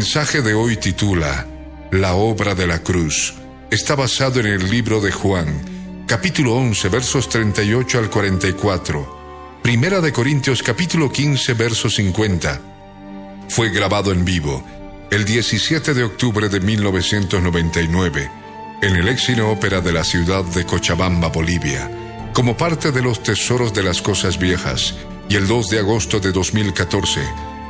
Mensaje 0.00 0.40
de 0.40 0.54
hoy 0.54 0.78
titula 0.78 1.46
La 1.90 2.14
obra 2.14 2.54
de 2.54 2.66
la 2.66 2.78
cruz. 2.78 3.34
Está 3.70 3.94
basado 3.94 4.40
en 4.40 4.46
el 4.46 4.70
libro 4.70 4.98
de 4.98 5.12
Juan, 5.12 6.06
capítulo 6.06 6.54
11, 6.54 6.88
versos 6.88 7.28
38 7.28 7.98
al 7.98 8.08
44. 8.08 9.60
Primera 9.62 10.00
de 10.00 10.10
Corintios, 10.10 10.62
capítulo 10.62 11.12
15, 11.12 11.52
verso 11.52 11.90
50. 11.90 12.62
Fue 13.50 13.68
grabado 13.68 14.10
en 14.10 14.24
vivo 14.24 14.64
el 15.10 15.26
17 15.26 15.92
de 15.92 16.04
octubre 16.04 16.48
de 16.48 16.60
1999 16.60 18.30
en 18.80 18.96
el 18.96 19.06
Exino 19.06 19.50
Ópera 19.50 19.82
de 19.82 19.92
la 19.92 20.02
ciudad 20.02 20.44
de 20.44 20.64
Cochabamba, 20.64 21.28
Bolivia, 21.28 21.90
como 22.32 22.56
parte 22.56 22.90
de 22.90 23.02
los 23.02 23.22
Tesoros 23.22 23.74
de 23.74 23.82
las 23.82 24.00
Cosas 24.00 24.38
Viejas, 24.38 24.94
y 25.28 25.36
el 25.36 25.46
2 25.46 25.68
de 25.68 25.78
agosto 25.80 26.20
de 26.20 26.32
2014 26.32 27.49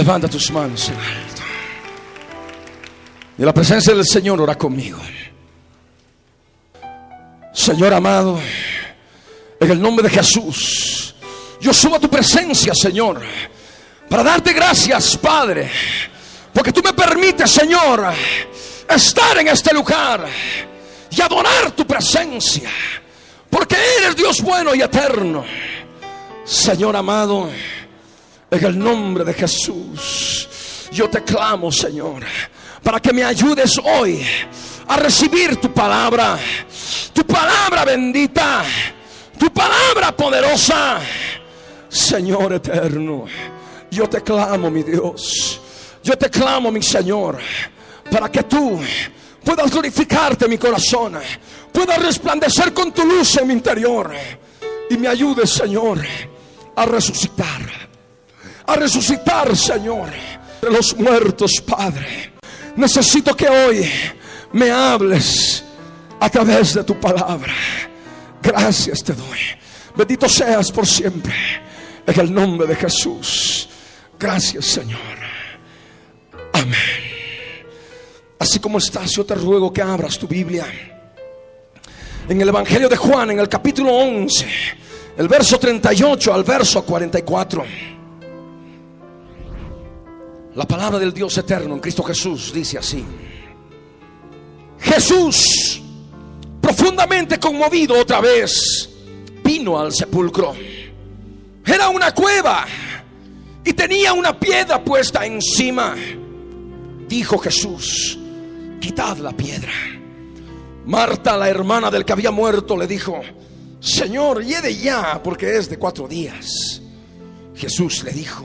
Levanta 0.00 0.28
tus 0.28 0.50
manos 0.50 0.88
en 0.88 0.94
alto. 0.94 1.42
Y 3.36 3.42
la 3.42 3.52
presencia 3.52 3.94
del 3.94 4.06
Señor 4.06 4.40
ora 4.40 4.56
conmigo. 4.56 4.98
Señor 7.52 7.92
amado, 7.92 8.40
en 9.60 9.70
el 9.70 9.78
nombre 9.78 10.08
de 10.08 10.14
Jesús, 10.14 11.14
yo 11.60 11.74
subo 11.74 11.96
a 11.96 12.00
tu 12.00 12.08
presencia, 12.08 12.72
Señor, 12.74 13.20
para 14.08 14.22
darte 14.22 14.54
gracias, 14.54 15.18
Padre, 15.18 15.70
porque 16.54 16.72
tú 16.72 16.80
me 16.82 16.94
permites, 16.94 17.50
Señor, 17.50 18.10
estar 18.88 19.36
en 19.36 19.48
este 19.48 19.74
lugar 19.74 20.26
y 21.10 21.20
adorar 21.20 21.72
tu 21.72 21.86
presencia, 21.86 22.70
porque 23.50 23.76
eres 23.98 24.16
Dios 24.16 24.40
bueno 24.40 24.74
y 24.74 24.80
eterno. 24.80 25.44
Señor 26.46 26.96
amado, 26.96 27.50
en 28.50 28.64
el 28.64 28.78
nombre 28.78 29.24
de 29.24 29.34
Jesús, 29.34 30.88
yo 30.92 31.08
te 31.08 31.22
clamo, 31.22 31.70
Señor, 31.70 32.24
para 32.82 33.00
que 33.00 33.12
me 33.12 33.24
ayudes 33.24 33.78
hoy 33.78 34.24
a 34.88 34.96
recibir 34.96 35.56
tu 35.56 35.72
palabra, 35.72 36.38
tu 37.12 37.24
palabra 37.24 37.84
bendita, 37.84 38.64
tu 39.38 39.52
palabra 39.52 40.16
poderosa. 40.16 41.00
Señor 41.88 42.52
eterno, 42.52 43.24
yo 43.90 44.08
te 44.08 44.22
clamo, 44.22 44.70
mi 44.70 44.82
Dios, 44.82 45.60
yo 46.02 46.16
te 46.16 46.30
clamo, 46.30 46.70
mi 46.70 46.82
Señor, 46.82 47.38
para 48.10 48.30
que 48.30 48.44
tú 48.44 48.80
puedas 49.44 49.70
glorificarte 49.70 50.48
mi 50.48 50.58
corazón, 50.58 51.18
puedas 51.72 52.02
resplandecer 52.02 52.72
con 52.72 52.92
tu 52.92 53.04
luz 53.04 53.36
en 53.38 53.48
mi 53.48 53.54
interior 53.54 54.12
y 54.88 54.96
me 54.96 55.08
ayudes, 55.08 55.50
Señor, 55.50 56.00
a 56.76 56.86
resucitar, 56.86 57.89
a 58.72 58.76
resucitar, 58.76 59.56
Señor, 59.56 60.08
de 60.60 60.70
los 60.70 60.96
muertos, 60.96 61.60
Padre. 61.66 62.32
Necesito 62.76 63.36
que 63.36 63.48
hoy 63.48 63.90
me 64.52 64.70
hables 64.70 65.64
a 66.20 66.28
través 66.28 66.74
de 66.74 66.84
tu 66.84 66.98
palabra. 66.98 67.52
Gracias 68.42 69.02
te 69.02 69.12
doy. 69.12 69.38
Bendito 69.96 70.28
seas 70.28 70.70
por 70.70 70.86
siempre. 70.86 71.34
En 72.06 72.20
el 72.20 72.32
nombre 72.32 72.66
de 72.66 72.76
Jesús. 72.76 73.68
Gracias, 74.18 74.66
Señor. 74.66 75.00
Amén. 76.52 76.76
Así 78.38 78.58
como 78.58 78.78
estás, 78.78 79.10
yo 79.12 79.24
te 79.24 79.34
ruego 79.34 79.72
que 79.72 79.82
abras 79.82 80.18
tu 80.18 80.26
Biblia. 80.26 80.66
En 82.28 82.40
el 82.40 82.48
Evangelio 82.48 82.88
de 82.88 82.96
Juan, 82.96 83.32
en 83.32 83.40
el 83.40 83.48
capítulo 83.48 83.92
11, 83.92 84.46
el 85.18 85.28
verso 85.28 85.58
38 85.58 86.32
al 86.32 86.44
verso 86.44 86.84
44. 86.84 87.64
La 90.54 90.64
palabra 90.66 90.98
del 90.98 91.12
Dios 91.12 91.36
eterno 91.38 91.74
en 91.74 91.80
Cristo 91.80 92.02
Jesús 92.02 92.52
dice 92.52 92.78
así. 92.78 93.04
Jesús, 94.80 95.80
profundamente 96.60 97.38
conmovido 97.38 97.98
otra 97.98 98.20
vez, 98.20 98.90
vino 99.44 99.78
al 99.78 99.92
sepulcro. 99.94 100.54
Era 101.64 101.88
una 101.88 102.12
cueva 102.12 102.66
y 103.64 103.72
tenía 103.72 104.12
una 104.12 104.38
piedra 104.38 104.82
puesta 104.82 105.24
encima. 105.24 105.94
Dijo 107.06 107.38
Jesús, 107.38 108.18
quitad 108.80 109.18
la 109.18 109.32
piedra. 109.32 109.72
Marta, 110.86 111.36
la 111.36 111.48
hermana 111.48 111.90
del 111.90 112.04
que 112.04 112.12
había 112.12 112.32
muerto, 112.32 112.76
le 112.76 112.88
dijo, 112.88 113.20
Señor, 113.78 114.44
lleve 114.44 114.74
ya, 114.74 115.22
porque 115.22 115.56
es 115.56 115.68
de 115.70 115.78
cuatro 115.78 116.08
días. 116.08 116.82
Jesús 117.54 118.02
le 118.02 118.12
dijo, 118.12 118.44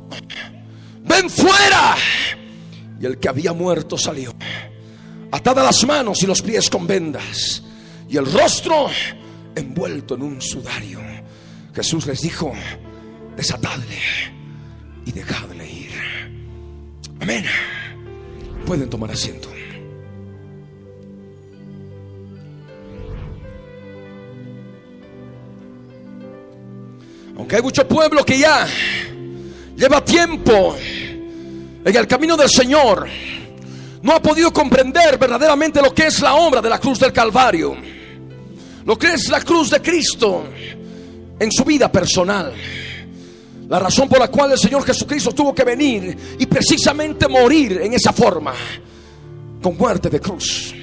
ven 1.03 1.29
fuera. 1.29 1.95
Y 2.99 3.05
el 3.05 3.17
que 3.17 3.29
había 3.29 3.53
muerto 3.53 3.97
salió, 3.97 4.33
atada 5.31 5.63
las 5.63 5.83
manos 5.85 6.21
y 6.21 6.27
los 6.27 6.41
pies 6.41 6.69
con 6.69 6.85
vendas, 6.85 7.63
y 8.07 8.17
el 8.17 8.31
rostro 8.31 8.87
envuelto 9.55 10.15
en 10.15 10.21
un 10.21 10.41
sudario. 10.41 10.99
Jesús 11.73 12.05
les 12.05 12.21
dijo, 12.21 12.53
desatadle 13.35 13.99
y 15.05 15.11
dejadle 15.11 15.67
ir. 15.67 15.91
Amén. 17.19 17.45
Pueden 18.65 18.89
tomar 18.89 19.11
asiento. 19.11 19.51
Aunque 27.41 27.55
hay 27.55 27.61
mucho 27.63 27.87
pueblo 27.87 28.23
que 28.23 28.37
ya 28.37 28.67
lleva 29.81 30.05
tiempo 30.05 30.75
en 30.77 31.95
el 31.95 32.05
camino 32.05 32.37
del 32.37 32.49
Señor, 32.51 33.07
no 34.03 34.13
ha 34.13 34.21
podido 34.21 34.53
comprender 34.53 35.17
verdaderamente 35.17 35.81
lo 35.81 35.91
que 35.91 36.05
es 36.05 36.21
la 36.21 36.35
obra 36.35 36.61
de 36.61 36.69
la 36.69 36.79
cruz 36.79 36.99
del 36.99 37.11
Calvario, 37.11 37.75
lo 38.85 38.95
que 38.95 39.13
es 39.13 39.27
la 39.29 39.41
cruz 39.41 39.71
de 39.71 39.81
Cristo 39.81 40.43
en 41.39 41.51
su 41.51 41.63
vida 41.65 41.91
personal. 41.91 42.53
La 43.69 43.79
razón 43.79 44.07
por 44.07 44.19
la 44.19 44.27
cual 44.27 44.51
el 44.51 44.59
Señor 44.59 44.85
Jesucristo 44.85 45.31
tuvo 45.31 45.55
que 45.55 45.63
venir 45.63 46.15
y 46.37 46.45
precisamente 46.45 47.27
morir 47.27 47.81
en 47.81 47.93
esa 47.93 48.13
forma, 48.13 48.53
con 49.63 49.75
muerte 49.77 50.11
de 50.11 50.19
cruz. 50.19 50.75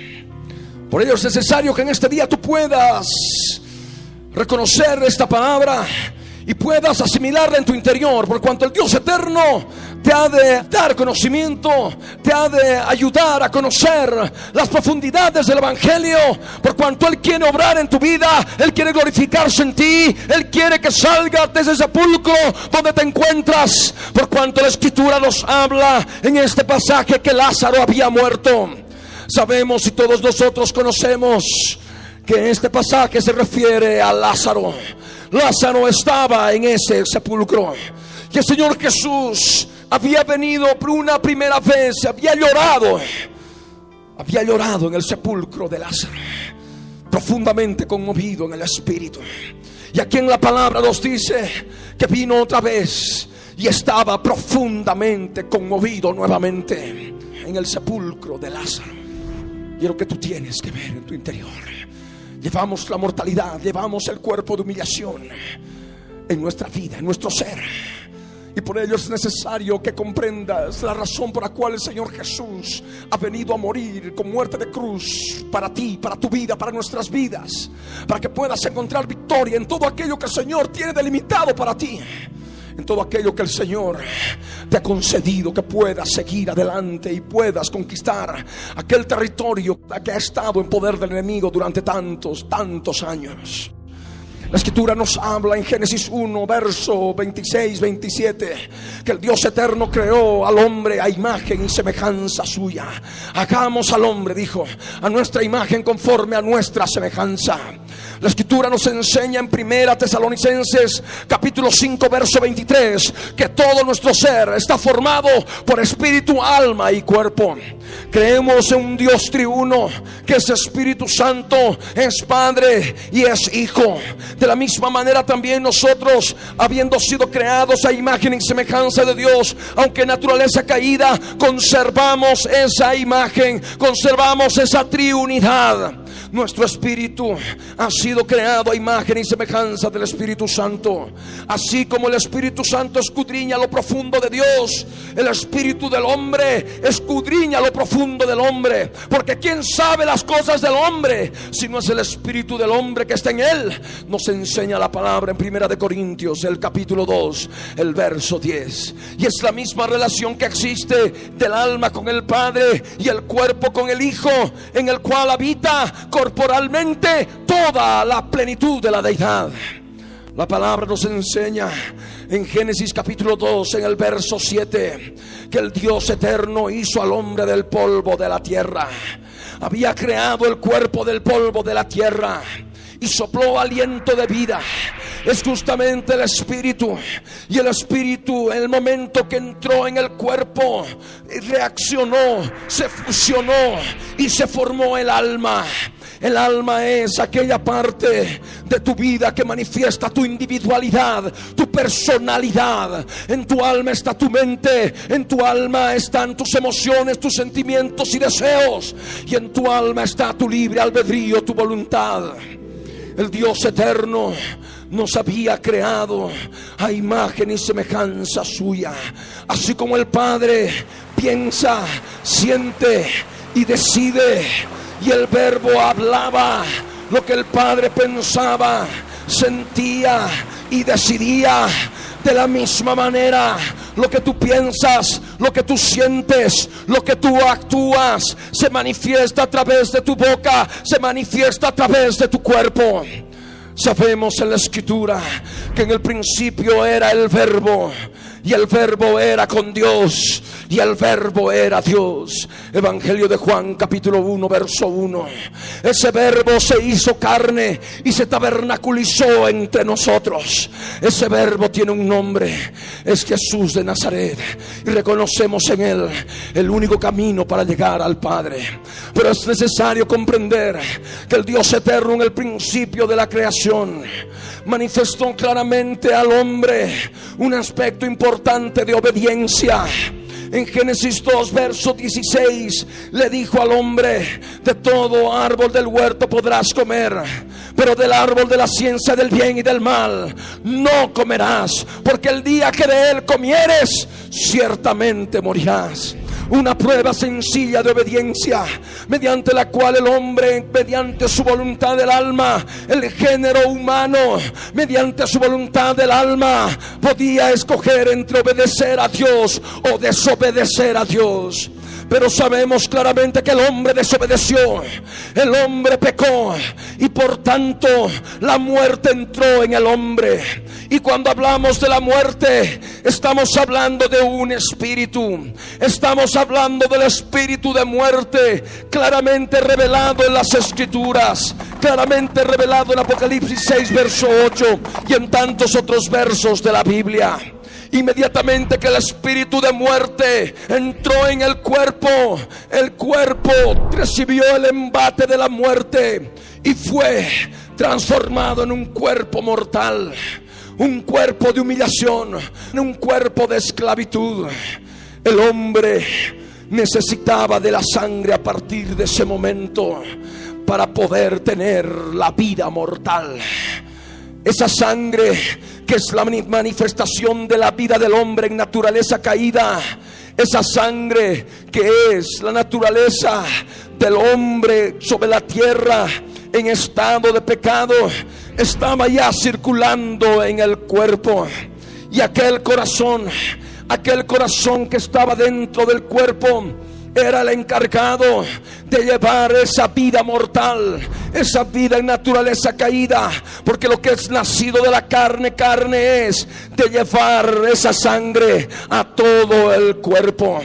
Por 0.91 1.03
ello 1.03 1.15
es 1.15 1.23
necesario 1.23 1.73
que 1.73 1.83
en 1.83 1.91
este 1.91 2.09
día 2.09 2.29
tú 2.29 2.41
puedas 2.41 3.07
reconocer 4.35 5.01
esta 5.05 5.29
palabra 5.29 5.87
y 6.49 6.55
puedas 6.55 6.99
asimilarla 6.99 7.59
en 7.59 7.65
tu 7.67 7.75
interior, 7.75 8.27
por 8.27 8.41
cuanto 8.41 8.65
el 8.65 8.73
Dios 8.73 8.95
eterno 8.95 9.67
te 10.03 10.11
ha 10.11 10.31
de 10.31 10.63
dar 10.63 10.97
conocimiento, 10.97 11.93
te 12.23 12.33
ha 12.33 12.49
de 12.49 12.79
ayudar 12.79 13.43
a 13.43 13.51
conocer 13.51 14.33
las 14.55 14.69
profundidades 14.71 15.45
del 15.45 15.59
Evangelio, 15.59 16.17
por 16.63 16.75
cuanto 16.75 17.07
Él 17.07 17.19
quiere 17.19 17.47
obrar 17.47 17.77
en 17.77 17.87
tu 17.87 17.99
vida, 17.99 18.47
Él 18.59 18.73
quiere 18.73 18.93
glorificarse 18.93 19.61
en 19.61 19.75
ti, 19.75 20.17
Él 20.35 20.49
quiere 20.49 20.81
que 20.81 20.91
salgas 20.91 21.53
de 21.53 21.61
ese 21.61 21.77
sepulcro 21.77 22.33
donde 22.73 22.95
te 22.95 23.03
encuentras, 23.03 23.93
por 24.15 24.31
cuanto 24.31 24.63
la 24.63 24.69
Escritura 24.69 25.21
nos 25.21 25.45
habla 25.45 26.07
en 26.23 26.39
este 26.39 26.65
pasaje 26.65 27.21
que 27.21 27.35
Lázaro 27.35 27.83
había 27.83 28.09
muerto. 28.09 28.71
Sabemos 29.27 29.87
y 29.87 29.91
todos 29.91 30.23
nosotros 30.23 30.73
conocemos 30.73 31.45
que 32.25 32.49
este 32.49 32.71
pasaje 32.71 33.21
se 33.21 33.33
refiere 33.33 34.01
a 34.01 34.15
Lázaro. 34.15 34.73
Lázaro 35.31 35.87
estaba 35.89 36.53
en 36.53 36.65
ese 36.65 37.05
sepulcro. 37.05 37.75
Y 38.33 38.39
el 38.39 38.45
Señor 38.45 38.79
Jesús 38.79 39.69
había 39.91 40.25
venido 40.25 40.79
por 40.79 40.91
una 40.91 41.21
primera 41.21 41.61
vez, 41.61 42.05
había 42.07 42.35
llorado, 42.35 43.01
había 44.19 44.43
llorado 44.43 44.89
en 44.89 44.95
el 44.95 45.03
sepulcro 45.03 45.69
de 45.69 45.79
Lázaro, 45.79 46.13
profundamente 47.11 47.87
conmovido 47.87 48.47
en 48.47 48.55
el 48.55 48.63
espíritu. 48.63 49.21
Y 49.93 50.01
aquí 50.01 50.19
en 50.19 50.29
la 50.29 50.39
palabra 50.39 50.81
nos 50.81 51.01
dice 51.01 51.67
que 51.97 52.07
vino 52.07 52.43
otra 52.43 52.61
vez 52.61 53.29
y 53.57 53.67
estaba 53.67 54.23
profundamente 54.23 55.49
conmovido 55.49 56.13
nuevamente 56.13 57.15
en 57.45 57.57
el 57.57 57.67
sepulcro 57.67 58.39
de 58.39 58.51
Lázaro. 58.51 58.93
Y 59.81 59.83
es 59.83 59.89
lo 59.89 59.97
que 59.97 60.07
tú 60.07 60.17
tienes 60.17 60.61
que 60.61 60.71
ver 60.71 60.87
en 60.87 61.07
tu 61.07 61.15
interior. 61.15 61.78
Llevamos 62.41 62.89
la 62.89 62.97
mortalidad, 62.97 63.61
llevamos 63.61 64.07
el 64.09 64.21
cuerpo 64.21 64.57
de 64.57 64.63
humillación 64.63 65.29
en 66.29 66.41
nuestra 66.41 66.69
vida, 66.69 66.99
en 66.99 67.05
nuestro 67.05 67.31
ser. 67.31 67.59
Y 68.55 68.61
por 68.61 68.79
ello 68.79 68.97
es 68.97 69.09
necesario 69.09 69.81
que 69.83 69.95
comprendas 69.95 70.83
la 70.83 70.95
razón 70.95 71.33
por 71.33 71.43
la 71.43 71.51
cual 71.51 71.75
el 71.75 71.81
Señor 71.81 72.11
Jesús 72.11 72.83
ha 73.11 73.17
venido 73.17 73.55
a 73.55 73.57
morir 73.57 74.15
con 74.15 74.31
muerte 74.31 74.57
de 74.57 74.71
cruz 74.71 75.45
para 75.51 75.73
ti, 75.73 75.99
para 76.01 76.17
tu 76.17 76.29
vida, 76.29 76.57
para 76.57 76.73
nuestras 76.73 77.11
vidas, 77.11 77.71
para 78.07 78.21
que 78.21 78.29
puedas 78.29 78.65
encontrar 78.67 79.07
victoria 79.07 79.57
en 79.57 79.67
todo 79.67 79.87
aquello 79.87 80.19
que 80.19 80.27
el 80.27 80.33
Señor 80.33 80.69
tiene 80.69 80.93
delimitado 80.93 81.55
para 81.55 81.77
ti 81.77 82.01
en 82.79 82.85
todo 82.85 83.03
aquello 83.03 83.35
que 83.35 83.43
el 83.43 83.49
Señor 83.49 83.99
te 84.71 84.77
ha 84.77 84.83
concedido, 84.83 85.53
que 85.53 85.65
puedas 85.65 86.13
seguir 86.13 86.51
adelante 86.51 87.13
y 87.13 87.21
puedas 87.21 87.71
conquistar 87.71 88.45
aquel 88.77 89.05
territorio 89.05 89.81
que 90.03 90.13
ha 90.13 90.17
estado 90.17 90.61
en 90.61 90.69
poder 90.69 90.97
del 90.97 91.11
enemigo 91.11 91.51
durante 91.51 91.83
tantos, 91.83 92.49
tantos 92.49 93.03
años. 93.03 93.73
La 94.51 94.57
escritura 94.57 94.95
nos 94.95 95.19
habla 95.19 95.57
en 95.59 95.65
Génesis 95.65 96.09
1, 96.11 96.47
verso 96.47 97.13
26, 97.15 97.81
27, 97.81 98.57
que 99.05 99.13
el 99.13 99.21
Dios 99.21 99.45
eterno 99.45 99.91
creó 99.91 100.47
al 100.47 100.59
hombre 100.59 101.01
a 101.01 101.09
imagen 101.09 101.65
y 101.65 101.69
semejanza 101.69 102.47
suya. 102.47 102.87
Hagamos 103.35 103.93
al 103.93 104.05
hombre, 104.05 104.35
dijo, 104.35 104.65
a 105.03 105.11
nuestra 105.11 105.43
imagen 105.43 105.83
conforme 105.83 106.37
a 106.37 106.41
nuestra 106.41 106.87
semejanza. 106.87 107.59
La 108.21 108.29
escritura 108.29 108.69
nos 108.69 108.87
enseña 108.87 109.41
en 109.41 109.49
primera 109.49 109.97
Tesalonicenses 109.97 111.03
capítulo 111.27 111.71
5 111.71 112.09
verso 112.09 112.41
23 112.41 113.15
que 113.37 113.49
todo 113.51 113.85
nuestro 113.85 114.13
ser 114.13 114.51
está 114.57 114.77
formado 114.77 115.29
por 115.65 115.81
espíritu, 115.81 116.43
alma 116.43 116.91
y 116.91 117.03
cuerpo. 117.03 117.57
Creemos 118.11 118.73
en 118.73 118.85
un 118.85 118.97
Dios 118.97 119.31
triuno 119.31 119.89
que 120.27 120.37
es 120.37 120.49
Espíritu 120.51 121.09
Santo, 121.09 121.79
es 121.95 122.23
Padre 122.23 122.95
y 123.13 123.23
es 123.23 123.53
Hijo. 123.53 123.99
De 124.39 124.47
la 124.47 124.57
misma 124.57 124.91
manera 124.91 125.25
también 125.25 125.63
nosotros, 125.63 126.35
habiendo 126.57 126.99
sido 126.99 127.31
creados 127.31 127.85
a 127.85 127.93
imagen 127.93 128.35
y 128.35 128.41
semejanza 128.41 129.05
de 129.05 129.15
Dios, 129.15 129.57
aunque 129.77 130.05
naturaleza 130.05 130.65
caída, 130.65 131.19
conservamos 131.39 132.47
esa 132.47 132.95
imagen, 132.95 133.63
conservamos 133.79 134.59
esa 134.59 134.85
triunidad. 134.85 136.08
Nuestro 136.33 136.65
espíritu 136.65 137.37
ha 137.77 137.91
sido 137.91 138.27
creado 138.27 138.71
a 138.71 138.75
imagen 138.75 139.19
y 139.19 139.25
semejanza 139.25 139.91
del 139.91 140.03
Espíritu 140.03 140.47
Santo. 140.47 141.11
Así 141.47 141.87
como 141.87 142.09
el 142.09 142.15
Espíritu 142.15 142.65
Santo 142.65 143.01
escudriña 143.01 143.57
lo 143.57 143.69
profundo 143.71 144.21
de 144.21 144.31
Dios, 144.31 144.87
el 145.17 145.27
espíritu 145.29 145.89
del 145.91 146.05
hombre 146.05 146.81
escudriña 146.83 147.61
lo 147.61 147.73
profundo 147.73 148.27
del 148.27 148.41
hombre. 148.41 148.93
Porque 149.09 149.39
quién 149.39 149.63
sabe 149.65 150.05
las 150.05 150.25
cosas 150.25 150.61
del 150.61 150.73
hombre 150.73 151.33
si 151.51 151.69
no 151.69 151.79
es 151.79 151.89
el 151.89 151.99
espíritu 151.99 152.59
del 152.59 152.71
hombre 152.71 153.07
que 153.07 153.15
está 153.15 153.31
en 153.31 153.41
él. 153.41 153.81
Nos 154.09 154.29
enseña 154.29 154.79
la 154.79 154.91
palabra 154.91 155.33
en 155.33 155.39
Primera 155.39 155.69
de 155.69 155.79
Corintios, 155.79 156.45
el 156.45 156.59
capítulo 156.59 157.07
2, 157.07 157.51
el 157.77 157.95
verso 157.95 158.39
10. 158.39 158.95
Y 159.19 159.27
es 159.27 159.43
la 159.43 159.53
misma 159.53 159.87
relación 159.87 160.37
que 160.37 160.47
existe 160.47 161.13
del 161.37 161.53
alma 161.53 161.91
con 161.91 162.09
el 162.09 162.25
Padre 162.25 162.83
y 162.99 163.09
el 163.09 163.23
cuerpo 163.23 163.73
con 163.73 163.91
el 163.91 164.01
Hijo, 164.03 164.31
en 164.75 164.89
el 164.89 165.01
cual 165.01 165.31
habita 165.31 166.08
corporalmente 166.11 167.27
toda 167.47 168.05
la 168.05 168.29
plenitud 168.31 168.81
de 168.81 168.91
la 168.91 169.03
deidad. 169.03 169.51
La 170.37 170.47
palabra 170.47 170.87
nos 170.87 171.05
enseña 171.05 171.69
en 172.29 172.47
Génesis 172.47 172.93
capítulo 172.95 173.37
2, 173.37 173.75
en 173.75 173.85
el 173.85 173.97
verso 173.97 174.39
7, 174.39 175.15
que 175.51 175.59
el 175.59 175.73
Dios 175.73 176.11
eterno 176.11 176.71
hizo 176.71 177.03
al 177.03 177.13
hombre 177.13 177.45
del 177.45 177.67
polvo 177.67 178.17
de 178.17 178.29
la 178.29 178.41
tierra. 178.41 178.89
Había 179.61 179.95
creado 179.95 180.47
el 180.47 180.59
cuerpo 180.59 181.05
del 181.05 181.23
polvo 181.23 181.63
de 181.65 181.75
la 181.75 181.89
tierra 181.89 182.41
y 183.01 183.07
sopló 183.07 183.59
aliento 183.59 184.15
de 184.15 184.27
vida. 184.27 184.61
Es 185.25 185.43
justamente 185.43 186.15
el 186.15 186.21
espíritu. 186.23 186.97
Y 187.49 187.59
el 187.59 187.67
espíritu, 187.69 188.51
en 188.51 188.63
el 188.63 188.69
momento 188.69 189.29
que 189.29 189.37
entró 189.37 189.87
en 189.87 189.99
el 189.99 190.11
cuerpo, 190.13 190.87
reaccionó, 191.49 192.51
se 192.67 192.89
fusionó 192.89 193.77
y 194.17 194.29
se 194.29 194.47
formó 194.47 194.97
el 194.97 195.11
alma. 195.11 195.65
El 196.21 196.37
alma 196.37 196.85
es 196.85 197.21
aquella 197.21 197.63
parte 197.63 198.41
de 198.65 198.81
tu 198.81 198.95
vida 198.95 199.33
que 199.33 199.45
manifiesta 199.45 200.11
tu 200.11 200.25
individualidad, 200.25 201.33
tu 201.55 201.71
personalidad. 201.71 203.07
En 203.29 203.47
tu 203.47 203.65
alma 203.65 203.93
está 203.93 204.19
tu 204.19 204.29
mente, 204.29 204.93
en 205.09 205.27
tu 205.27 205.45
alma 205.45 205.95
están 205.95 206.37
tus 206.37 206.53
emociones, 206.55 207.21
tus 207.21 207.35
sentimientos 207.35 208.13
y 208.15 208.19
deseos. 208.19 208.97
Y 209.27 209.37
en 209.37 209.53
tu 209.53 209.71
alma 209.71 210.03
está 210.03 210.33
tu 210.33 210.49
libre 210.49 210.81
albedrío, 210.81 211.45
tu 211.45 211.55
voluntad. 211.55 212.35
El 213.19 213.33
Dios 213.33 213.65
eterno 213.65 214.33
nos 214.93 215.17
había 215.17 215.61
creado 215.61 216.31
a 216.79 216.93
imagen 216.93 217.51
y 217.51 217.59
semejanza 217.59 218.45
suya. 218.45 218.93
Así 219.49 219.75
como 219.75 219.97
el 219.97 220.07
Padre 220.07 220.71
piensa, 221.17 221.81
siente 222.23 223.09
y 223.57 223.65
decide 223.65 224.47
y 225.05 225.11
el 225.11 225.27
verbo 225.27 225.81
hablaba 225.81 226.63
lo 227.11 227.27
que 227.27 227.33
el 227.33 227.45
Padre 227.45 227.91
pensaba, 227.91 228.87
sentía 229.27 230.29
y 230.71 230.85
decidía. 230.85 231.67
De 232.29 232.35
la 232.35 232.47
misma 232.47 232.95
manera, 232.95 233.57
lo 233.97 234.11
que 234.11 234.21
tú 234.21 234.39
piensas, 234.39 235.19
lo 235.39 235.51
que 235.51 235.63
tú 235.63 235.79
sientes, 235.79 236.69
lo 236.87 237.03
que 237.03 237.17
tú 237.17 237.35
actúas, 237.41 238.37
se 238.53 238.69
manifiesta 238.69 239.45
a 239.45 239.51
través 239.51 239.91
de 239.93 240.03
tu 240.03 240.15
boca, 240.15 240.69
se 240.83 240.99
manifiesta 240.99 241.69
a 241.69 241.75
través 241.75 242.19
de 242.19 242.29
tu 242.29 242.43
cuerpo. 242.43 243.03
Sabemos 243.75 244.39
en 244.41 244.51
la 244.51 244.57
escritura 244.57 245.23
que 245.75 245.85
en 245.85 245.91
el 245.91 246.03
principio 246.03 246.85
era 246.85 247.13
el 247.13 247.29
verbo 247.29 247.93
y 248.45 248.53
el 248.53 248.67
verbo 248.67 249.19
era 249.19 249.47
con 249.47 249.73
Dios 249.73 250.43
y 250.69 250.79
el 250.81 250.95
verbo 250.95 251.51
era 251.51 251.81
Dios. 251.81 252.49
Evangelio 252.73 253.27
de 253.27 253.37
Juan 253.37 253.75
capítulo 253.75 254.21
1 254.21 254.49
verso 254.49 254.89
1. 254.89 255.27
Ese 255.83 256.11
verbo 256.11 256.61
se 256.61 256.83
hizo 256.83 257.19
carne 257.19 257.81
y 258.05 258.13
se 258.13 258.27
tabernaculizó 258.27 259.49
entre 259.49 259.85
nosotros. 259.85 260.71
Ese 261.01 261.29
verbo 261.29 261.71
tiene 261.71 261.93
un 261.93 262.07
nombre, 262.07 262.73
es 263.05 263.25
Jesús 263.25 263.75
de 263.75 263.85
Nazaret 263.85 264.39
y 264.87 264.91
reconocemos 264.91 265.69
en 265.71 265.81
él 265.81 266.09
el 266.55 266.71
único 266.71 266.99
camino 266.99 267.47
para 267.47 267.65
llegar 267.65 268.03
al 268.03 268.19
Padre. 268.19 268.81
Pero 269.15 269.31
es 269.31 269.47
necesario 269.47 270.07
comprender 270.07 270.79
que 271.29 271.37
el 271.37 271.45
Dios 271.45 271.73
eterno 271.73 272.15
en 272.15 272.23
el 272.23 272.33
principio 272.33 273.07
de 273.07 273.17
la 273.17 273.29
creación 273.29 274.03
manifestó 274.67 275.35
claramente 275.35 276.15
al 276.15 276.31
hombre 276.33 276.93
un 277.39 277.55
aspecto 277.55 278.05
importante 278.05 278.85
de 278.85 278.95
obediencia. 278.95 279.87
En 280.51 280.67
Génesis 280.67 281.23
2, 281.23 281.53
verso 281.53 281.93
16, 281.93 282.87
le 283.13 283.29
dijo 283.29 283.61
al 283.61 283.73
hombre, 283.73 284.41
de 284.65 284.75
todo 284.75 285.33
árbol 285.33 285.73
del 285.73 285.87
huerto 285.87 286.29
podrás 286.29 286.73
comer, 286.73 287.15
pero 287.77 287.95
del 287.95 288.13
árbol 288.13 288.49
de 288.49 288.57
la 288.57 288.67
ciencia 288.67 289.15
del 289.15 289.29
bien 289.29 289.59
y 289.59 289.63
del 289.63 289.81
mal 289.81 290.35
no 290.65 291.13
comerás, 291.13 291.87
porque 292.03 292.29
el 292.29 292.43
día 292.43 292.71
que 292.73 292.87
de 292.87 293.11
él 293.11 293.25
comieres, 293.25 294.09
ciertamente 294.31 295.41
morirás 295.41 296.17
una 296.51 296.77
prueba 296.77 297.13
sencilla 297.13 297.83
de 297.83 297.91
obediencia, 297.91 298.65
mediante 299.09 299.53
la 299.53 299.69
cual 299.69 299.97
el 299.97 300.07
hombre, 300.07 300.67
mediante 300.73 301.29
su 301.29 301.45
voluntad 301.45 301.97
del 301.97 302.11
alma, 302.11 302.65
el 302.89 303.11
género 303.11 303.69
humano, 303.69 304.39
mediante 304.75 305.27
su 305.27 305.39
voluntad 305.39 305.97
del 305.97 306.11
alma, 306.11 306.69
podía 307.01 307.51
escoger 307.51 308.09
entre 308.09 308.41
obedecer 308.41 308.99
a 309.01 309.09
Dios 309.09 309.61
o 309.93 309.99
desobedecer 309.99 310.97
a 310.97 311.05
Dios. 311.05 311.71
Pero 312.09 312.31
sabemos 312.31 312.89
claramente 312.89 313.43
que 313.43 313.51
el 313.51 313.61
hombre 313.61 313.93
desobedeció, 313.93 314.83
el 315.35 315.55
hombre 315.55 315.99
pecó 315.99 316.55
y 316.99 317.09
por 317.11 317.39
tanto 317.39 317.89
la 318.41 318.57
muerte 318.57 319.11
entró 319.11 319.63
en 319.63 319.75
el 319.75 319.87
hombre. 319.87 320.41
Y 320.91 321.01
cuando 321.01 321.31
hablamos 321.31 321.79
de 321.81 321.89
la 321.89 322.01
muerte, 322.01 322.81
estamos 323.05 323.55
hablando 323.57 324.09
de 324.09 324.23
un 324.23 324.53
espíritu. 324.53 325.53
Estamos 325.79 326.35
hablando 326.35 326.87
del 326.87 327.03
espíritu 327.03 327.75
de 327.75 327.85
muerte, 327.85 328.65
claramente 328.91 329.61
revelado 329.61 330.25
en 330.25 330.33
las 330.33 330.55
escrituras, 330.55 331.55
claramente 331.79 332.43
revelado 332.43 332.95
en 332.95 333.01
Apocalipsis 333.01 333.65
6, 333.67 333.93
verso 333.93 334.29
8 334.47 334.81
y 335.09 335.15
en 335.15 335.31
tantos 335.31 335.77
otros 335.77 336.09
versos 336.09 336.63
de 336.63 336.73
la 336.73 336.83
Biblia. 336.83 337.39
Inmediatamente 337.91 338.79
que 338.79 338.89
el 338.89 338.97
espíritu 338.97 339.61
de 339.61 339.73
muerte 339.73 340.55
entró 340.69 341.27
en 341.27 341.43
el 341.43 341.59
cuerpo, 341.59 342.39
el 342.71 342.93
cuerpo 342.93 343.53
recibió 343.93 344.43
el 344.57 344.67
embate 344.67 345.27
de 345.27 345.39
la 345.39 345.49
muerte 345.49 346.33
y 346.63 346.75
fue 346.75 347.27
transformado 347.77 348.63
en 348.63 348.73
un 348.73 348.87
cuerpo 348.87 349.41
mortal, 349.41 350.13
un 350.79 351.03
cuerpo 351.03 351.53
de 351.53 351.61
humillación, 351.61 352.39
un 352.75 352.95
cuerpo 352.95 353.47
de 353.47 353.57
esclavitud. 353.57 354.47
El 355.25 355.41
hombre 355.41 356.05
necesitaba 356.71 357.59
de 357.59 357.73
la 357.73 357.83
sangre 357.83 358.33
a 358.33 358.43
partir 358.43 358.95
de 358.95 359.05
ese 359.05 359.25
momento 359.25 360.03
para 360.65 360.87
poder 360.87 361.41
tener 361.41 361.87
la 362.15 362.31
vida 362.31 362.71
mortal. 362.71 363.39
Esa 364.45 364.69
sangre 364.69 365.39
que 365.87 365.97
es 365.97 366.13
la 366.13 366.25
manifestación 366.25 367.49
de 367.49 367.59
la 367.59 367.71
vida 367.73 367.99
del 367.99 368.13
hombre 368.13 368.47
en 368.47 368.57
naturaleza 368.57 369.21
caída. 369.21 369.81
Esa 370.37 370.63
sangre 370.63 371.45
que 371.73 371.91
es 372.13 372.41
la 372.43 372.53
naturaleza 372.53 373.43
del 373.99 374.15
hombre 374.15 374.97
sobre 375.01 375.29
la 375.29 375.41
tierra 375.41 376.07
en 376.53 376.67
estado 376.69 377.33
de 377.33 377.41
pecado 377.41 377.95
estaba 378.59 379.07
ya 379.09 379.31
circulando 379.33 380.43
en 380.43 380.59
el 380.59 380.79
cuerpo. 380.79 381.47
Y 382.11 382.21
aquel 382.21 382.63
corazón, 382.63 383.27
aquel 383.89 384.27
corazón 384.27 384.89
que 384.89 384.97
estaba 384.97 385.35
dentro 385.35 385.87
del 385.87 386.03
cuerpo, 386.03 386.65
era 387.15 387.41
el 387.43 387.49
encargado 387.49 388.45
de 388.85 389.05
llevar 389.05 389.53
esa 389.53 389.89
vida 389.89 390.23
mortal, 390.23 391.01
esa 391.33 391.65
vida 391.65 391.99
en 391.99 392.07
naturaleza 392.07 392.77
caída, 392.77 393.31
porque 393.65 393.89
lo 393.89 394.01
que 394.01 394.11
es 394.11 394.31
nacido 394.31 394.83
de 394.83 394.91
la 394.91 395.07
carne, 395.07 395.55
carne 395.55 396.27
es 396.27 396.47
de 396.77 396.89
llevar 396.89 397.63
esa 397.73 397.93
sangre 397.93 398.69
a 398.89 399.05
todo 399.05 399.73
el 399.73 399.97
cuerpo. 399.97 400.61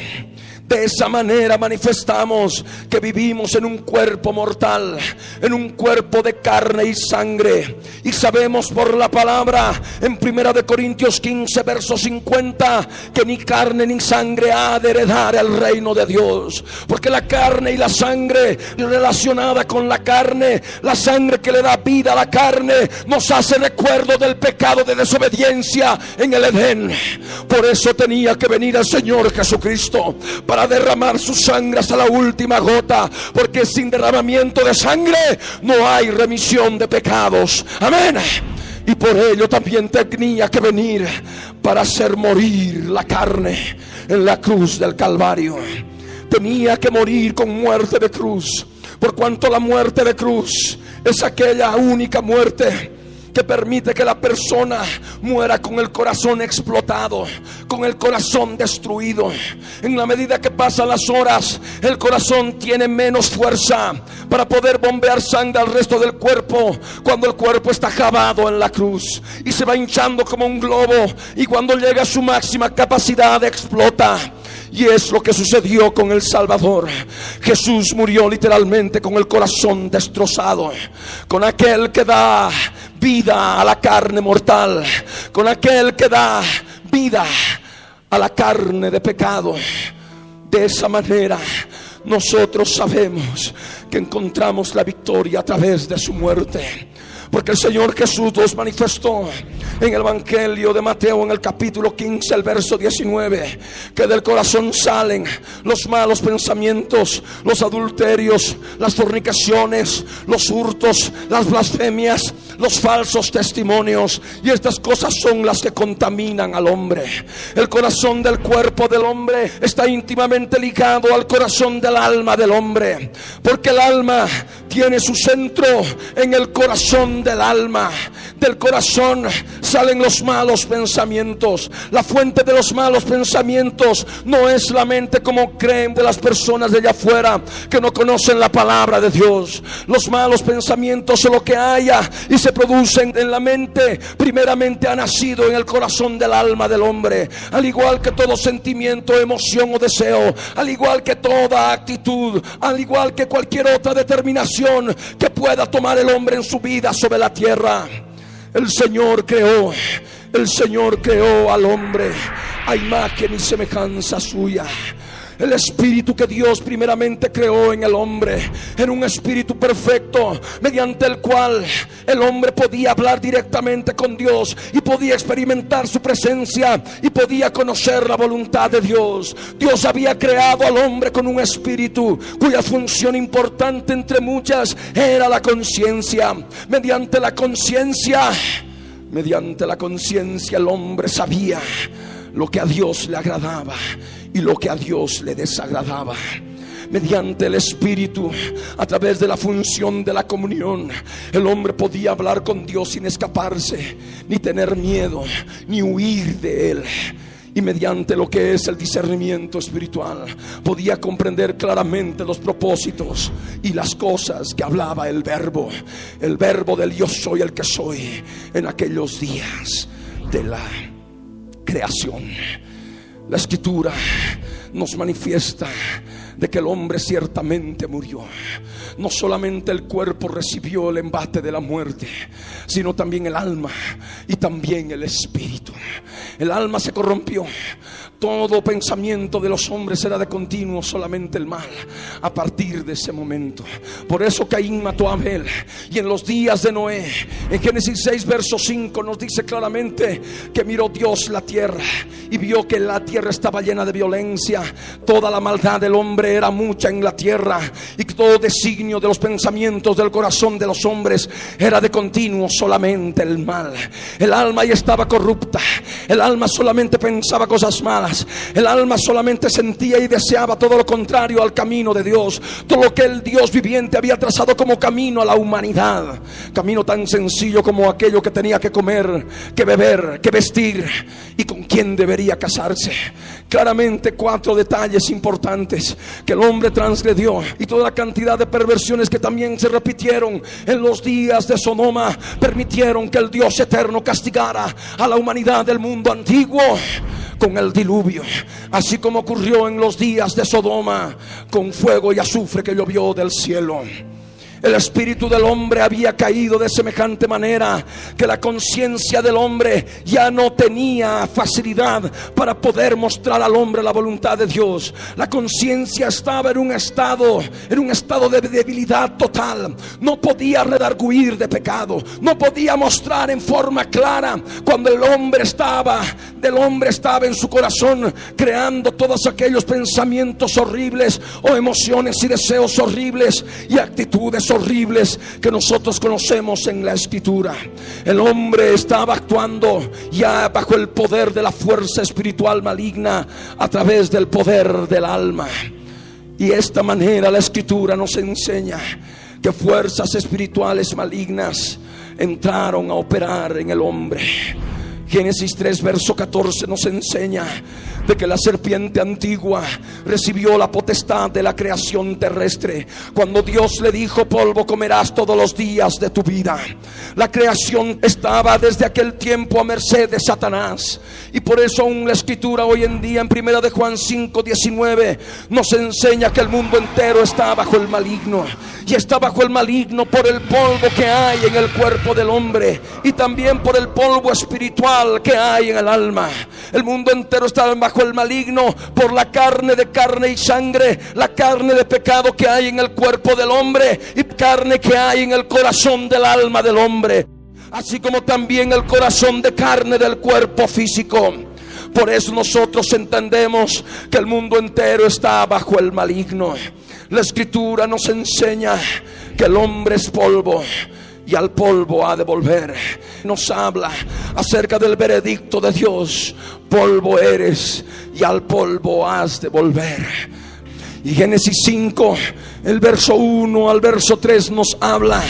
De 0.67 0.85
esa 0.85 1.09
manera 1.09 1.57
manifestamos 1.57 2.63
que 2.89 2.99
vivimos 3.01 3.53
en 3.55 3.65
un 3.65 3.79
cuerpo 3.79 4.31
mortal, 4.31 4.97
en 5.41 5.53
un 5.53 5.69
cuerpo 5.71 6.21
de 6.21 6.35
carne 6.35 6.85
y 6.85 6.95
sangre. 6.95 7.79
Y 8.03 8.13
sabemos 8.13 8.69
por 8.69 8.95
la 8.95 9.11
palabra 9.11 9.73
en 10.01 10.17
Primera 10.17 10.53
de 10.53 10.63
Corintios 10.63 11.19
15, 11.19 11.63
verso 11.63 11.97
50, 11.97 12.87
que 13.13 13.25
ni 13.25 13.37
carne 13.37 13.85
ni 13.85 13.99
sangre 13.99 14.51
ha 14.53 14.79
de 14.79 14.91
heredar 14.91 15.35
el 15.35 15.57
reino 15.57 15.93
de 15.93 16.05
Dios. 16.05 16.63
Porque 16.87 17.09
la 17.09 17.27
carne 17.27 17.73
y 17.73 17.77
la 17.77 17.89
sangre 17.89 18.57
relacionada 18.77 19.67
con 19.67 19.89
la 19.89 20.01
carne, 20.01 20.63
la 20.81 20.95
sangre 20.95 21.41
que 21.41 21.51
le 21.51 21.61
da 21.61 21.75
vida 21.75 22.13
a 22.13 22.15
la 22.15 22.29
carne, 22.29 22.89
nos 23.05 23.29
hace 23.31 23.57
recuerdo 23.57 24.17
del 24.17 24.37
pecado 24.37 24.83
de 24.83 24.95
desobediencia 24.95 25.99
en 26.17 26.33
el 26.33 26.45
Edén. 26.45 26.91
Por 27.49 27.65
eso 27.65 27.93
tenía 27.93 28.35
que 28.35 28.47
venir 28.47 28.77
el 28.77 28.85
Señor 28.85 29.31
Jesucristo 29.33 30.15
para 30.53 30.67
derramar 30.67 31.17
su 31.17 31.33
sangre 31.33 31.79
hasta 31.79 31.97
la 31.97 32.05
última 32.05 32.59
gota, 32.59 33.09
porque 33.33 33.65
sin 33.65 33.89
derramamiento 33.89 34.63
de 34.63 34.75
sangre 34.75 35.17
no 35.63 35.87
hay 35.87 36.11
remisión 36.11 36.77
de 36.77 36.87
pecados. 36.87 37.65
Amén. 37.79 38.17
Y 38.85 38.93
por 38.93 39.17
ello 39.17 39.49
también 39.49 39.89
tenía 39.89 40.51
que 40.51 40.59
venir 40.59 41.07
para 41.59 41.81
hacer 41.81 42.15
morir 42.15 42.85
la 42.87 43.03
carne 43.03 43.77
en 44.07 44.23
la 44.23 44.39
cruz 44.39 44.77
del 44.77 44.95
Calvario. 44.95 45.57
Tenía 46.29 46.79
que 46.79 46.91
morir 46.91 47.33
con 47.33 47.49
muerte 47.49 47.97
de 47.97 48.11
cruz, 48.11 48.63
por 48.99 49.15
cuanto 49.15 49.49
la 49.49 49.57
muerte 49.57 50.03
de 50.03 50.15
cruz 50.15 50.77
es 51.03 51.23
aquella 51.23 51.75
única 51.77 52.21
muerte 52.21 52.91
que 53.33 53.43
permite 53.43 53.93
que 53.93 54.05
la 54.05 54.19
persona 54.19 54.81
muera 55.21 55.59
con 55.61 55.79
el 55.79 55.91
corazón 55.91 56.41
explotado, 56.41 57.25
con 57.67 57.83
el 57.83 57.97
corazón 57.97 58.55
destruido. 58.55 59.31
En 59.81 59.97
la 59.97 60.05
medida 60.05 60.39
que 60.39 60.51
pasan 60.51 60.89
las 60.89 61.09
horas, 61.09 61.59
el 61.81 61.97
corazón 61.97 62.59
tiene 62.59 62.87
menos 62.87 63.29
fuerza 63.29 63.93
para 64.29 64.47
poder 64.47 64.77
bombear 64.77 65.21
sangre 65.21 65.61
al 65.61 65.73
resto 65.73 65.99
del 65.99 66.13
cuerpo 66.13 66.77
cuando 67.03 67.27
el 67.27 67.35
cuerpo 67.35 67.71
está 67.71 67.89
jabado 67.89 68.47
en 68.47 68.59
la 68.59 68.69
cruz 68.69 69.21
y 69.43 69.51
se 69.51 69.65
va 69.65 69.75
hinchando 69.75 70.23
como 70.23 70.45
un 70.45 70.59
globo 70.59 71.05
y 71.35 71.45
cuando 71.45 71.75
llega 71.75 72.03
a 72.03 72.05
su 72.05 72.21
máxima 72.21 72.73
capacidad 72.73 73.43
explota. 73.43 74.17
Y 74.71 74.85
es 74.85 75.11
lo 75.11 75.21
que 75.21 75.33
sucedió 75.33 75.93
con 75.93 76.11
el 76.11 76.23
Salvador. 76.23 76.87
Jesús 77.41 77.93
murió 77.95 78.27
literalmente 78.27 79.01
con 79.01 79.13
el 79.13 79.27
corazón 79.27 79.89
destrozado, 79.91 80.71
con 81.27 81.43
aquel 81.43 81.91
que 81.91 82.03
da 82.03 82.49
vida 83.03 83.59
a 83.59 83.65
la 83.65 83.81
carne 83.81 84.21
mortal, 84.21 84.81
con 85.33 85.45
aquel 85.45 85.93
que 85.93 86.07
da 86.07 86.41
vida 86.89 87.25
a 88.09 88.17
la 88.17 88.29
carne 88.29 88.89
de 88.89 89.01
pecado. 89.01 89.55
De 90.49 90.65
esa 90.65 90.87
manera 90.87 91.37
nosotros 92.05 92.73
sabemos 92.73 93.53
que 93.89 93.97
encontramos 93.97 94.73
la 94.73 94.85
victoria 94.85 95.41
a 95.41 95.43
través 95.43 95.89
de 95.89 95.97
su 95.97 96.13
muerte. 96.13 96.87
Porque 97.29 97.51
el 97.51 97.57
Señor 97.57 97.93
Jesús 97.93 98.33
nos 98.35 98.55
manifestó 98.55 99.27
en 99.79 99.93
el 99.93 100.01
Evangelio 100.01 100.73
de 100.73 100.81
Mateo 100.81 101.23
en 101.23 101.31
el 101.31 101.41
capítulo 101.41 101.95
15, 101.95 102.33
el 102.35 102.43
verso 102.43 102.77
19, 102.77 103.59
que 103.95 104.07
del 104.07 104.23
corazón 104.23 104.73
salen 104.73 105.25
los 105.63 105.87
malos 105.87 106.21
pensamientos, 106.21 107.23
los 107.43 107.61
adulterios, 107.61 108.55
las 108.79 108.95
fornicaciones, 108.95 110.05
los 110.27 110.49
hurtos, 110.49 111.11
las 111.29 111.49
blasfemias, 111.49 112.33
los 112.57 112.79
falsos 112.79 113.31
testimonios. 113.31 114.21
Y 114.43 114.49
estas 114.49 114.79
cosas 114.79 115.15
son 115.19 115.45
las 115.45 115.61
que 115.61 115.71
contaminan 115.71 116.55
al 116.55 116.67
hombre. 116.67 117.25
El 117.55 117.69
corazón 117.69 118.23
del 118.23 118.39
cuerpo 118.39 118.87
del 118.87 119.03
hombre 119.03 119.51
está 119.61 119.87
íntimamente 119.87 120.59
ligado 120.59 121.13
al 121.13 121.27
corazón 121.27 121.81
del 121.81 121.97
alma 121.97 122.37
del 122.37 122.51
hombre. 122.51 123.11
Porque 123.41 123.69
el 123.69 123.79
alma 123.79 124.27
tiene 124.67 124.99
su 124.99 125.15
centro 125.15 125.67
en 126.15 126.33
el 126.33 126.51
corazón 126.51 127.23
del 127.23 127.41
alma, 127.41 127.91
del 128.39 128.57
corazón 128.57 129.27
salen 129.73 129.97
los 129.97 130.21
malos 130.21 130.67
pensamientos. 130.67 131.71
La 131.89 132.03
fuente 132.03 132.43
de 132.43 132.53
los 132.53 132.71
malos 132.75 133.03
pensamientos 133.05 134.05
no 134.23 134.47
es 134.47 134.69
la 134.69 134.85
mente 134.85 135.19
como 135.19 135.57
creen 135.57 135.95
de 135.95 136.03
las 136.03 136.19
personas 136.19 136.71
de 136.71 136.77
allá 136.77 136.91
afuera 136.91 137.41
que 137.71 137.81
no 137.81 137.91
conocen 137.91 138.39
la 138.39 138.51
palabra 138.51 139.01
de 139.01 139.09
Dios. 139.09 139.63
Los 139.87 140.07
malos 140.09 140.43
pensamientos 140.43 141.21
son 141.21 141.31
lo 141.31 141.43
que 141.43 141.55
haya 141.55 142.07
y 142.29 142.37
se 142.37 142.53
producen 142.53 143.13
en 143.17 143.31
la 143.31 143.39
mente. 143.39 143.99
Primeramente 144.15 144.87
ha 144.87 144.95
nacido 144.95 145.47
en 145.49 145.55
el 145.55 145.65
corazón 145.65 146.19
del 146.19 146.33
alma 146.33 146.67
del 146.67 146.83
hombre. 146.83 147.27
Al 147.51 147.65
igual 147.65 147.99
que 147.99 148.11
todo 148.11 148.37
sentimiento, 148.37 149.19
emoción 149.19 149.73
o 149.73 149.79
deseo. 149.79 150.35
Al 150.55 150.69
igual 150.69 151.01
que 151.01 151.15
toda 151.15 151.71
actitud. 151.71 152.43
Al 152.59 152.79
igual 152.79 153.15
que 153.15 153.25
cualquier 153.25 153.65
otra 153.69 153.95
determinación 153.95 154.95
que 155.17 155.31
pueda 155.31 155.65
tomar 155.65 155.97
el 155.97 156.11
hombre 156.11 156.35
en 156.35 156.43
su 156.43 156.59
vida 156.59 156.93
sobre 156.93 157.17
la 157.17 157.33
tierra. 157.33 157.87
El 158.53 158.69
Señor 158.69 159.25
creó, 159.25 159.73
el 160.31 160.47
Señor 160.47 161.01
creó 161.01 161.51
al 161.51 161.65
hombre 161.65 162.11
a 162.67 162.75
imagen 162.75 163.33
y 163.33 163.39
semejanza 163.39 164.19
suya. 164.19 164.65
El 165.39 165.53
espíritu 165.53 166.15
que 166.15 166.27
Dios 166.27 166.61
primeramente 166.61 167.31
creó 167.31 167.73
en 167.73 167.83
el 167.83 167.95
hombre 167.95 168.51
era 168.77 168.91
un 168.91 169.03
espíritu 169.03 169.57
perfecto 169.57 170.39
mediante 170.61 171.05
el 171.05 171.17
cual 171.17 171.65
el 172.05 172.21
hombre 172.21 172.51
podía 172.51 172.91
hablar 172.91 173.19
directamente 173.19 173.93
con 173.93 174.15
Dios 174.15 174.55
y 174.71 174.81
podía 174.81 175.13
experimentar 175.13 175.87
su 175.87 176.01
presencia 176.01 176.81
y 177.01 177.09
podía 177.09 177.51
conocer 177.51 178.07
la 178.07 178.15
voluntad 178.15 178.69
de 178.69 178.81
Dios. 178.81 179.35
Dios 179.57 179.85
había 179.85 180.17
creado 180.17 180.65
al 180.65 180.77
hombre 180.77 181.11
con 181.11 181.27
un 181.27 181.39
espíritu 181.39 182.19
cuya 182.39 182.61
función 182.61 183.15
importante 183.15 183.93
entre 183.93 184.19
muchas 184.19 184.75
era 184.93 185.27
la 185.27 185.41
conciencia. 185.41 186.33
Mediante 186.69 187.19
la 187.19 187.33
conciencia, 187.33 188.31
mediante 189.11 189.65
la 189.65 189.77
conciencia 189.77 190.57
el 190.57 190.67
hombre 190.67 191.07
sabía 191.07 191.59
lo 192.33 192.47
que 192.47 192.59
a 192.59 192.65
Dios 192.65 193.07
le 193.07 193.17
agradaba 193.17 193.75
y 194.33 194.39
lo 194.39 194.55
que 194.55 194.69
a 194.69 194.75
Dios 194.75 195.21
le 195.21 195.35
desagradaba 195.35 196.15
mediante 196.93 197.47
el 197.47 197.55
Espíritu, 197.55 198.29
a 198.77 198.85
través 198.85 199.19
de 199.19 199.27
la 199.27 199.35
función 199.35 200.03
de 200.03 200.13
la 200.13 200.27
comunión, 200.27 200.89
el 201.31 201.47
hombre 201.47 201.73
podía 201.73 202.11
hablar 202.11 202.43
con 202.43 202.67
Dios 202.67 202.89
sin 202.89 203.07
escaparse, 203.07 203.97
ni 204.29 204.37
tener 204.37 204.75
miedo, 204.75 205.23
ni 205.67 205.81
huir 205.81 206.39
de 206.39 206.71
Él. 206.71 206.83
Y 207.55 207.61
mediante 207.61 208.15
lo 208.15 208.29
que 208.29 208.53
es 208.53 208.67
el 208.67 208.77
discernimiento 208.77 209.57
espiritual, 209.57 210.25
podía 210.63 211.01
comprender 211.01 211.57
claramente 211.57 212.23
los 212.23 212.37
propósitos 212.37 213.31
y 213.63 213.73
las 213.73 213.95
cosas 213.95 214.53
que 214.55 214.63
hablaba 214.63 215.09
el 215.09 215.23
verbo, 215.23 215.69
el 216.21 216.37
verbo 216.37 216.75
del 216.75 216.95
yo 216.95 217.07
soy 217.07 217.41
el 217.41 217.53
que 217.53 217.63
soy 217.63 218.23
en 218.53 218.67
aquellos 218.67 219.19
días 219.19 219.87
de 220.31 220.43
la 220.43 220.92
creación. 221.63 222.23
La 223.29 223.37
escritura 223.37 223.93
nos 224.73 224.97
manifiesta 224.97 225.67
de 226.37 226.49
que 226.49 226.59
el 226.59 226.67
hombre 226.67 226.99
ciertamente 226.99 227.87
murió. 227.87 228.23
No 228.97 229.09
solamente 229.09 229.71
el 229.71 229.83
cuerpo 229.83 230.27
recibió 230.27 230.89
el 230.89 230.97
embate 230.97 231.41
de 231.41 231.51
la 231.51 231.59
muerte, 231.59 232.07
sino 232.65 232.93
también 232.93 233.25
el 233.27 233.35
alma 233.35 233.71
y 234.27 234.35
también 234.35 234.91
el 234.91 235.03
espíritu. 235.03 235.73
El 236.37 236.51
alma 236.51 236.79
se 236.79 236.91
corrompió. 236.91 237.45
Todo 238.23 238.63
pensamiento 238.63 239.37
de 239.41 239.49
los 239.49 239.69
hombres 239.69 240.05
era 240.05 240.17
de 240.17 240.27
continuo 240.27 240.81
solamente 240.81 241.37
el 241.37 241.45
mal 241.45 241.67
a 242.21 242.33
partir 242.33 242.85
de 242.85 242.93
ese 242.93 243.11
momento. 243.11 243.65
Por 244.07 244.23
eso 244.23 244.47
Caín 244.47 244.81
mató 244.81 245.09
a 245.09 245.13
Abel. 245.15 245.43
Y 245.91 245.99
en 245.99 246.07
los 246.07 246.25
días 246.25 246.63
de 246.63 246.71
Noé, 246.71 247.05
en 247.51 247.61
Génesis 247.61 248.01
6, 248.01 248.25
verso 248.25 248.57
5, 248.57 249.03
nos 249.03 249.19
dice 249.19 249.43
claramente 249.43 250.21
que 250.53 250.63
miró 250.63 250.87
Dios 250.87 251.27
la 251.27 251.41
tierra 251.41 251.83
y 252.31 252.37
vio 252.37 252.65
que 252.65 252.79
la 252.79 253.03
tierra 253.03 253.29
estaba 253.29 253.61
llena 253.61 253.83
de 253.83 253.91
violencia. 253.91 254.63
Toda 255.05 255.29
la 255.29 255.41
maldad 255.41 255.81
del 255.81 255.93
hombre 255.93 256.33
era 256.33 256.49
mucha 256.49 256.87
en 256.87 257.03
la 257.03 257.13
tierra 257.13 257.59
y 257.97 258.05
todo 258.05 258.37
designio 258.37 259.01
de 259.01 259.09
los 259.09 259.19
pensamientos 259.19 259.97
del 259.97 260.11
corazón 260.11 260.57
de 260.57 260.67
los 260.67 260.85
hombres 260.85 261.29
era 261.59 261.81
de 261.81 261.91
continuo 261.91 262.47
solamente 262.49 263.21
el 263.21 263.39
mal. 263.39 263.73
El 264.17 264.31
alma 264.31 264.63
ya 264.63 264.75
estaba 264.75 265.09
corrupta. 265.09 265.59
El 266.07 266.21
alma 266.21 266.47
solamente 266.47 266.97
pensaba 266.97 267.47
cosas 267.47 267.81
malas. 267.81 268.12
El 268.53 268.67
alma 268.67 268.97
solamente 268.97 269.49
sentía 269.49 269.97
y 269.99 270.07
deseaba 270.07 270.57
todo 270.57 270.77
lo 270.77 270.85
contrario 270.85 271.41
al 271.41 271.53
camino 271.53 271.93
de 271.93 272.03
Dios. 272.03 272.41
Todo 272.67 272.83
lo 272.83 272.93
que 272.93 273.03
el 273.03 273.23
Dios 273.23 273.51
viviente 273.51 273.97
había 273.97 274.17
trazado 274.17 274.55
como 274.55 274.79
camino 274.79 275.21
a 275.21 275.25
la 275.25 275.35
humanidad. 275.35 276.19
Camino 276.53 276.83
tan 276.83 277.07
sencillo 277.07 277.63
como 277.63 277.89
aquello 277.89 278.21
que 278.21 278.31
tenía 278.31 278.59
que 278.59 278.71
comer, 278.71 279.25
que 279.55 279.65
beber, 279.65 280.19
que 280.21 280.31
vestir 280.31 280.85
y 281.37 281.43
con 281.43 281.63
quién 281.63 281.95
debería 281.95 282.37
casarse. 282.37 282.91
Claramente 283.53 284.13
cuatro 284.13 284.55
detalles 284.55 285.11
importantes 285.11 285.95
que 286.25 286.33
el 286.33 286.39
hombre 286.39 286.71
transgredió 286.71 287.39
y 287.59 287.67
toda 287.67 287.83
la 287.83 287.91
cantidad 287.91 288.35
de 288.35 288.47
perversiones 288.47 289.11
que 289.11 289.19
también 289.19 289.59
se 289.59 289.69
repitieron 289.69 290.41
en 290.65 290.81
los 290.81 291.03
días 291.03 291.47
de 291.47 291.55
Sodoma 291.55 292.17
permitieron 292.39 293.07
que 293.09 293.19
el 293.19 293.29
Dios 293.29 293.59
eterno 293.59 294.03
castigara 294.03 294.75
a 294.97 295.07
la 295.07 295.17
humanidad 295.17 295.63
del 295.63 295.77
mundo 295.77 296.11
antiguo 296.11 296.63
con 297.37 297.55
el 297.55 297.71
diluvio, 297.71 298.23
así 298.71 298.97
como 298.97 299.19
ocurrió 299.19 299.67
en 299.67 299.77
los 299.77 299.99
días 299.99 300.33
de 300.33 300.45
Sodoma 300.45 301.15
con 301.51 301.71
fuego 301.71 302.11
y 302.11 302.17
azufre 302.17 302.63
que 302.63 302.73
llovió 302.73 303.13
del 303.13 303.29
cielo. 303.29 303.83
El 304.63 304.75
espíritu 304.75 305.27
del 305.27 305.43
hombre 305.43 305.81
había 305.81 306.15
caído 306.15 306.57
de 306.57 306.69
semejante 306.69 307.27
manera 307.27 307.85
que 308.15 308.25
la 308.25 308.39
conciencia 308.39 309.21
del 309.21 309.35
hombre 309.35 309.85
ya 310.05 310.31
no 310.31 310.53
tenía 310.53 311.27
facilidad 311.27 312.09
para 312.33 312.55
poder 312.55 312.95
mostrar 312.95 313.41
al 313.41 313.57
hombre 313.57 313.83
la 313.83 313.91
voluntad 313.91 314.37
de 314.37 314.47
Dios. 314.47 314.93
La 315.17 315.29
conciencia 315.29 316.07
estaba 316.07 316.51
en 316.51 316.59
un 316.59 316.71
estado, 316.71 317.43
en 317.69 317.77
un 317.77 317.91
estado 317.91 318.29
de 318.29 318.39
debilidad 318.39 319.17
total. 319.17 319.75
No 319.99 320.21
podía 320.21 320.63
redarguir 320.63 321.37
de 321.37 321.49
pecado, 321.49 322.01
no 322.21 322.37
podía 322.37 322.77
mostrar 322.77 323.31
en 323.31 323.41
forma 323.41 323.83
clara 323.89 324.41
cuando 324.63 324.89
el 324.89 325.03
hombre 325.03 325.43
estaba, 325.43 326.03
del 326.37 326.57
hombre 326.57 326.91
estaba 326.91 327.25
en 327.25 327.35
su 327.35 327.49
corazón 327.49 328.13
creando 328.37 328.93
todos 328.93 329.27
aquellos 329.27 329.65
pensamientos 329.65 330.55
horribles 330.55 331.19
o 331.41 331.53
emociones 331.53 332.15
y 332.23 332.29
deseos 332.29 332.79
horribles 332.79 333.43
y 333.67 333.77
actitudes 333.77 334.49
horribles 334.49 334.52
que 335.41 335.51
nosotros 335.51 335.99
conocemos 335.99 336.67
en 336.67 336.85
la 336.85 336.93
escritura. 336.93 337.55
El 338.05 338.19
hombre 338.19 338.73
estaba 338.73 339.15
actuando 339.15 339.91
ya 340.11 340.49
bajo 340.49 340.75
el 340.75 340.89
poder 340.89 341.33
de 341.33 341.41
la 341.41 341.51
fuerza 341.51 342.01
espiritual 342.01 342.61
maligna 342.61 343.27
a 343.57 343.67
través 343.67 344.09
del 344.11 344.27
poder 344.27 344.87
del 344.87 345.05
alma. 345.05 345.47
Y 346.37 346.51
esta 346.51 346.83
manera 346.83 347.31
la 347.31 347.39
escritura 347.39 347.95
nos 347.95 348.15
enseña 348.17 348.79
que 349.41 349.51
fuerzas 349.51 350.15
espirituales 350.15 350.95
malignas 350.95 351.79
entraron 352.17 352.89
a 352.91 352.95
operar 352.95 353.57
en 353.57 353.69
el 353.69 353.81
hombre. 353.81 354.21
Génesis 355.07 355.55
3, 355.55 355.81
verso 355.81 356.15
14 356.15 356.65
nos 356.67 356.85
enseña 356.85 357.45
de 358.07 358.17
que 358.17 358.27
la 358.27 358.37
serpiente 358.37 358.99
antigua 358.99 359.63
recibió 360.05 360.57
la 360.57 360.71
potestad 360.71 361.29
de 361.31 361.43
la 361.43 361.55
creación 361.55 362.17
terrestre. 362.17 362.87
Cuando 363.13 363.41
Dios 363.41 363.79
le 363.81 363.91
dijo, 363.91 364.25
polvo 364.25 364.65
comerás 364.65 365.13
todos 365.13 365.37
los 365.37 365.55
días 365.55 365.95
de 365.99 366.09
tu 366.09 366.23
vida. 366.23 366.59
La 367.15 367.31
creación 367.31 367.99
estaba 368.01 368.57
desde 368.57 368.85
aquel 368.85 369.13
tiempo 369.13 369.59
a 369.59 369.63
merced 369.63 370.09
de 370.09 370.19
Satanás. 370.19 370.99
Y 371.31 371.39
por 371.39 371.59
eso 371.59 371.83
aún 371.83 372.05
la 372.05 372.13
escritura 372.13 372.65
hoy 372.65 372.83
en 372.83 373.01
día 373.01 373.21
en 373.21 373.29
primera 373.29 373.61
de 373.61 373.69
Juan 373.69 373.97
5, 373.97 374.43
19 374.43 375.19
nos 375.49 375.71
enseña 375.73 376.31
que 376.33 376.41
el 376.41 376.49
mundo 376.49 376.77
entero 376.77 377.21
está 377.21 377.55
bajo 377.55 377.77
el 377.77 377.87
maligno. 377.87 378.45
Y 378.85 378.95
está 378.95 379.17
bajo 379.17 379.41
el 379.43 379.49
maligno 379.49 380.05
por 380.05 380.27
el 380.27 380.41
polvo 380.41 380.87
que 380.95 381.05
hay 381.05 381.45
en 381.45 381.55
el 381.55 381.71
cuerpo 381.71 382.13
del 382.13 382.29
hombre. 382.29 382.81
Y 383.03 383.13
también 383.13 383.59
por 383.59 383.77
el 383.77 383.87
polvo 383.89 384.31
espiritual 384.31 384.92
que 385.23 385.35
hay 385.35 385.69
en 385.69 385.77
el 385.77 385.87
alma. 385.87 386.29
El 386.71 386.83
mundo 386.83 387.11
entero 387.11 387.45
está 387.45 387.73
bajo 387.73 388.01
el 388.01 388.13
maligno 388.13 388.75
por 388.93 389.11
la 389.11 389.31
carne 389.31 389.75
de 389.75 389.89
carne 389.89 390.29
y 390.29 390.37
sangre, 390.37 390.99
la 391.15 391.29
carne 391.29 391.73
de 391.73 391.85
pecado 391.85 392.35
que 392.35 392.47
hay 392.47 392.67
en 392.67 392.79
el 392.79 392.91
cuerpo 392.91 393.35
del 393.35 393.51
hombre 393.51 393.99
y 394.15 394.23
carne 394.23 394.79
que 394.79 394.95
hay 394.97 395.23
en 395.23 395.33
el 395.33 395.47
corazón 395.47 396.07
del 396.09 396.25
alma 396.25 396.61
del 396.61 396.77
hombre, 396.77 397.27
así 397.71 397.99
como 397.99 398.23
también 398.23 398.71
el 398.71 398.85
corazón 398.85 399.41
de 399.41 399.53
carne 399.53 399.97
del 399.97 400.17
cuerpo 400.17 400.67
físico. 400.67 401.33
Por 401.93 402.09
eso 402.09 402.33
nosotros 402.33 402.91
entendemos 402.93 403.83
que 404.09 404.17
el 404.17 404.25
mundo 404.25 404.57
entero 404.57 405.05
está 405.05 405.45
bajo 405.45 405.77
el 405.79 405.91
maligno. 405.91 406.55
La 407.09 407.21
escritura 407.21 407.85
nos 407.85 408.09
enseña 408.09 408.79
que 409.37 409.45
el 409.45 409.55
hombre 409.55 409.95
es 409.95 410.09
polvo 410.09 410.63
y 411.25 411.35
al 411.35 411.51
polvo 411.51 412.07
ha 412.07 412.15
de 412.15 412.23
volver. 412.23 412.73
Nos 413.23 413.49
habla 413.49 413.91
acerca 414.35 414.77
del 414.77 414.95
veredicto 414.95 415.59
de 415.61 415.71
Dios. 415.71 416.35
Polvo 416.69 417.19
eres 417.19 417.83
y 418.15 418.23
al 418.23 418.43
polvo 418.43 419.07
has 419.07 419.39
de 419.41 419.49
volver. 419.49 420.05
Y 421.03 421.13
Génesis 421.13 421.57
5, 421.65 422.15
el 422.63 422.79
verso 422.79 423.15
1 423.15 423.69
al 423.69 423.81
verso 423.81 424.17
3 424.17 424.51
nos 424.51 424.77
habla 424.79 425.21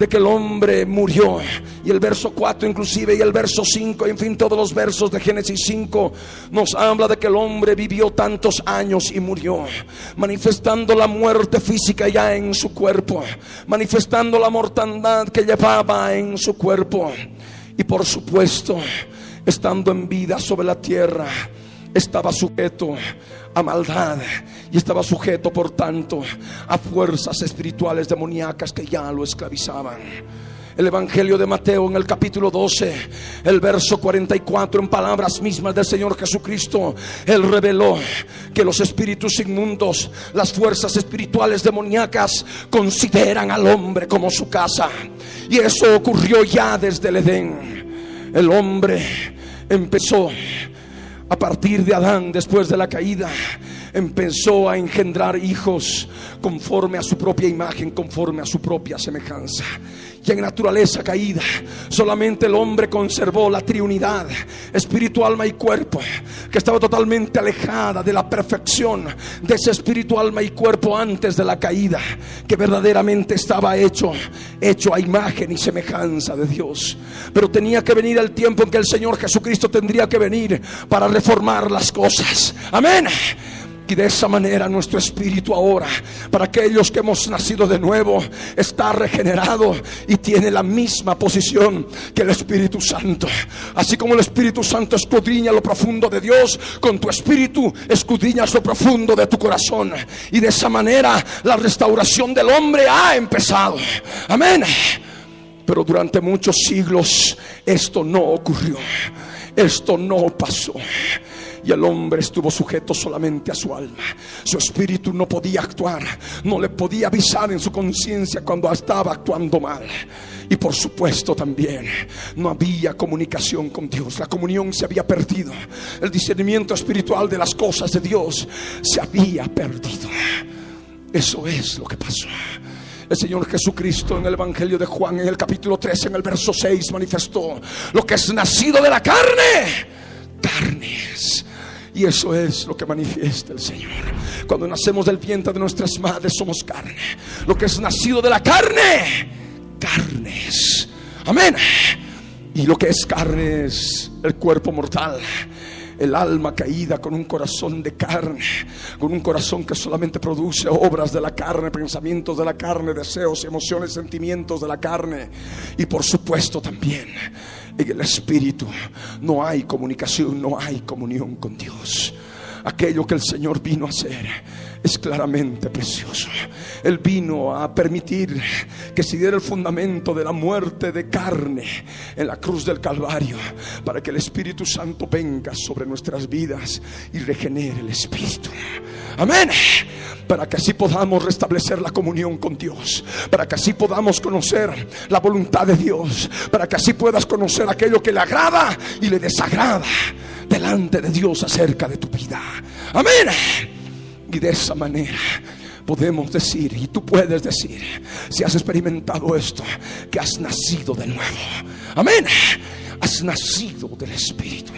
de 0.00 0.08
que 0.08 0.16
el 0.16 0.26
hombre 0.26 0.86
murió. 0.86 1.40
Y 1.84 1.90
el 1.90 2.00
verso 2.00 2.30
4 2.30 2.66
inclusive 2.66 3.14
y 3.14 3.20
el 3.20 3.32
verso 3.32 3.62
5, 3.66 4.06
en 4.06 4.16
fin, 4.16 4.34
todos 4.34 4.56
los 4.56 4.72
versos 4.72 5.10
de 5.10 5.20
Génesis 5.20 5.60
5 5.66 6.12
nos 6.50 6.74
habla 6.74 7.06
de 7.06 7.18
que 7.18 7.26
el 7.26 7.36
hombre 7.36 7.74
vivió 7.74 8.10
tantos 8.10 8.62
años 8.64 9.12
y 9.12 9.20
murió, 9.20 9.66
manifestando 10.16 10.94
la 10.94 11.06
muerte 11.06 11.60
física 11.60 12.08
ya 12.08 12.34
en 12.34 12.54
su 12.54 12.72
cuerpo, 12.72 13.22
manifestando 13.66 14.38
la 14.38 14.48
mortandad 14.48 15.28
que 15.28 15.42
llevaba 15.44 16.14
en 16.14 16.38
su 16.38 16.56
cuerpo. 16.56 17.12
Y 17.76 17.84
por 17.84 18.06
supuesto, 18.06 18.78
estando 19.44 19.90
en 19.90 20.08
vida 20.08 20.38
sobre 20.38 20.66
la 20.66 20.80
tierra, 20.80 21.26
estaba 21.92 22.32
sujeto 22.32 22.96
a 23.54 23.62
maldad 23.62 24.18
y 24.70 24.76
estaba 24.76 25.02
sujeto, 25.02 25.52
por 25.52 25.70
tanto, 25.70 26.22
a 26.68 26.78
fuerzas 26.78 27.42
espirituales 27.42 28.08
demoníacas 28.08 28.72
que 28.72 28.86
ya 28.86 29.10
lo 29.12 29.24
esclavizaban. 29.24 29.98
El 30.76 30.86
Evangelio 30.86 31.36
de 31.36 31.46
Mateo 31.46 31.90
en 31.90 31.96
el 31.96 32.06
capítulo 32.06 32.50
12, 32.50 32.94
el 33.44 33.60
verso 33.60 33.98
44, 33.98 34.80
en 34.80 34.88
palabras 34.88 35.42
mismas 35.42 35.74
del 35.74 35.84
Señor 35.84 36.16
Jesucristo, 36.16 36.94
Él 37.26 37.42
reveló 37.42 37.98
que 38.54 38.64
los 38.64 38.80
espíritus 38.80 39.40
inmundos, 39.40 40.10
las 40.32 40.52
fuerzas 40.52 40.96
espirituales 40.96 41.62
demoníacas, 41.62 42.46
consideran 42.70 43.50
al 43.50 43.66
hombre 43.66 44.06
como 44.08 44.30
su 44.30 44.48
casa. 44.48 44.88
Y 45.50 45.58
eso 45.58 45.96
ocurrió 45.96 46.44
ya 46.44 46.78
desde 46.78 47.08
el 47.08 47.16
Edén. 47.16 48.30
El 48.32 48.50
hombre 48.50 49.04
empezó 49.68 50.30
a 51.30 51.36
partir 51.36 51.84
de 51.84 51.94
Adán, 51.94 52.32
después 52.32 52.68
de 52.68 52.76
la 52.76 52.88
caída, 52.88 53.30
empezó 53.92 54.68
a 54.68 54.76
engendrar 54.76 55.36
hijos 55.36 56.08
conforme 56.40 56.98
a 56.98 57.02
su 57.04 57.16
propia 57.16 57.48
imagen, 57.48 57.92
conforme 57.92 58.42
a 58.42 58.46
su 58.46 58.60
propia 58.60 58.98
semejanza. 58.98 59.64
Y 60.22 60.32
en 60.32 60.40
naturaleza 60.40 61.02
caída, 61.02 61.42
solamente 61.88 62.46
el 62.46 62.54
hombre 62.54 62.90
conservó 62.90 63.48
la 63.48 63.62
triunidad, 63.62 64.26
espíritu, 64.72 65.24
alma 65.24 65.46
y 65.46 65.52
cuerpo, 65.52 66.00
que 66.50 66.58
estaba 66.58 66.78
totalmente 66.78 67.38
alejada 67.38 68.02
de 68.02 68.12
la 68.12 68.28
perfección 68.28 69.06
de 69.40 69.54
ese 69.54 69.70
espíritu, 69.70 70.18
alma 70.18 70.42
y 70.42 70.50
cuerpo 70.50 70.96
antes 70.96 71.36
de 71.36 71.44
la 71.44 71.58
caída, 71.58 72.00
que 72.46 72.56
verdaderamente 72.56 73.34
estaba 73.34 73.76
hecho, 73.76 74.12
hecho 74.60 74.94
a 74.94 75.00
imagen 75.00 75.52
y 75.52 75.56
semejanza 75.56 76.36
de 76.36 76.46
Dios. 76.46 76.98
Pero 77.32 77.50
tenía 77.50 77.82
que 77.82 77.94
venir 77.94 78.18
el 78.18 78.32
tiempo 78.32 78.62
en 78.62 78.70
que 78.70 78.78
el 78.78 78.86
Señor 78.86 79.16
Jesucristo 79.16 79.70
tendría 79.70 80.08
que 80.08 80.18
venir 80.18 80.60
para 80.88 81.08
reformar 81.08 81.70
las 81.70 81.90
cosas. 81.90 82.54
Amén. 82.72 83.06
Y 83.90 83.96
de 83.96 84.06
esa 84.06 84.28
manera 84.28 84.68
nuestro 84.68 85.00
espíritu 85.00 85.52
ahora, 85.52 85.88
para 86.30 86.44
aquellos 86.44 86.92
que 86.92 87.00
hemos 87.00 87.26
nacido 87.26 87.66
de 87.66 87.76
nuevo, 87.76 88.22
está 88.56 88.92
regenerado 88.92 89.74
y 90.06 90.16
tiene 90.18 90.48
la 90.48 90.62
misma 90.62 91.18
posición 91.18 91.88
que 92.14 92.22
el 92.22 92.30
Espíritu 92.30 92.80
Santo. 92.80 93.26
Así 93.74 93.96
como 93.96 94.14
el 94.14 94.20
Espíritu 94.20 94.62
Santo 94.62 94.94
escudriña 94.94 95.50
lo 95.50 95.60
profundo 95.60 96.08
de 96.08 96.20
Dios, 96.20 96.60
con 96.78 97.00
tu 97.00 97.10
espíritu 97.10 97.74
escudriñas 97.88 98.54
lo 98.54 98.62
profundo 98.62 99.16
de 99.16 99.26
tu 99.26 99.36
corazón. 99.36 99.92
Y 100.30 100.38
de 100.38 100.46
esa 100.46 100.68
manera 100.68 101.24
la 101.42 101.56
restauración 101.56 102.32
del 102.32 102.48
hombre 102.48 102.88
ha 102.88 103.16
empezado. 103.16 103.76
Amén. 104.28 104.62
Pero 105.66 105.82
durante 105.82 106.20
muchos 106.20 106.54
siglos 106.64 107.36
esto 107.66 108.04
no 108.04 108.20
ocurrió. 108.20 108.76
Esto 109.56 109.98
no 109.98 110.28
pasó. 110.28 110.74
Y 111.64 111.72
el 111.72 111.84
hombre 111.84 112.20
estuvo 112.20 112.50
sujeto 112.50 112.94
solamente 112.94 113.52
a 113.52 113.54
su 113.54 113.74
alma. 113.74 114.02
Su 114.44 114.58
espíritu 114.58 115.12
no 115.12 115.28
podía 115.28 115.60
actuar, 115.60 116.02
no 116.44 116.60
le 116.60 116.68
podía 116.70 117.08
avisar 117.08 117.52
en 117.52 117.60
su 117.60 117.70
conciencia 117.70 118.42
cuando 118.42 118.70
estaba 118.72 119.12
actuando 119.12 119.60
mal. 119.60 119.84
Y 120.48 120.56
por 120.56 120.74
supuesto 120.74 121.34
también 121.34 121.86
no 122.36 122.48
había 122.48 122.94
comunicación 122.94 123.70
con 123.70 123.88
Dios. 123.88 124.18
La 124.18 124.26
comunión 124.26 124.72
se 124.72 124.84
había 124.84 125.06
perdido. 125.06 125.52
El 126.00 126.10
discernimiento 126.10 126.74
espiritual 126.74 127.28
de 127.28 127.38
las 127.38 127.54
cosas 127.54 127.92
de 127.92 128.00
Dios 128.00 128.48
se 128.82 129.00
había 129.00 129.44
perdido. 129.44 130.08
Eso 131.12 131.46
es 131.46 131.78
lo 131.78 131.84
que 131.86 131.96
pasó. 131.96 132.28
El 133.08 133.16
Señor 133.16 133.44
Jesucristo 133.48 134.18
en 134.18 134.26
el 134.26 134.34
Evangelio 134.34 134.78
de 134.78 134.86
Juan, 134.86 135.18
en 135.18 135.26
el 135.26 135.36
capítulo 135.36 135.78
3, 135.78 136.06
en 136.06 136.14
el 136.14 136.22
verso 136.22 136.52
6, 136.52 136.92
manifestó 136.92 137.60
lo 137.92 138.06
que 138.06 138.14
es 138.14 138.32
nacido 138.32 138.80
de 138.80 138.88
la 138.88 139.02
carne, 139.02 139.88
carnes. 140.40 141.44
Y 141.94 142.04
eso 142.04 142.34
es 142.34 142.66
lo 142.66 142.76
que 142.76 142.86
manifiesta 142.86 143.52
el 143.52 143.60
Señor. 143.60 143.90
Cuando 144.46 144.66
nacemos 144.66 145.06
del 145.06 145.16
vientre 145.16 145.52
de 145.52 145.58
nuestras 145.58 145.98
madres 145.98 146.34
somos 146.36 146.62
carne. 146.64 146.96
Lo 147.46 147.56
que 147.56 147.66
es 147.66 147.80
nacido 147.80 148.22
de 148.22 148.30
la 148.30 148.42
carne, 148.42 149.76
carnes. 149.78 150.88
Amén. 151.26 151.56
Y 152.54 152.66
lo 152.66 152.76
que 152.76 152.88
es 152.88 153.04
carne 153.06 153.64
es 153.66 154.10
el 154.22 154.36
cuerpo 154.36 154.72
mortal 154.72 155.20
el 156.00 156.14
alma 156.14 156.54
caída 156.54 156.98
con 156.98 157.12
un 157.12 157.24
corazón 157.24 157.82
de 157.82 157.92
carne, 157.92 158.40
con 158.98 159.12
un 159.12 159.20
corazón 159.20 159.64
que 159.64 159.74
solamente 159.74 160.18
produce 160.18 160.66
obras 160.66 161.12
de 161.12 161.20
la 161.20 161.34
carne, 161.34 161.70
pensamientos 161.70 162.38
de 162.38 162.44
la 162.46 162.54
carne, 162.56 162.94
deseos, 162.94 163.44
emociones, 163.44 163.92
sentimientos 163.92 164.62
de 164.62 164.68
la 164.68 164.80
carne. 164.80 165.28
Y 165.76 165.84
por 165.84 166.02
supuesto 166.02 166.62
también 166.62 167.08
en 167.82 167.90
el 167.92 168.00
espíritu 168.00 168.66
no 169.20 169.44
hay 169.44 169.62
comunicación, 169.64 170.40
no 170.40 170.58
hay 170.58 170.80
comunión 170.80 171.36
con 171.36 171.56
Dios. 171.56 172.14
Aquello 172.64 173.06
que 173.06 173.14
el 173.14 173.22
Señor 173.22 173.62
vino 173.62 173.86
a 173.86 173.90
hacer 173.90 174.26
es 174.82 174.98
claramente 174.98 175.68
precioso. 175.70 176.28
Él 176.82 176.98
vino 176.98 177.54
a 177.54 177.74
permitir 177.74 178.40
que 178.94 179.02
se 179.02 179.16
diera 179.16 179.36
el 179.36 179.42
fundamento 179.42 180.14
de 180.14 180.24
la 180.24 180.32
muerte 180.32 180.92
de 180.92 181.08
carne 181.08 181.64
en 182.16 182.26
la 182.26 182.36
cruz 182.36 182.64
del 182.64 182.80
Calvario 182.80 183.36
para 183.84 184.02
que 184.02 184.10
el 184.10 184.16
Espíritu 184.16 184.64
Santo 184.64 185.06
venga 185.06 185.52
sobre 185.54 185.86
nuestras 185.86 186.28
vidas 186.28 186.80
y 187.12 187.18
regenere 187.18 187.80
el 187.80 187.88
Espíritu. 187.88 188.50
Amén. 189.18 189.50
Para 190.26 190.48
que 190.48 190.56
así 190.56 190.72
podamos 190.74 191.24
restablecer 191.24 191.80
la 191.82 191.90
comunión 191.90 192.38
con 192.38 192.56
Dios. 192.56 193.04
Para 193.30 193.46
que 193.46 193.56
así 193.56 193.72
podamos 193.72 194.20
conocer 194.20 194.88
la 195.08 195.20
voluntad 195.20 195.66
de 195.66 195.76
Dios. 195.76 196.30
Para 196.50 196.68
que 196.68 196.76
así 196.76 196.92
puedas 196.92 197.26
conocer 197.26 197.68
aquello 197.68 198.02
que 198.02 198.12
le 198.12 198.20
agrada 198.20 198.76
y 199.00 199.08
le 199.08 199.18
desagrada 199.18 199.84
delante 200.50 201.00
de 201.00 201.08
Dios 201.10 201.42
acerca 201.44 201.88
de 201.88 201.96
tu 201.96 202.08
vida. 202.08 202.40
Amén. 202.92 203.28
Y 204.30 204.38
de 204.38 204.50
esa 204.50 204.74
manera 204.74 205.18
podemos 205.86 206.30
decir, 206.30 206.72
y 206.76 206.88
tú 206.88 207.04
puedes 207.04 207.42
decir, 207.42 207.80
si 208.28 208.44
has 208.44 208.54
experimentado 208.54 209.34
esto, 209.34 209.62
que 210.10 210.20
has 210.20 210.38
nacido 210.38 210.94
de 210.94 211.06
nuevo. 211.06 211.38
Amén. 211.94 212.26
Has 213.00 213.22
nacido 213.22 213.88
del 213.88 214.12
Espíritu. 214.12 214.70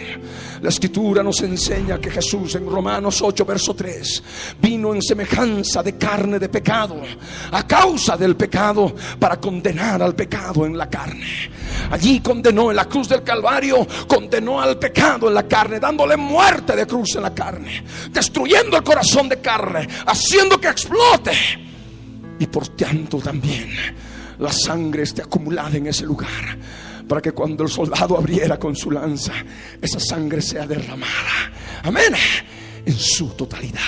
La 0.61 0.69
escritura 0.69 1.21
nos 1.21 1.41
enseña 1.41 1.99
que 1.99 2.09
Jesús 2.09 2.55
en 2.55 2.69
Romanos 2.69 3.21
8, 3.21 3.45
verso 3.45 3.75
3, 3.75 4.23
vino 4.61 4.93
en 4.93 5.01
semejanza 5.01 5.83
de 5.83 5.97
carne 5.97 6.39
de 6.39 6.47
pecado, 6.47 7.01
a 7.51 7.67
causa 7.67 8.15
del 8.15 8.37
pecado, 8.37 8.95
para 9.19 9.41
condenar 9.41 10.01
al 10.01 10.15
pecado 10.15 10.65
en 10.65 10.77
la 10.77 10.89
carne. 10.89 11.51
Allí 11.91 12.21
condenó 12.21 12.69
en 12.69 12.77
la 12.77 12.85
cruz 12.85 13.09
del 13.09 13.23
Calvario, 13.23 13.85
condenó 14.07 14.61
al 14.61 14.79
pecado 14.79 15.27
en 15.27 15.33
la 15.33 15.45
carne, 15.45 15.81
dándole 15.81 16.15
muerte 16.15 16.77
de 16.77 16.87
cruz 16.87 17.15
en 17.15 17.23
la 17.23 17.35
carne, 17.35 17.83
destruyendo 18.09 18.77
el 18.77 18.83
corazón 18.83 19.27
de 19.27 19.41
carne, 19.41 19.85
haciendo 20.05 20.61
que 20.61 20.69
explote. 20.69 21.33
Y 22.39 22.47
por 22.47 22.69
tanto 22.69 23.17
también 23.17 23.69
la 24.39 24.51
sangre 24.51 25.03
esté 25.03 25.23
acumulada 25.23 25.75
en 25.75 25.87
ese 25.87 26.05
lugar 26.05 26.57
para 27.07 27.21
que 27.21 27.31
cuando 27.31 27.63
el 27.63 27.69
soldado 27.69 28.17
abriera 28.17 28.57
con 28.57 28.75
su 28.75 28.91
lanza, 28.91 29.33
esa 29.81 29.99
sangre 29.99 30.41
sea 30.41 30.65
derramada. 30.65 31.51
Amén. 31.83 32.13
En 32.85 32.97
su 32.97 33.29
totalidad. 33.29 33.79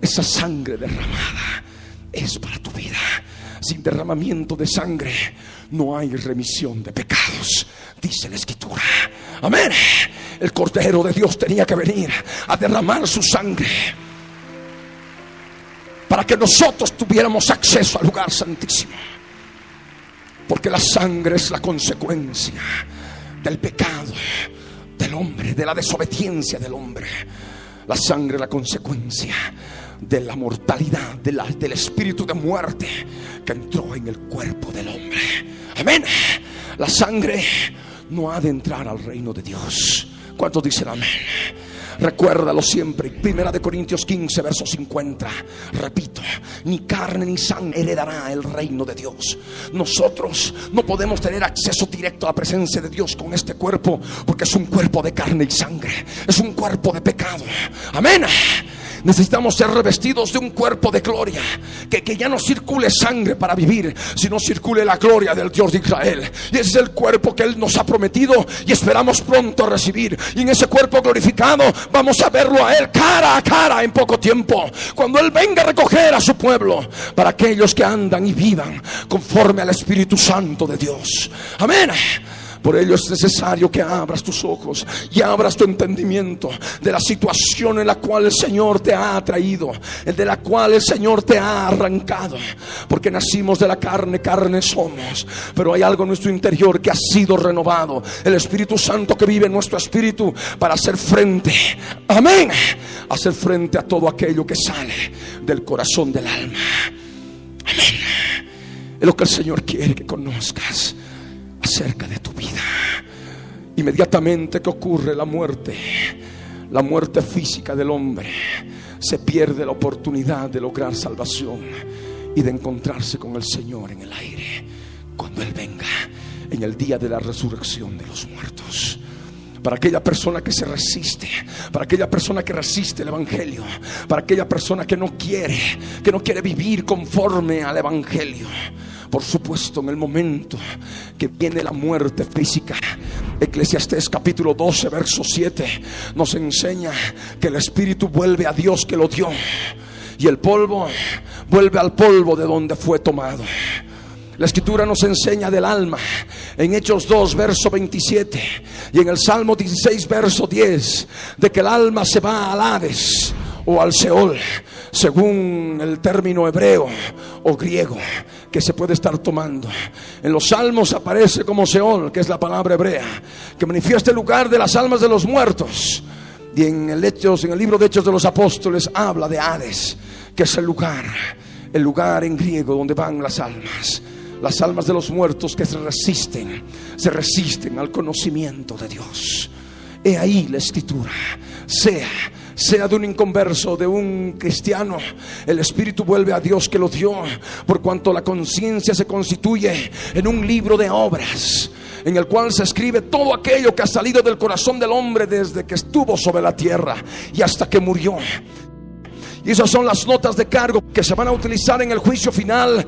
Esa 0.00 0.22
sangre 0.22 0.76
derramada 0.76 1.62
es 2.12 2.38
para 2.38 2.58
tu 2.58 2.70
vida. 2.70 2.98
Sin 3.60 3.82
derramamiento 3.82 4.54
de 4.56 4.66
sangre 4.66 5.12
no 5.70 5.96
hay 5.96 6.14
remisión 6.14 6.82
de 6.82 6.92
pecados, 6.92 7.66
dice 8.00 8.28
la 8.28 8.36
escritura. 8.36 8.82
Amén. 9.42 9.72
El 10.38 10.52
Cordero 10.52 11.02
de 11.02 11.12
Dios 11.12 11.38
tenía 11.38 11.64
que 11.64 11.74
venir 11.74 12.10
a 12.46 12.56
derramar 12.56 13.08
su 13.08 13.22
sangre 13.22 13.66
para 16.08 16.24
que 16.24 16.36
nosotros 16.36 16.92
tuviéramos 16.96 17.50
acceso 17.50 17.98
al 17.98 18.06
lugar 18.06 18.30
santísimo. 18.30 18.92
Porque 20.48 20.70
la 20.70 20.78
sangre 20.78 21.36
es 21.36 21.50
la 21.50 21.60
consecuencia 21.60 22.62
del 23.42 23.58
pecado 23.58 24.12
del 24.96 25.14
hombre, 25.14 25.54
de 25.54 25.66
la 25.66 25.74
desobediencia 25.74 26.58
del 26.58 26.74
hombre. 26.74 27.06
La 27.86 27.96
sangre 27.96 28.36
es 28.36 28.40
la 28.40 28.48
consecuencia 28.48 29.34
de 30.00 30.20
la 30.20 30.36
mortalidad, 30.36 31.16
del 31.16 31.72
espíritu 31.72 32.26
de 32.26 32.34
muerte 32.34 32.88
que 33.44 33.52
entró 33.52 33.94
en 33.94 34.08
el 34.08 34.18
cuerpo 34.20 34.72
del 34.72 34.88
hombre. 34.88 35.20
Amén. 35.78 36.04
La 36.78 36.88
sangre 36.88 37.44
no 38.10 38.30
ha 38.30 38.40
de 38.40 38.48
entrar 38.48 38.86
al 38.88 39.02
reino 39.02 39.32
de 39.32 39.42
Dios. 39.42 40.08
¿Cuántos 40.36 40.62
dicen 40.62 40.88
amén? 40.88 41.08
Recuérdalo 41.98 42.62
siempre. 42.62 43.10
Primera 43.10 43.50
de 43.50 43.60
Corintios 43.60 44.04
15, 44.04 44.42
verso 44.42 44.66
50. 44.66 45.28
Repito, 45.72 46.22
ni 46.64 46.80
carne 46.80 47.26
ni 47.26 47.36
sangre 47.36 47.80
heredará 47.80 48.32
el 48.32 48.42
reino 48.42 48.84
de 48.84 48.94
Dios. 48.94 49.38
Nosotros 49.72 50.54
no 50.72 50.84
podemos 50.84 51.20
tener 51.20 51.42
acceso 51.42 51.86
directo 51.86 52.26
a 52.26 52.30
la 52.30 52.34
presencia 52.34 52.80
de 52.80 52.90
Dios 52.90 53.16
con 53.16 53.32
este 53.34 53.54
cuerpo 53.54 54.00
porque 54.24 54.44
es 54.44 54.54
un 54.54 54.66
cuerpo 54.66 55.02
de 55.02 55.12
carne 55.12 55.46
y 55.48 55.50
sangre. 55.50 56.04
Es 56.26 56.38
un 56.38 56.52
cuerpo 56.52 56.92
de 56.92 57.00
pecado. 57.00 57.44
Amén. 57.92 58.22
Necesitamos 59.06 59.54
ser 59.54 59.70
revestidos 59.70 60.32
de 60.32 60.38
un 60.38 60.50
cuerpo 60.50 60.90
de 60.90 60.98
gloria. 60.98 61.40
Que, 61.88 62.02
que 62.02 62.16
ya 62.16 62.28
no 62.28 62.40
circule 62.40 62.90
sangre 62.90 63.36
para 63.36 63.54
vivir, 63.54 63.94
sino 64.16 64.40
circule 64.40 64.84
la 64.84 64.96
gloria 64.96 65.32
del 65.32 65.52
Dios 65.52 65.70
de 65.70 65.78
Israel. 65.78 66.28
Y 66.50 66.56
ese 66.56 66.70
es 66.70 66.74
el 66.74 66.90
cuerpo 66.90 67.32
que 67.32 67.44
Él 67.44 67.56
nos 67.56 67.76
ha 67.76 67.86
prometido 67.86 68.44
y 68.66 68.72
esperamos 68.72 69.20
pronto 69.20 69.64
recibir. 69.66 70.18
Y 70.34 70.40
en 70.40 70.48
ese 70.48 70.66
cuerpo 70.66 71.00
glorificado 71.00 71.72
vamos 71.92 72.20
a 72.20 72.30
verlo 72.30 72.66
a 72.66 72.74
Él 72.74 72.90
cara 72.90 73.36
a 73.36 73.42
cara 73.42 73.84
en 73.84 73.92
poco 73.92 74.18
tiempo. 74.18 74.68
Cuando 74.96 75.20
Él 75.20 75.30
venga 75.30 75.62
a 75.62 75.66
recoger 75.66 76.12
a 76.12 76.20
su 76.20 76.34
pueblo 76.34 76.84
para 77.14 77.30
aquellos 77.30 77.76
que 77.76 77.84
andan 77.84 78.26
y 78.26 78.32
vivan 78.32 78.82
conforme 79.06 79.62
al 79.62 79.70
Espíritu 79.70 80.16
Santo 80.16 80.66
de 80.66 80.76
Dios. 80.76 81.30
Amén. 81.60 81.92
Por 82.66 82.76
ello 82.76 82.96
es 82.96 83.08
necesario 83.08 83.70
que 83.70 83.80
abras 83.80 84.24
tus 84.24 84.44
ojos 84.44 84.84
y 85.12 85.22
abras 85.22 85.56
tu 85.56 85.62
entendimiento 85.62 86.50
de 86.82 86.90
la 86.90 86.98
situación 86.98 87.78
en 87.78 87.86
la 87.86 87.94
cual 87.94 88.24
el 88.24 88.32
Señor 88.32 88.80
te 88.80 88.92
ha 88.92 89.24
traído, 89.24 89.70
de 90.04 90.24
la 90.24 90.38
cual 90.40 90.72
el 90.72 90.82
Señor 90.82 91.22
te 91.22 91.38
ha 91.38 91.68
arrancado. 91.68 92.36
Porque 92.88 93.08
nacimos 93.08 93.60
de 93.60 93.68
la 93.68 93.76
carne, 93.76 94.20
carne 94.20 94.60
somos. 94.62 95.24
Pero 95.54 95.74
hay 95.74 95.82
algo 95.82 96.02
en 96.02 96.08
nuestro 96.08 96.28
interior 96.28 96.80
que 96.80 96.90
ha 96.90 96.96
sido 96.96 97.36
renovado. 97.36 98.02
El 98.24 98.34
Espíritu 98.34 98.76
Santo 98.76 99.16
que 99.16 99.26
vive 99.26 99.46
en 99.46 99.52
nuestro 99.52 99.78
espíritu 99.78 100.34
para 100.58 100.74
hacer 100.74 100.96
frente. 100.96 101.52
Amén. 102.08 102.50
Hacer 103.08 103.32
frente 103.32 103.78
a 103.78 103.82
todo 103.82 104.08
aquello 104.08 104.44
que 104.44 104.56
sale 104.56 105.12
del 105.40 105.62
corazón 105.62 106.12
del 106.12 106.26
alma. 106.26 106.58
Amén. 107.64 107.94
Es 108.98 109.06
lo 109.06 109.14
que 109.14 109.22
el 109.22 109.30
Señor 109.30 109.62
quiere 109.62 109.94
que 109.94 110.04
conozcas 110.04 110.96
acerca 111.60 112.06
de 112.06 112.18
tu 112.18 112.32
vida. 112.32 112.62
Inmediatamente 113.76 114.60
que 114.60 114.70
ocurre 114.70 115.14
la 115.14 115.24
muerte, 115.24 115.74
la 116.70 116.82
muerte 116.82 117.22
física 117.22 117.74
del 117.74 117.90
hombre, 117.90 118.30
se 118.98 119.18
pierde 119.18 119.64
la 119.64 119.72
oportunidad 119.72 120.48
de 120.48 120.60
lograr 120.60 120.94
salvación 120.94 121.60
y 122.34 122.42
de 122.42 122.50
encontrarse 122.50 123.18
con 123.18 123.36
el 123.36 123.42
Señor 123.42 123.92
en 123.92 124.02
el 124.02 124.12
aire 124.12 124.64
cuando 125.16 125.42
Él 125.42 125.52
venga 125.52 125.86
en 126.50 126.62
el 126.62 126.76
día 126.76 126.98
de 126.98 127.08
la 127.08 127.18
resurrección 127.18 127.98
de 127.98 128.06
los 128.06 128.28
muertos 128.28 128.98
para 129.66 129.78
aquella 129.78 130.00
persona 130.00 130.42
que 130.42 130.52
se 130.52 130.64
resiste, 130.64 131.28
para 131.72 131.86
aquella 131.86 132.08
persona 132.08 132.44
que 132.44 132.52
resiste 132.52 133.02
el 133.02 133.08
evangelio, 133.08 133.64
para 134.06 134.22
aquella 134.22 134.48
persona 134.48 134.86
que 134.86 134.96
no 134.96 135.18
quiere, 135.18 135.58
que 136.04 136.12
no 136.12 136.22
quiere 136.22 136.40
vivir 136.40 136.84
conforme 136.84 137.64
al 137.64 137.76
evangelio. 137.76 138.46
Por 139.10 139.22
supuesto, 139.22 139.80
en 139.80 139.88
el 139.90 139.96
momento 139.96 140.58
que 141.16 141.28
viene 141.28 141.62
la 141.62 141.72
muerte 141.72 142.24
física, 142.24 142.74
Eclesiastés 143.40 144.08
capítulo 144.08 144.54
12, 144.54 144.88
verso 144.88 145.22
7, 145.22 145.82
nos 146.14 146.34
enseña 146.34 146.92
que 147.40 147.48
el 147.48 147.56
espíritu 147.56 148.08
vuelve 148.08 148.46
a 148.46 148.52
Dios 148.52 148.84
que 148.86 148.96
lo 148.96 149.08
dio 149.08 149.28
y 150.18 150.26
el 150.26 150.38
polvo 150.38 150.88
vuelve 151.48 151.78
al 151.78 151.94
polvo 151.94 152.36
de 152.36 152.44
donde 152.44 152.74
fue 152.76 152.98
tomado. 152.98 153.44
La 154.38 154.46
escritura 154.46 154.84
nos 154.84 155.02
enseña 155.02 155.50
del 155.50 155.64
alma 155.64 155.98
en 156.56 156.74
Hechos 156.74 157.08
2, 157.08 157.34
verso 157.34 157.70
27 157.70 158.42
y 158.92 159.00
en 159.00 159.08
el 159.08 159.18
Salmo 159.18 159.56
16, 159.56 160.06
verso 160.08 160.46
10, 160.46 161.08
de 161.38 161.50
que 161.50 161.60
el 161.60 161.66
alma 161.66 162.04
se 162.04 162.20
va 162.20 162.52
al 162.52 162.60
Hades 162.60 163.34
o 163.64 163.80
al 163.80 163.94
Seol, 163.94 164.38
según 164.96 165.78
el 165.82 165.98
término 165.98 166.48
hebreo 166.48 166.86
o 167.42 167.54
griego 167.54 167.98
que 168.50 168.62
se 168.62 168.72
puede 168.72 168.94
estar 168.94 169.18
tomando. 169.18 169.68
En 170.22 170.32
los 170.32 170.48
salmos 170.48 170.94
aparece 170.94 171.44
como 171.44 171.66
Seol, 171.66 172.10
que 172.10 172.20
es 172.20 172.28
la 172.30 172.40
palabra 172.40 172.74
hebrea, 172.74 173.22
que 173.58 173.66
manifiesta 173.66 174.10
el 174.10 174.14
lugar 174.14 174.48
de 174.48 174.58
las 174.58 174.74
almas 174.74 175.02
de 175.02 175.08
los 175.08 175.26
muertos. 175.26 176.02
Y 176.54 176.64
en 176.64 176.88
el, 176.88 177.00
libro 177.58 177.76
de 177.76 177.86
Hechos 177.86 178.06
de 178.06 178.12
los 178.12 178.24
Apóstoles 178.24 178.88
habla 178.94 179.28
de 179.28 179.38
Hades, 179.38 179.98
que 180.34 180.44
es 180.44 180.56
el 180.56 180.64
lugar, 180.64 181.04
el 181.70 181.82
lugar 181.82 182.24
en 182.24 182.34
griego 182.34 182.74
donde 182.74 182.94
van 182.94 183.22
las 183.22 183.38
almas. 183.38 184.00
Las 184.40 184.62
almas 184.62 184.86
de 184.86 184.94
los 184.94 185.10
muertos 185.10 185.54
que 185.54 185.66
se 185.66 185.76
resisten, 185.76 186.62
se 186.96 187.10
resisten 187.10 187.78
al 187.78 187.90
conocimiento 187.90 188.76
de 188.78 188.88
Dios. 188.88 189.50
He 190.02 190.16
ahí 190.16 190.48
la 190.48 190.56
escritura. 190.56 191.10
Sea 191.66 192.08
sea 192.56 192.88
de 192.88 192.96
un 192.96 193.04
inconverso, 193.04 193.76
de 193.76 193.86
un 193.86 194.36
cristiano, 194.38 194.96
el 195.46 195.58
Espíritu 195.58 196.04
vuelve 196.04 196.32
a 196.32 196.40
Dios 196.40 196.68
que 196.68 196.78
lo 196.78 196.88
dio, 196.88 197.12
por 197.66 197.82
cuanto 197.82 198.12
la 198.12 198.24
conciencia 198.24 198.94
se 198.94 199.06
constituye 199.06 199.90
en 200.14 200.26
un 200.26 200.46
libro 200.46 200.76
de 200.76 200.90
obras 200.90 201.70
en 202.04 202.16
el 202.16 202.26
cual 202.26 202.52
se 202.52 202.62
escribe 202.62 203.02
todo 203.02 203.34
aquello 203.34 203.74
que 203.74 203.82
ha 203.82 203.86
salido 203.86 204.22
del 204.22 204.38
corazón 204.38 204.78
del 204.78 204.92
hombre 204.92 205.26
desde 205.26 205.66
que 205.66 205.74
estuvo 205.74 206.16
sobre 206.16 206.40
la 206.40 206.54
tierra 206.54 206.96
y 207.34 207.42
hasta 207.42 207.68
que 207.68 207.80
murió. 207.80 208.16
Y 209.44 209.50
esas 209.50 209.68
son 209.68 209.84
las 209.84 210.06
notas 210.06 210.36
de 210.36 210.46
cargo 210.46 210.80
que 210.92 211.02
se 211.02 211.14
van 211.14 211.26
a 211.26 211.32
utilizar 211.32 211.82
en 211.82 211.90
el 211.90 211.98
juicio 211.98 212.30
final 212.30 212.86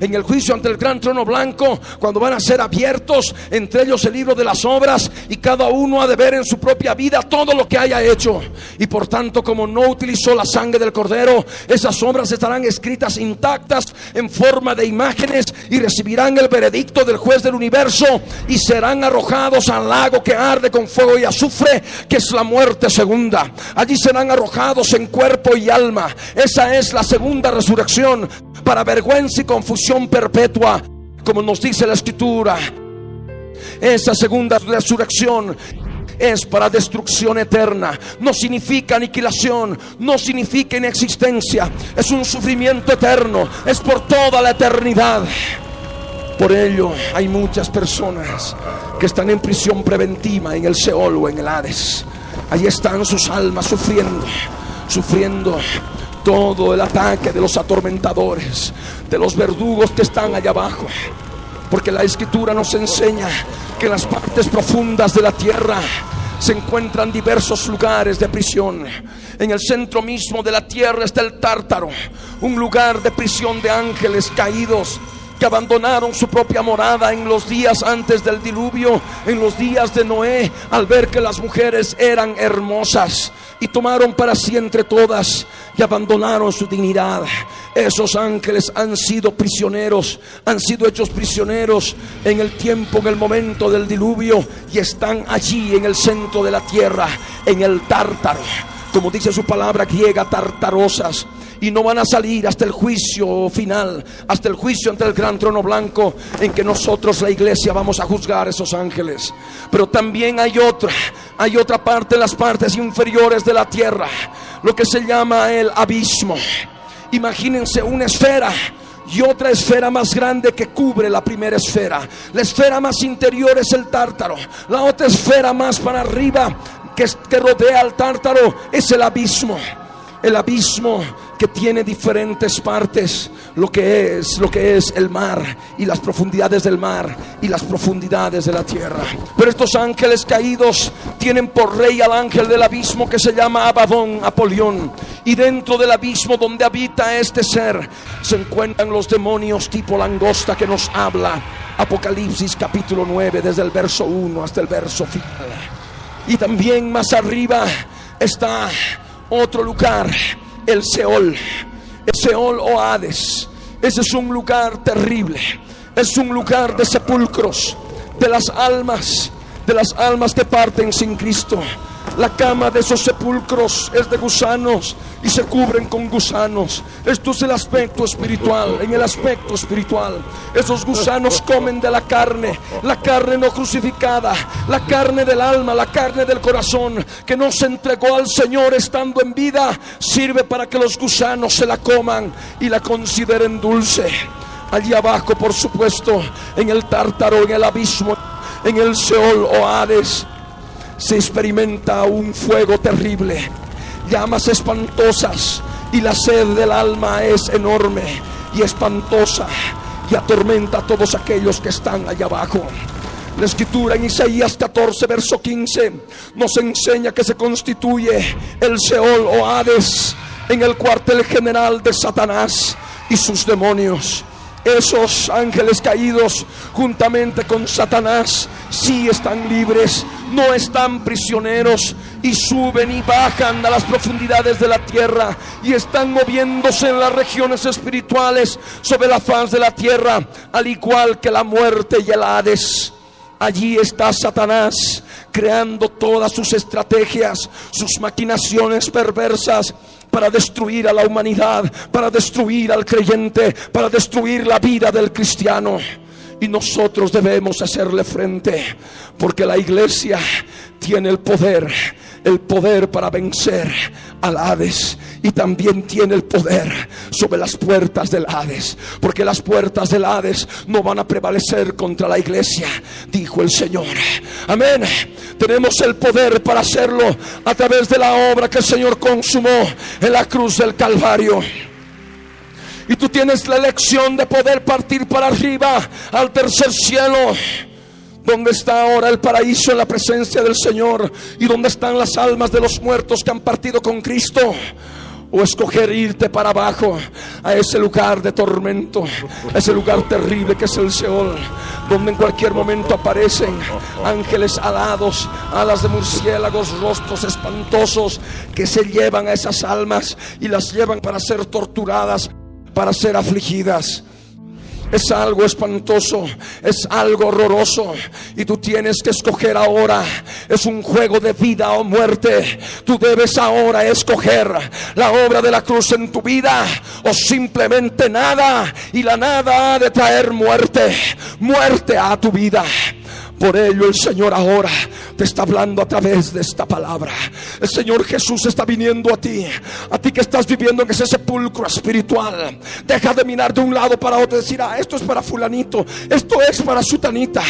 en 0.00 0.14
el 0.14 0.22
juicio 0.22 0.54
ante 0.54 0.68
el 0.68 0.76
gran 0.76 1.00
trono 1.00 1.24
blanco, 1.24 1.80
cuando 1.98 2.20
van 2.20 2.34
a 2.34 2.40
ser 2.40 2.60
abiertos 2.60 3.34
entre 3.50 3.82
ellos 3.82 4.04
el 4.04 4.12
libro 4.12 4.34
de 4.34 4.44
las 4.44 4.64
obras 4.64 5.10
y 5.28 5.36
cada 5.36 5.68
uno 5.68 6.00
ha 6.02 6.06
de 6.06 6.16
ver 6.16 6.34
en 6.34 6.44
su 6.44 6.58
propia 6.58 6.94
vida 6.94 7.22
todo 7.22 7.54
lo 7.54 7.68
que 7.68 7.78
haya 7.78 8.02
hecho. 8.02 8.40
Y 8.78 8.86
por 8.86 9.06
tanto, 9.06 9.42
como 9.42 9.66
no 9.66 9.88
utilizó 9.88 10.34
la 10.34 10.44
sangre 10.44 10.78
del 10.78 10.92
cordero, 10.92 11.44
esas 11.68 12.02
obras 12.02 12.30
estarán 12.32 12.64
escritas 12.64 13.16
intactas 13.16 13.94
en 14.14 14.30
forma 14.30 14.74
de 14.74 14.86
imágenes 14.86 15.46
y 15.70 15.78
recibirán 15.78 16.36
el 16.38 16.48
veredicto 16.48 17.04
del 17.04 17.16
juez 17.16 17.42
del 17.42 17.54
universo 17.54 18.20
y 18.48 18.58
serán 18.58 19.04
arrojados 19.04 19.68
al 19.68 19.88
lago 19.88 20.22
que 20.22 20.34
arde 20.34 20.70
con 20.70 20.88
fuego 20.88 21.18
y 21.18 21.24
azufre, 21.24 21.82
que 22.08 22.16
es 22.16 22.30
la 22.32 22.42
muerte 22.42 22.90
segunda. 22.90 23.52
Allí 23.74 23.96
serán 23.96 24.30
arrojados 24.30 24.92
en 24.94 25.06
cuerpo 25.06 25.56
y 25.56 25.70
alma. 25.70 26.14
Esa 26.34 26.76
es 26.76 26.92
la 26.92 27.02
segunda 27.02 27.50
resurrección 27.50 28.28
para 28.62 28.84
vergüenza 28.84 29.40
y 29.40 29.44
perpetua, 30.08 30.82
como 31.24 31.42
nos 31.42 31.60
dice 31.60 31.86
la 31.86 31.94
escritura. 31.94 32.58
Esa 33.80 34.14
segunda 34.14 34.58
resurrección 34.58 35.56
es 36.18 36.46
para 36.46 36.70
destrucción 36.70 37.38
eterna. 37.38 37.98
No 38.20 38.32
significa 38.32 38.96
aniquilación, 38.96 39.78
no 39.98 40.18
significa 40.18 40.76
inexistencia. 40.76 41.70
Es 41.96 42.10
un 42.10 42.24
sufrimiento 42.24 42.92
eterno, 42.92 43.48
es 43.66 43.80
por 43.80 44.06
toda 44.06 44.40
la 44.40 44.50
eternidad. 44.50 45.24
Por 46.38 46.52
ello 46.52 46.92
hay 47.14 47.28
muchas 47.28 47.70
personas 47.70 48.56
que 48.98 49.06
están 49.06 49.30
en 49.30 49.40
prisión 49.40 49.82
preventiva 49.82 50.56
en 50.56 50.64
el 50.64 50.74
Seol 50.74 51.16
o 51.16 51.28
en 51.28 51.38
el 51.38 51.48
Hades. 51.48 52.04
Allí 52.50 52.66
están 52.66 53.04
sus 53.04 53.28
almas 53.30 53.66
sufriendo, 53.66 54.26
sufriendo 54.88 55.58
todo 56.24 56.74
el 56.74 56.80
ataque 56.80 57.32
de 57.32 57.40
los 57.40 57.56
atormentadores, 57.56 58.72
de 59.12 59.18
los 59.18 59.36
verdugos 59.36 59.90
que 59.90 60.02
están 60.02 60.34
allá 60.34 60.50
abajo. 60.50 60.86
Porque 61.70 61.92
la 61.92 62.02
escritura 62.02 62.54
nos 62.54 62.72
enseña 62.74 63.28
que 63.78 63.86
en 63.86 63.92
las 63.92 64.06
partes 64.06 64.48
profundas 64.48 65.12
de 65.14 65.20
la 65.20 65.32
tierra 65.32 65.80
se 66.38 66.52
encuentran 66.52 67.12
diversos 67.12 67.68
lugares 67.68 68.18
de 68.18 68.28
prisión. 68.28 68.86
En 69.38 69.50
el 69.50 69.60
centro 69.60 70.00
mismo 70.00 70.42
de 70.42 70.50
la 70.50 70.66
tierra 70.66 71.04
está 71.04 71.20
el 71.20 71.38
tártaro, 71.38 71.90
un 72.40 72.56
lugar 72.56 73.02
de 73.02 73.10
prisión 73.10 73.60
de 73.60 73.70
ángeles 73.70 74.32
caídos 74.34 74.98
que 75.38 75.46
abandonaron 75.46 76.14
su 76.14 76.28
propia 76.28 76.62
morada 76.62 77.12
en 77.12 77.28
los 77.28 77.48
días 77.48 77.82
antes 77.82 78.24
del 78.24 78.42
diluvio, 78.42 79.00
en 79.26 79.40
los 79.40 79.58
días 79.58 79.94
de 79.94 80.04
Noé, 80.04 80.50
al 80.70 80.86
ver 80.86 81.08
que 81.08 81.20
las 81.20 81.38
mujeres 81.38 81.96
eran 81.98 82.34
hermosas 82.38 83.32
y 83.62 83.68
tomaron 83.68 84.12
para 84.14 84.34
sí 84.34 84.56
entre 84.56 84.82
todas 84.82 85.46
y 85.78 85.82
abandonaron 85.82 86.52
su 86.52 86.66
dignidad. 86.66 87.22
Esos 87.72 88.16
ángeles 88.16 88.72
han 88.74 88.96
sido 88.96 89.32
prisioneros, 89.32 90.18
han 90.44 90.58
sido 90.58 90.88
hechos 90.88 91.10
prisioneros 91.10 91.94
en 92.24 92.40
el 92.40 92.56
tiempo, 92.56 92.98
en 92.98 93.06
el 93.06 93.14
momento 93.14 93.70
del 93.70 93.86
diluvio 93.86 94.44
y 94.72 94.80
están 94.80 95.24
allí 95.28 95.76
en 95.76 95.84
el 95.84 95.94
centro 95.94 96.42
de 96.42 96.50
la 96.50 96.60
tierra, 96.60 97.06
en 97.46 97.62
el 97.62 97.82
tártaro, 97.82 98.40
como 98.92 99.10
dice 99.10 99.32
su 99.32 99.44
palabra 99.44 99.84
griega, 99.84 100.28
tartarosas 100.28 101.26
y 101.60 101.70
no 101.70 101.82
van 101.82 101.98
a 101.98 102.04
salir 102.04 102.46
hasta 102.46 102.64
el 102.64 102.72
juicio 102.72 103.48
final, 103.48 104.04
hasta 104.26 104.48
el 104.48 104.54
juicio 104.54 104.90
ante 104.90 105.04
el 105.04 105.12
gran 105.12 105.38
trono 105.38 105.62
blanco 105.62 106.14
en 106.40 106.52
que 106.52 106.64
nosotros 106.64 107.22
la 107.22 107.30
iglesia 107.30 107.72
vamos 107.72 108.00
a 108.00 108.04
juzgar 108.04 108.48
a 108.48 108.50
esos 108.50 108.74
ángeles. 108.74 109.32
Pero 109.70 109.88
también 109.88 110.40
hay 110.40 110.58
otra, 110.58 110.92
hay 111.38 111.56
otra 111.56 111.82
parte, 111.82 112.16
las 112.16 112.34
partes 112.34 112.76
inferiores 112.76 113.44
de 113.44 113.54
la 113.54 113.68
tierra, 113.68 114.08
lo 114.62 114.74
que 114.74 114.84
se 114.84 115.04
llama 115.06 115.52
el 115.52 115.70
abismo. 115.74 116.36
Imagínense 117.12 117.82
una 117.82 118.06
esfera 118.06 118.52
y 119.12 119.20
otra 119.20 119.50
esfera 119.50 119.90
más 119.90 120.14
grande 120.14 120.52
que 120.52 120.68
cubre 120.68 121.10
la 121.10 121.22
primera 121.22 121.56
esfera. 121.56 122.08
La 122.32 122.42
esfera 122.42 122.80
más 122.80 123.02
interior 123.02 123.58
es 123.58 123.72
el 123.72 123.86
tártaro. 123.88 124.36
La 124.68 124.82
otra 124.82 125.06
esfera 125.06 125.52
más 125.52 125.78
para 125.78 126.00
arriba 126.00 126.56
que, 126.94 127.06
que 127.28 127.38
rodea 127.38 127.80
al 127.80 127.94
tártaro 127.94 128.54
es 128.70 128.90
el 128.92 129.02
abismo 129.02 129.58
el 130.22 130.36
abismo 130.36 131.02
que 131.36 131.48
tiene 131.48 131.82
diferentes 131.82 132.60
partes, 132.60 133.30
lo 133.56 133.70
que 133.70 134.18
es, 134.18 134.38
lo 134.38 134.48
que 134.48 134.76
es 134.76 134.92
el 134.96 135.10
mar 135.10 135.56
y 135.76 135.84
las 135.84 135.98
profundidades 135.98 136.62
del 136.62 136.78
mar 136.78 137.16
y 137.42 137.48
las 137.48 137.64
profundidades 137.64 138.44
de 138.44 138.52
la 138.52 138.62
tierra. 138.62 139.02
Pero 139.36 139.50
estos 139.50 139.74
ángeles 139.74 140.24
caídos 140.24 140.92
tienen 141.18 141.48
por 141.48 141.76
rey 141.76 142.00
al 142.00 142.12
ángel 142.12 142.46
del 142.46 142.62
abismo 142.62 143.08
que 143.08 143.18
se 143.18 143.32
llama 143.32 143.68
Abadón, 143.68 144.20
Apolión, 144.22 144.92
Y 145.24 145.34
dentro 145.34 145.76
del 145.76 145.90
abismo 145.90 146.36
donde 146.36 146.64
habita 146.64 147.16
este 147.16 147.42
ser 147.42 147.88
se 148.22 148.36
encuentran 148.36 148.90
los 148.90 149.08
demonios 149.08 149.68
tipo 149.68 149.96
langosta 149.96 150.56
que 150.56 150.66
nos 150.66 150.90
habla 150.92 151.40
Apocalipsis 151.78 152.56
capítulo 152.56 153.04
9 153.06 153.40
desde 153.40 153.62
el 153.62 153.70
verso 153.70 154.04
1 154.04 154.42
hasta 154.42 154.60
el 154.60 154.66
verso 154.66 155.06
final. 155.06 155.71
Y 156.26 156.36
también 156.36 156.90
más 156.90 157.12
arriba 157.12 157.64
está 158.18 158.70
otro 159.28 159.62
lugar, 159.62 160.10
el 160.66 160.82
Seol. 160.84 161.36
El 162.06 162.14
Seol 162.14 162.60
o 162.60 162.80
Hades. 162.80 163.48
Ese 163.80 164.00
es 164.00 164.12
un 164.14 164.28
lugar 164.28 164.82
terrible. 164.84 165.40
Es 165.94 166.16
un 166.16 166.28
lugar 166.28 166.76
de 166.76 166.86
sepulcros, 166.86 167.76
de 168.18 168.28
las 168.28 168.48
almas, 168.48 169.30
de 169.66 169.74
las 169.74 169.92
almas 169.92 170.32
que 170.32 170.44
parten 170.44 170.92
sin 170.92 171.16
Cristo. 171.16 171.62
La 172.18 172.28
cama 172.28 172.70
de 172.70 172.80
esos 172.80 173.00
sepulcros 173.00 173.90
es 173.94 174.08
de 174.10 174.18
gusanos 174.18 174.94
y 175.22 175.30
se 175.30 175.44
cubren 175.44 175.86
con 175.86 176.10
gusanos. 176.10 176.82
Esto 177.06 177.30
es 177.30 177.42
el 177.42 177.50
aspecto 177.52 178.04
espiritual. 178.04 178.78
En 178.82 178.92
el 178.92 179.02
aspecto 179.02 179.54
espiritual, 179.54 180.22
esos 180.54 180.84
gusanos 180.84 181.40
comen 181.40 181.80
de 181.80 181.90
la 181.90 182.02
carne, 182.02 182.58
la 182.82 183.00
carne 183.00 183.38
no 183.38 183.50
crucificada, 183.50 184.34
la 184.68 184.84
carne 184.84 185.24
del 185.24 185.40
alma, 185.40 185.74
la 185.74 185.86
carne 185.86 186.26
del 186.26 186.40
corazón, 186.40 187.04
que 187.24 187.36
no 187.36 187.50
se 187.50 187.66
entregó 187.66 188.14
al 188.14 188.28
Señor 188.28 188.74
estando 188.74 189.22
en 189.22 189.32
vida, 189.32 189.78
sirve 189.98 190.44
para 190.44 190.68
que 190.68 190.78
los 190.78 190.98
gusanos 190.98 191.54
se 191.54 191.64
la 191.64 191.78
coman 191.78 192.30
y 192.60 192.68
la 192.68 192.80
consideren 192.80 193.58
dulce. 193.58 194.06
Allí 194.70 194.92
abajo, 194.92 195.34
por 195.34 195.54
supuesto, 195.54 196.22
en 196.56 196.68
el 196.68 196.84
tártaro, 196.84 197.42
en 197.42 197.52
el 197.52 197.64
abismo, 197.64 198.16
en 198.64 198.76
el 198.76 198.96
Seol 198.96 199.44
o 199.44 199.66
Hades 199.66 200.26
se 201.02 201.16
experimenta 201.16 202.04
un 202.04 202.32
fuego 202.32 202.78
terrible, 202.78 203.50
llamas 204.08 204.46
espantosas 204.46 205.60
y 205.92 206.00
la 206.00 206.14
sed 206.14 206.46
del 206.54 206.70
alma 206.70 207.24
es 207.24 207.48
enorme 207.48 208.02
y 208.54 208.62
espantosa 208.62 209.48
y 210.08 210.14
atormenta 210.14 210.78
a 210.78 210.86
todos 210.86 211.16
aquellos 211.16 211.60
que 211.60 211.70
están 211.70 212.08
allá 212.08 212.26
abajo. 212.26 212.62
La 213.36 213.46
escritura 213.46 213.96
en 213.96 214.04
Isaías 214.04 214.56
14, 214.56 215.06
verso 215.08 215.42
15 215.42 215.92
nos 216.36 216.56
enseña 216.58 217.10
que 217.10 217.24
se 217.24 217.34
constituye 217.34 218.36
el 218.60 218.78
Seol 218.78 219.26
o 219.26 219.44
Hades 219.44 220.14
en 220.48 220.62
el 220.62 220.76
cuartel 220.76 221.24
general 221.24 221.82
de 221.82 221.92
Satanás 221.92 222.76
y 223.10 223.16
sus 223.16 223.44
demonios 223.44 224.24
esos 224.64 225.28
ángeles 225.28 225.80
caídos 225.80 226.46
juntamente 226.72 227.44
con 227.44 227.66
Satanás 227.66 228.48
sí 228.70 229.08
están 229.08 229.48
libres, 229.48 230.06
no 230.30 230.54
están 230.54 231.04
prisioneros 231.04 231.96
y 232.22 232.34
suben 232.34 232.90
y 232.90 233.02
bajan 233.02 233.64
a 233.64 233.70
las 233.70 233.82
profundidades 233.84 234.60
de 234.60 234.68
la 234.68 234.84
tierra 234.84 235.36
y 235.62 235.72
están 235.72 236.12
moviéndose 236.12 236.88
en 236.88 237.00
las 237.00 237.12
regiones 237.12 237.66
espirituales 237.66 238.58
sobre 238.80 239.08
la 239.08 239.20
faz 239.20 239.50
de 239.50 239.58
la 239.58 239.72
tierra, 239.72 240.26
al 240.52 240.66
igual 240.66 241.18
que 241.20 241.30
la 241.30 241.44
muerte 241.44 241.98
y 242.06 242.10
el 242.10 242.22
Hades. 242.22 242.92
Allí 243.38 243.76
está 243.76 244.12
Satanás 244.12 245.02
creando 245.32 245.88
todas 245.88 246.30
sus 246.30 246.52
estrategias, 246.52 247.50
sus 247.72 247.98
maquinaciones 247.98 248.88
perversas 248.88 249.74
para 250.12 250.28
destruir 250.28 250.86
a 250.86 250.92
la 250.92 251.06
humanidad, 251.06 251.72
para 251.90 252.10
destruir 252.10 252.70
al 252.70 252.84
creyente, 252.84 253.54
para 253.72 253.88
destruir 253.88 254.46
la 254.46 254.58
vida 254.58 254.92
del 254.92 255.10
cristiano. 255.10 255.78
Y 256.38 256.48
nosotros 256.48 257.10
debemos 257.10 257.62
hacerle 257.62 258.04
frente, 258.04 258.76
porque 259.16 259.46
la 259.46 259.56
iglesia 259.56 260.18
tiene 260.78 261.08
el 261.08 261.18
poder, 261.18 261.66
el 262.22 262.40
poder 262.40 262.90
para 262.90 263.08
vencer 263.08 263.72
al 264.20 264.36
Hades 264.36 264.98
y 265.22 265.30
también 265.30 265.82
tiene 265.82 266.14
el 266.14 266.24
poder 266.24 266.88
sobre 267.10 267.38
las 267.38 267.56
puertas 267.56 268.10
del 268.10 268.26
Hades, 268.28 268.76
porque 269.00 269.24
las 269.24 269.40
puertas 269.40 269.90
del 269.90 270.04
Hades 270.04 270.48
no 270.66 270.82
van 270.82 270.98
a 270.98 271.06
prevalecer 271.06 271.74
contra 271.76 272.08
la 272.08 272.18
iglesia, 272.18 272.66
dijo 273.08 273.42
el 273.42 273.50
Señor. 273.50 273.86
Amén. 274.48 274.82
Tenemos 275.38 275.80
el 275.80 275.96
poder 275.96 276.42
para 276.42 276.60
hacerlo 276.60 277.16
a 277.44 277.54
través 277.54 277.88
de 277.88 277.98
la 277.98 278.32
obra 278.32 278.50
que 278.50 278.58
el 278.58 278.64
Señor 278.64 278.98
consumó 278.98 279.68
en 280.00 280.12
la 280.12 280.24
cruz 280.24 280.58
del 280.58 280.74
Calvario. 280.74 281.40
Y 282.88 282.96
tú 282.96 283.08
tienes 283.08 283.46
la 283.46 283.56
elección 283.56 284.16
de 284.16 284.26
poder 284.26 284.64
partir 284.64 285.06
para 285.06 285.28
arriba 285.28 285.88
al 286.10 286.32
tercer 286.32 286.72
cielo. 286.72 287.34
¿Dónde 288.24 288.52
está 288.52 288.82
ahora 288.82 289.08
el 289.08 289.18
paraíso 289.18 289.72
en 289.72 289.78
la 289.78 289.86
presencia 289.86 290.42
del 290.42 290.54
Señor? 290.56 291.12
¿Y 291.40 291.46
dónde 291.46 291.68
están 291.68 291.98
las 291.98 292.16
almas 292.16 292.52
de 292.52 292.60
los 292.60 292.80
muertos 292.80 293.22
que 293.24 293.30
han 293.30 293.40
partido 293.40 293.80
con 293.80 294.00
Cristo? 294.00 294.54
O 295.32 295.42
escoger 295.42 295.90
irte 295.90 296.28
para 296.28 296.50
abajo 296.50 296.98
a 297.42 297.54
ese 297.54 297.78
lugar 297.78 298.20
de 298.20 298.32
tormento, 298.32 299.04
a 299.52 299.58
ese 299.58 299.72
lugar 299.72 300.02
terrible 300.02 300.54
que 300.54 300.66
es 300.66 300.76
el 300.76 300.92
Seol, 300.92 301.36
donde 301.88 302.12
en 302.12 302.16
cualquier 302.16 302.52
momento 302.52 302.94
aparecen 302.94 303.58
ángeles 304.04 304.58
alados, 304.58 305.28
alas 305.52 305.82
de 305.82 305.88
murciélagos, 305.88 306.78
rostros 306.80 307.24
espantosos 307.24 308.20
que 308.54 308.66
se 308.66 308.84
llevan 308.84 309.26
a 309.26 309.32
esas 309.32 309.64
almas 309.64 310.16
y 310.38 310.48
las 310.48 310.72
llevan 310.72 311.00
para 311.00 311.18
ser 311.18 311.46
torturadas, 311.46 312.30
para 312.74 312.92
ser 312.92 313.16
afligidas 313.16 314.04
es 314.92 315.10
algo 315.10 315.44
espantoso, 315.44 316.26
es 316.62 316.86
algo 316.90 317.28
horroroso. 317.28 317.94
Y 318.36 318.44
tú 318.44 318.58
tienes 318.58 319.02
que 319.02 319.10
escoger 319.10 319.56
ahora. 319.56 320.04
Es 320.48 320.66
un 320.66 320.82
juego 320.82 321.18
de 321.18 321.32
vida 321.32 321.72
o 321.72 321.82
muerte. 321.82 322.58
Tú 322.84 322.98
debes 322.98 323.38
ahora 323.38 323.86
escoger 323.86 324.52
la 324.94 325.10
obra 325.10 325.40
de 325.40 325.50
la 325.50 325.62
cruz 325.62 325.92
en 325.92 326.12
tu 326.12 326.20
vida 326.20 326.66
o 327.04 327.14
simplemente 327.14 328.10
nada. 328.10 328.72
Y 328.92 329.02
la 329.02 329.16
nada 329.16 329.74
ha 329.74 329.78
de 329.78 329.90
traer 329.90 330.30
muerte, 330.30 330.94
muerte 331.40 331.96
a 331.96 332.20
tu 332.20 332.30
vida. 332.30 332.62
Por 333.38 333.56
ello 333.56 333.86
el 333.86 333.94
Señor 333.94 334.34
ahora 334.34 334.70
está 335.24 335.42
hablando 335.42 335.82
a 335.82 335.88
través 335.88 336.32
de 336.32 336.40
esta 336.40 336.66
palabra. 336.66 337.12
El 337.60 337.68
Señor 337.68 338.04
Jesús 338.04 338.46
está 338.46 338.64
viniendo 338.64 339.12
a 339.12 339.16
ti. 339.16 339.46
A 339.90 339.98
ti 339.98 340.12
que 340.12 340.20
estás 340.20 340.46
viviendo 340.46 340.82
en 340.82 340.90
ese 340.90 341.06
sepulcro 341.06 341.66
espiritual. 341.66 342.58
Deja 342.86 343.14
de 343.14 343.24
mirar 343.24 343.52
de 343.52 343.60
un 343.60 343.74
lado 343.74 343.98
para 343.98 344.18
otro 344.18 344.38
y 344.38 344.42
decir, 344.42 344.60
ah, 344.62 344.78
esto 344.78 344.96
es 344.96 345.02
para 345.02 345.22
fulanito, 345.22 345.84
esto 346.08 346.40
es 346.42 346.62
para 346.62 346.82
sutanita. 346.82 347.42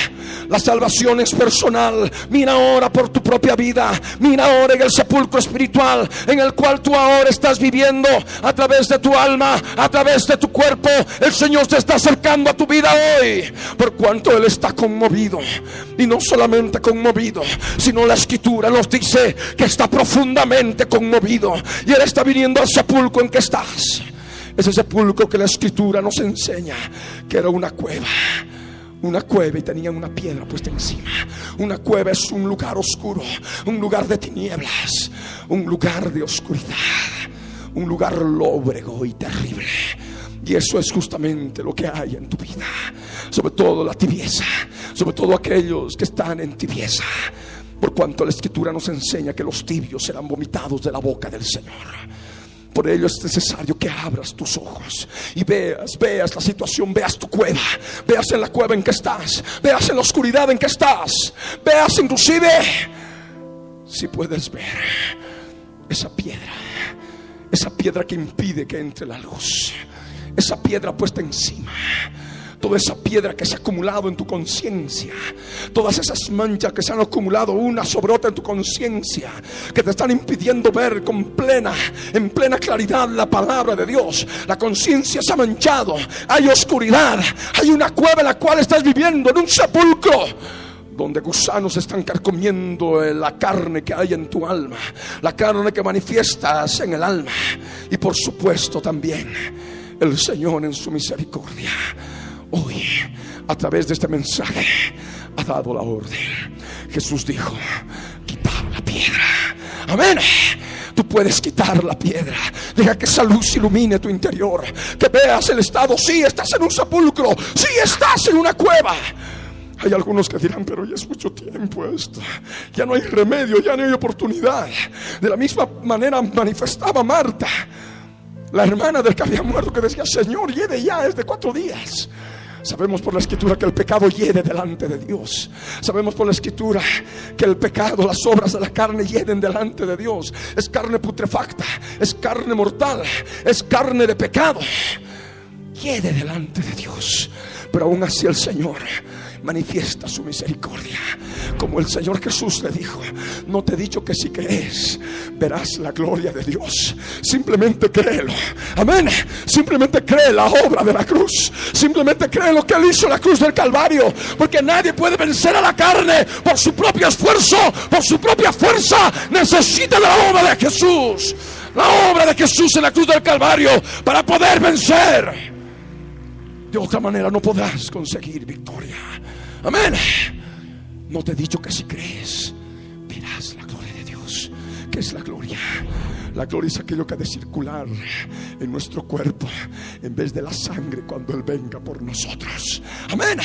La 0.49 0.59
salvación 0.59 1.21
es 1.21 1.35
personal. 1.35 2.11
Mira 2.31 2.53
ahora 2.53 2.93
por 2.93 3.09
tu 3.09 3.23
propia 3.23 3.57
vida. 3.57 3.93
Mira 4.21 4.47
ahora 4.47 4.75
en 4.75 4.83
el 4.83 4.91
sepulcro 4.91 5.39
espiritual 5.39 6.09
en 6.27 6.41
el 6.41 6.55
cual 6.55 6.81
tú 6.81 6.95
ahora 6.95 7.29
estás 7.29 7.59
viviendo 7.59 8.09
a 8.43 8.53
través 8.53 8.89
de 8.89 8.99
tu 8.99 9.17
alma, 9.17 9.61
a 9.77 9.89
través 9.89 10.27
de 10.27 10.37
tu 10.37 10.51
cuerpo. 10.51 10.89
El 11.21 11.33
Señor 11.33 11.67
te 11.67 11.77
está 11.77 11.95
acercando 11.95 12.51
a 12.51 12.55
tu 12.55 12.67
vida 12.67 12.91
hoy. 12.93 13.53
Por 13.77 13.95
cuanto 13.95 14.37
Él 14.37 14.45
está 14.45 14.73
conmovido 14.73 15.39
y 15.99 16.07
no 16.07 16.21
solamente 16.21 16.81
conmovido, 16.81 17.43
sino 17.77 18.07
la 18.07 18.15
escritura 18.15 18.71
nos 18.71 18.89
dice 18.89 19.35
que 19.57 19.65
está 19.65 19.89
profundamente 19.89 20.87
conmovido. 20.87 21.55
Y 21.87 21.93
Él 21.93 22.03
está 22.05 22.23
viniendo 22.23 22.61
al 22.61 22.69
sepulcro 22.69 23.23
en 23.23 23.29
que 23.29 23.39
estás. 23.39 24.03
Ese 24.57 24.73
sepulcro 24.73 25.29
que 25.29 25.39
la 25.39 25.47
escritura 25.47 26.03
nos 26.03 26.19
enseña 26.19 26.77
que 27.29 27.39
era 27.39 27.49
una 27.49 27.71
cueva 27.71 28.07
una 29.03 29.23
cueva 29.23 29.59
y 29.59 29.63
tenía 29.63 29.91
una 29.91 30.09
piedra 30.09 30.47
puesta 30.47 30.71
encima. 30.71 31.11
Una 31.59 31.79
cueva 31.79 32.13
es 32.13 32.31
un 32.31 32.45
lugar 32.45 32.79
oscuro, 32.79 33.23
un 33.67 33.79
lugar 33.79 34.07
de 34.07 34.17
tinieblas, 34.17 35.11
un 35.49 35.65
lugar 35.65 36.13
de 36.13 36.23
oscuridad, 36.23 36.77
un 37.75 37.89
lugar 37.89 38.17
lóbrego 38.17 39.05
y 39.05 39.13
terrible. 39.15 39.67
Y 40.45 40.55
eso 40.55 40.79
es 40.79 40.91
justamente 40.91 41.63
lo 41.63 41.75
que 41.75 41.87
hay 41.87 42.17
en 42.17 42.29
tu 42.29 42.37
vida. 42.37 42.67
Sobre 43.31 43.51
todo 43.53 43.85
la 43.85 43.95
tibieza. 43.95 44.45
Sobre 44.93 45.15
todo 45.15 45.35
aquellos 45.35 45.97
que 45.97 46.05
están 46.05 46.41
en 46.41 46.57
tibieza. 46.57 47.05
Por 47.81 47.95
cuanto 47.95 48.25
la 48.25 48.31
escritura 48.31 48.73
nos 48.73 48.89
enseña 48.89 49.33
que 49.33 49.45
los 49.45 49.65
tibios 49.65 50.03
serán 50.03 50.27
vomitados 50.27 50.83
de 50.83 50.93
la 50.93 50.99
boca 50.99 51.31
del 51.31 51.45
Señor. 51.45 51.73
Por 52.73 52.89
ello 52.89 53.07
es 53.07 53.23
necesario 53.23 53.77
que 53.77 53.89
abras 53.91 54.35
tus 54.35 54.57
ojos 54.57 55.07
y 55.35 55.45
veas, 55.45 55.99
veas 55.99 56.35
la 56.35 56.41
situación, 56.41 56.95
veas 56.95 57.19
tu 57.19 57.29
cueva, 57.29 57.61
veas 58.07 58.31
en 58.33 58.41
la 58.41 58.49
cueva 58.49 58.75
en 58.75 58.83
que 58.83 58.93
estás, 58.93 59.45
veas 59.63 59.91
en 59.91 59.97
la 59.97 60.01
oscuridad 60.01 60.51
en 60.51 60.59
que 60.59 60.67
estás, 60.67 61.35
veas 61.63 61.99
inclusive 61.99 62.49
si 63.87 64.09
puedes 64.09 64.51
ver 64.51 64.65
esa 65.87 66.09
piedra, 66.17 66.55
esa 67.51 67.69
piedra 67.77 68.05
que 68.05 68.15
impide 68.15 68.67
que 68.67 68.79
entre 68.79 69.07
la 69.07 69.19
luz 69.19 69.75
esa 70.37 70.61
piedra 70.61 70.97
puesta 70.97 71.21
encima. 71.21 71.73
Toda 72.63 72.77
esa 72.77 72.95
piedra 72.95 73.35
que 73.35 73.45
se 73.45 73.55
ha 73.55 73.59
acumulado 73.59 74.09
en 74.09 74.15
tu 74.15 74.25
conciencia. 74.25 75.13
Todas 75.73 75.99
esas 75.99 76.31
manchas 76.31 76.73
que 76.73 76.81
se 76.81 76.93
han 76.93 77.01
acumulado 77.01 77.53
una 77.53 77.85
sobre 77.85 78.13
otra 78.13 78.29
en 78.29 78.37
tu 78.37 78.43
conciencia. 78.43 79.33
Que 79.75 79.83
te 79.83 79.91
están 79.91 80.13
impidiendo 80.13 80.71
ver 80.71 81.03
con 81.03 81.25
plena, 81.33 81.73
en 82.13 82.31
plena 82.31 82.59
claridad 82.59 83.09
la 83.09 83.29
palabra 83.29 83.75
de 83.75 83.85
Dios. 83.85 84.25
La 84.47 84.57
conciencia 84.57 85.21
se 85.21 85.33
ha 85.33 85.37
manchado. 85.37 85.97
Hay 86.29 86.47
oscuridad. 86.47 87.19
Hay 87.61 87.69
una 87.69 87.91
cueva 87.91 88.21
en 88.21 88.27
la 88.27 88.39
cual 88.39 88.61
estás 88.61 88.85
viviendo, 88.85 89.31
en 89.31 89.39
un 89.39 89.49
sepulcro 89.49 90.27
donde 90.97 91.21
gusanos 91.21 91.77
están 91.79 92.05
carcomiendo 92.05 93.01
la 93.01 93.37
carne 93.39 93.83
que 93.83 93.95
hay 93.95 94.13
en 94.13 94.29
tu 94.29 94.47
alma, 94.47 94.77
la 95.23 95.35
carne 95.35 95.73
que 95.73 95.83
manifiestas 95.83 96.79
en 96.79 96.93
el 96.93 97.03
alma. 97.03 97.33
Y 97.91 97.97
por 97.97 98.15
supuesto 98.15 98.81
también 98.81 99.82
el 100.03 100.19
Señor 100.19 100.65
en 100.65 100.75
su 100.75 100.91
misericordia. 100.91 101.71
Hoy, 102.51 102.83
a 103.47 103.55
través 103.55 103.87
de 103.87 103.95
este 103.95 104.09
mensaje, 104.09 104.67
ha 105.37 105.45
dado 105.45 105.73
la 105.73 105.81
orden. 105.81 106.19
Jesús 106.91 107.25
dijo, 107.25 107.55
quitar 108.27 108.65
la 108.73 108.81
piedra. 108.85 109.25
Amén. 109.89 110.19
Tú 110.95 111.07
puedes 111.07 111.41
quitar 111.41 111.83
la 111.85 111.99
piedra. 111.99 112.37
Deja 112.75 112.99
que 112.99 113.05
esa 113.05 113.23
luz 113.23 113.57
ilumine 113.57 113.99
tu 113.99 114.11
interior. 114.11 114.65
Que 114.99 115.09
veas 115.09 115.49
el 115.51 115.61
estado. 115.61 115.97
Si 115.97 116.23
estás 116.23 116.53
en 116.55 116.65
un 116.65 116.71
sepulcro. 116.71 117.31
Si 117.55 117.69
estás 117.83 118.27
en 118.27 118.37
una 118.37 118.55
cueva. 118.55 118.95
Hay 119.79 119.93
algunos 119.93 120.29
que 120.29 120.39
dirán, 120.39 120.65
pero 120.65 120.85
ya 120.85 120.95
es 120.95 121.09
mucho 121.09 121.33
tiempo 121.33 121.85
esto. 121.87 122.21
Ya 122.75 122.85
no 122.85 122.95
hay 122.95 123.01
remedio, 123.03 123.61
ya 123.61 123.77
no 123.77 123.85
hay 123.85 123.93
oportunidad. 123.93 124.69
De 125.21 125.29
la 125.29 125.37
misma 125.37 125.67
manera 125.83 126.21
manifestaba 126.23 127.03
Marta, 127.03 127.49
la 128.53 128.65
hermana 128.65 129.03
del 129.03 129.15
que 129.15 129.23
había 129.23 129.43
muerto, 129.43 129.73
que 129.73 129.81
decía, 129.81 130.05
Señor, 130.05 130.53
lleve 130.53 130.83
ya, 130.83 131.07
es 131.07 131.17
de 131.17 131.25
cuatro 131.25 131.53
días. 131.53 132.09
Sabemos 132.63 133.03
por 133.03 133.13
la 133.13 133.21
escritura 133.21 133.57
que 133.57 133.67
el 133.67 133.75
pecado 133.75 134.09
hiede 134.09 134.43
delante 134.43 134.87
de 134.87 134.99
Dios. 134.99 135.51
Sabemos 135.81 136.15
por 136.15 136.27
la 136.27 136.33
escritura 136.33 136.81
que 137.37 137.45
el 137.45 137.57
pecado, 137.57 138.07
las 138.07 138.25
obras 138.25 138.53
de 138.53 138.61
la 138.61 138.71
carne 138.71 139.05
hieden 139.05 139.41
delante 139.41 139.85
de 139.85 139.97
Dios. 139.97 140.33
Es 140.55 140.69
carne 140.69 141.01
putrefacta, 141.01 141.65
es 141.99 142.15
carne 142.15 142.55
mortal, 142.55 143.03
es 143.45 143.63
carne 143.65 144.07
de 144.07 144.15
pecado. 144.15 144.61
Hiede 145.83 146.13
delante 146.13 146.63
de 146.63 146.73
Dios. 146.73 147.29
Pero 147.73 147.87
aún 147.87 148.05
así 148.05 148.27
el 148.27 148.37
Señor 148.37 148.79
manifiesta 149.43 150.09
su 150.09 150.23
misericordia. 150.23 150.99
Como 151.59 151.81
el 151.81 151.89
Señor 151.89 152.21
Jesús 152.21 152.63
le 152.63 152.71
dijo, 152.71 153.01
no 153.47 153.63
te 153.63 153.75
he 153.75 153.77
dicho 153.77 154.05
que 154.05 154.15
si 154.15 154.31
crees, 154.31 154.99
verás 155.33 155.79
la 155.79 155.93
gloria 155.93 156.33
de 156.33 156.43
Dios. 156.45 156.95
Simplemente 157.23 157.91
créelo. 157.91 158.33
Amén. 158.77 159.09
Simplemente 159.45 160.05
cree 160.05 160.33
la 160.33 160.47
obra 160.47 160.83
de 160.85 160.93
la 160.93 161.05
cruz. 161.05 161.53
Simplemente 161.73 162.29
cree 162.29 162.53
lo 162.53 162.67
que 162.67 162.75
Él 162.75 162.87
hizo 162.87 163.07
en 163.07 163.13
la 163.13 163.19
cruz 163.19 163.41
del 163.41 163.53
Calvario. 163.53 164.13
Porque 164.39 164.63
nadie 164.63 164.93
puede 164.93 165.17
vencer 165.17 165.57
a 165.57 165.61
la 165.61 165.75
carne 165.75 166.25
por 166.43 166.57
su 166.59 166.73
propio 166.75 167.09
esfuerzo, 167.09 167.57
por 167.91 168.03
su 168.03 168.19
propia 168.19 168.53
fuerza. 168.53 169.13
Necesita 169.31 169.99
la 169.99 170.31
obra 170.31 170.51
de 170.51 170.57
Jesús. 170.57 171.35
La 171.75 171.89
obra 172.11 172.27
de 172.27 172.35
Jesús 172.35 172.77
en 172.77 172.83
la 172.83 172.91
cruz 172.91 173.07
del 173.07 173.23
Calvario 173.23 173.71
para 174.05 174.25
poder 174.25 174.61
vencer. 174.61 175.52
De 176.73 176.79
otra 176.79 177.01
manera 177.01 177.31
no 177.31 177.39
podrás 177.39 177.91
conseguir 177.91 178.47
victoria. 178.47 178.97
Amén. 179.63 179.93
No 181.11 181.23
te 181.23 181.33
he 181.33 181.35
dicho 181.35 181.61
que 181.61 181.71
si 181.71 181.85
crees, 181.85 182.55
verás 183.07 183.55
la 183.57 183.67
gloria 183.67 183.93
de 183.93 184.05
Dios. 184.05 184.51
¿Qué 184.91 185.01
es 185.01 185.13
la 185.13 185.21
gloria? 185.21 185.59
La 186.35 186.47
gloria 186.47 186.69
es 186.69 186.79
aquello 186.79 187.07
que 187.07 187.15
ha 187.15 187.17
de 187.17 187.27
circular 187.27 187.87
en 188.61 188.73
nuestro 188.73 189.03
cuerpo 189.03 189.47
en 190.03 190.15
vez 190.15 190.33
de 190.33 190.43
la 190.43 190.53
sangre 190.53 191.03
cuando 191.03 191.35
Él 191.35 191.43
venga 191.43 191.79
por 191.79 192.01
nosotros. 192.01 192.83
Amén. 193.11 193.39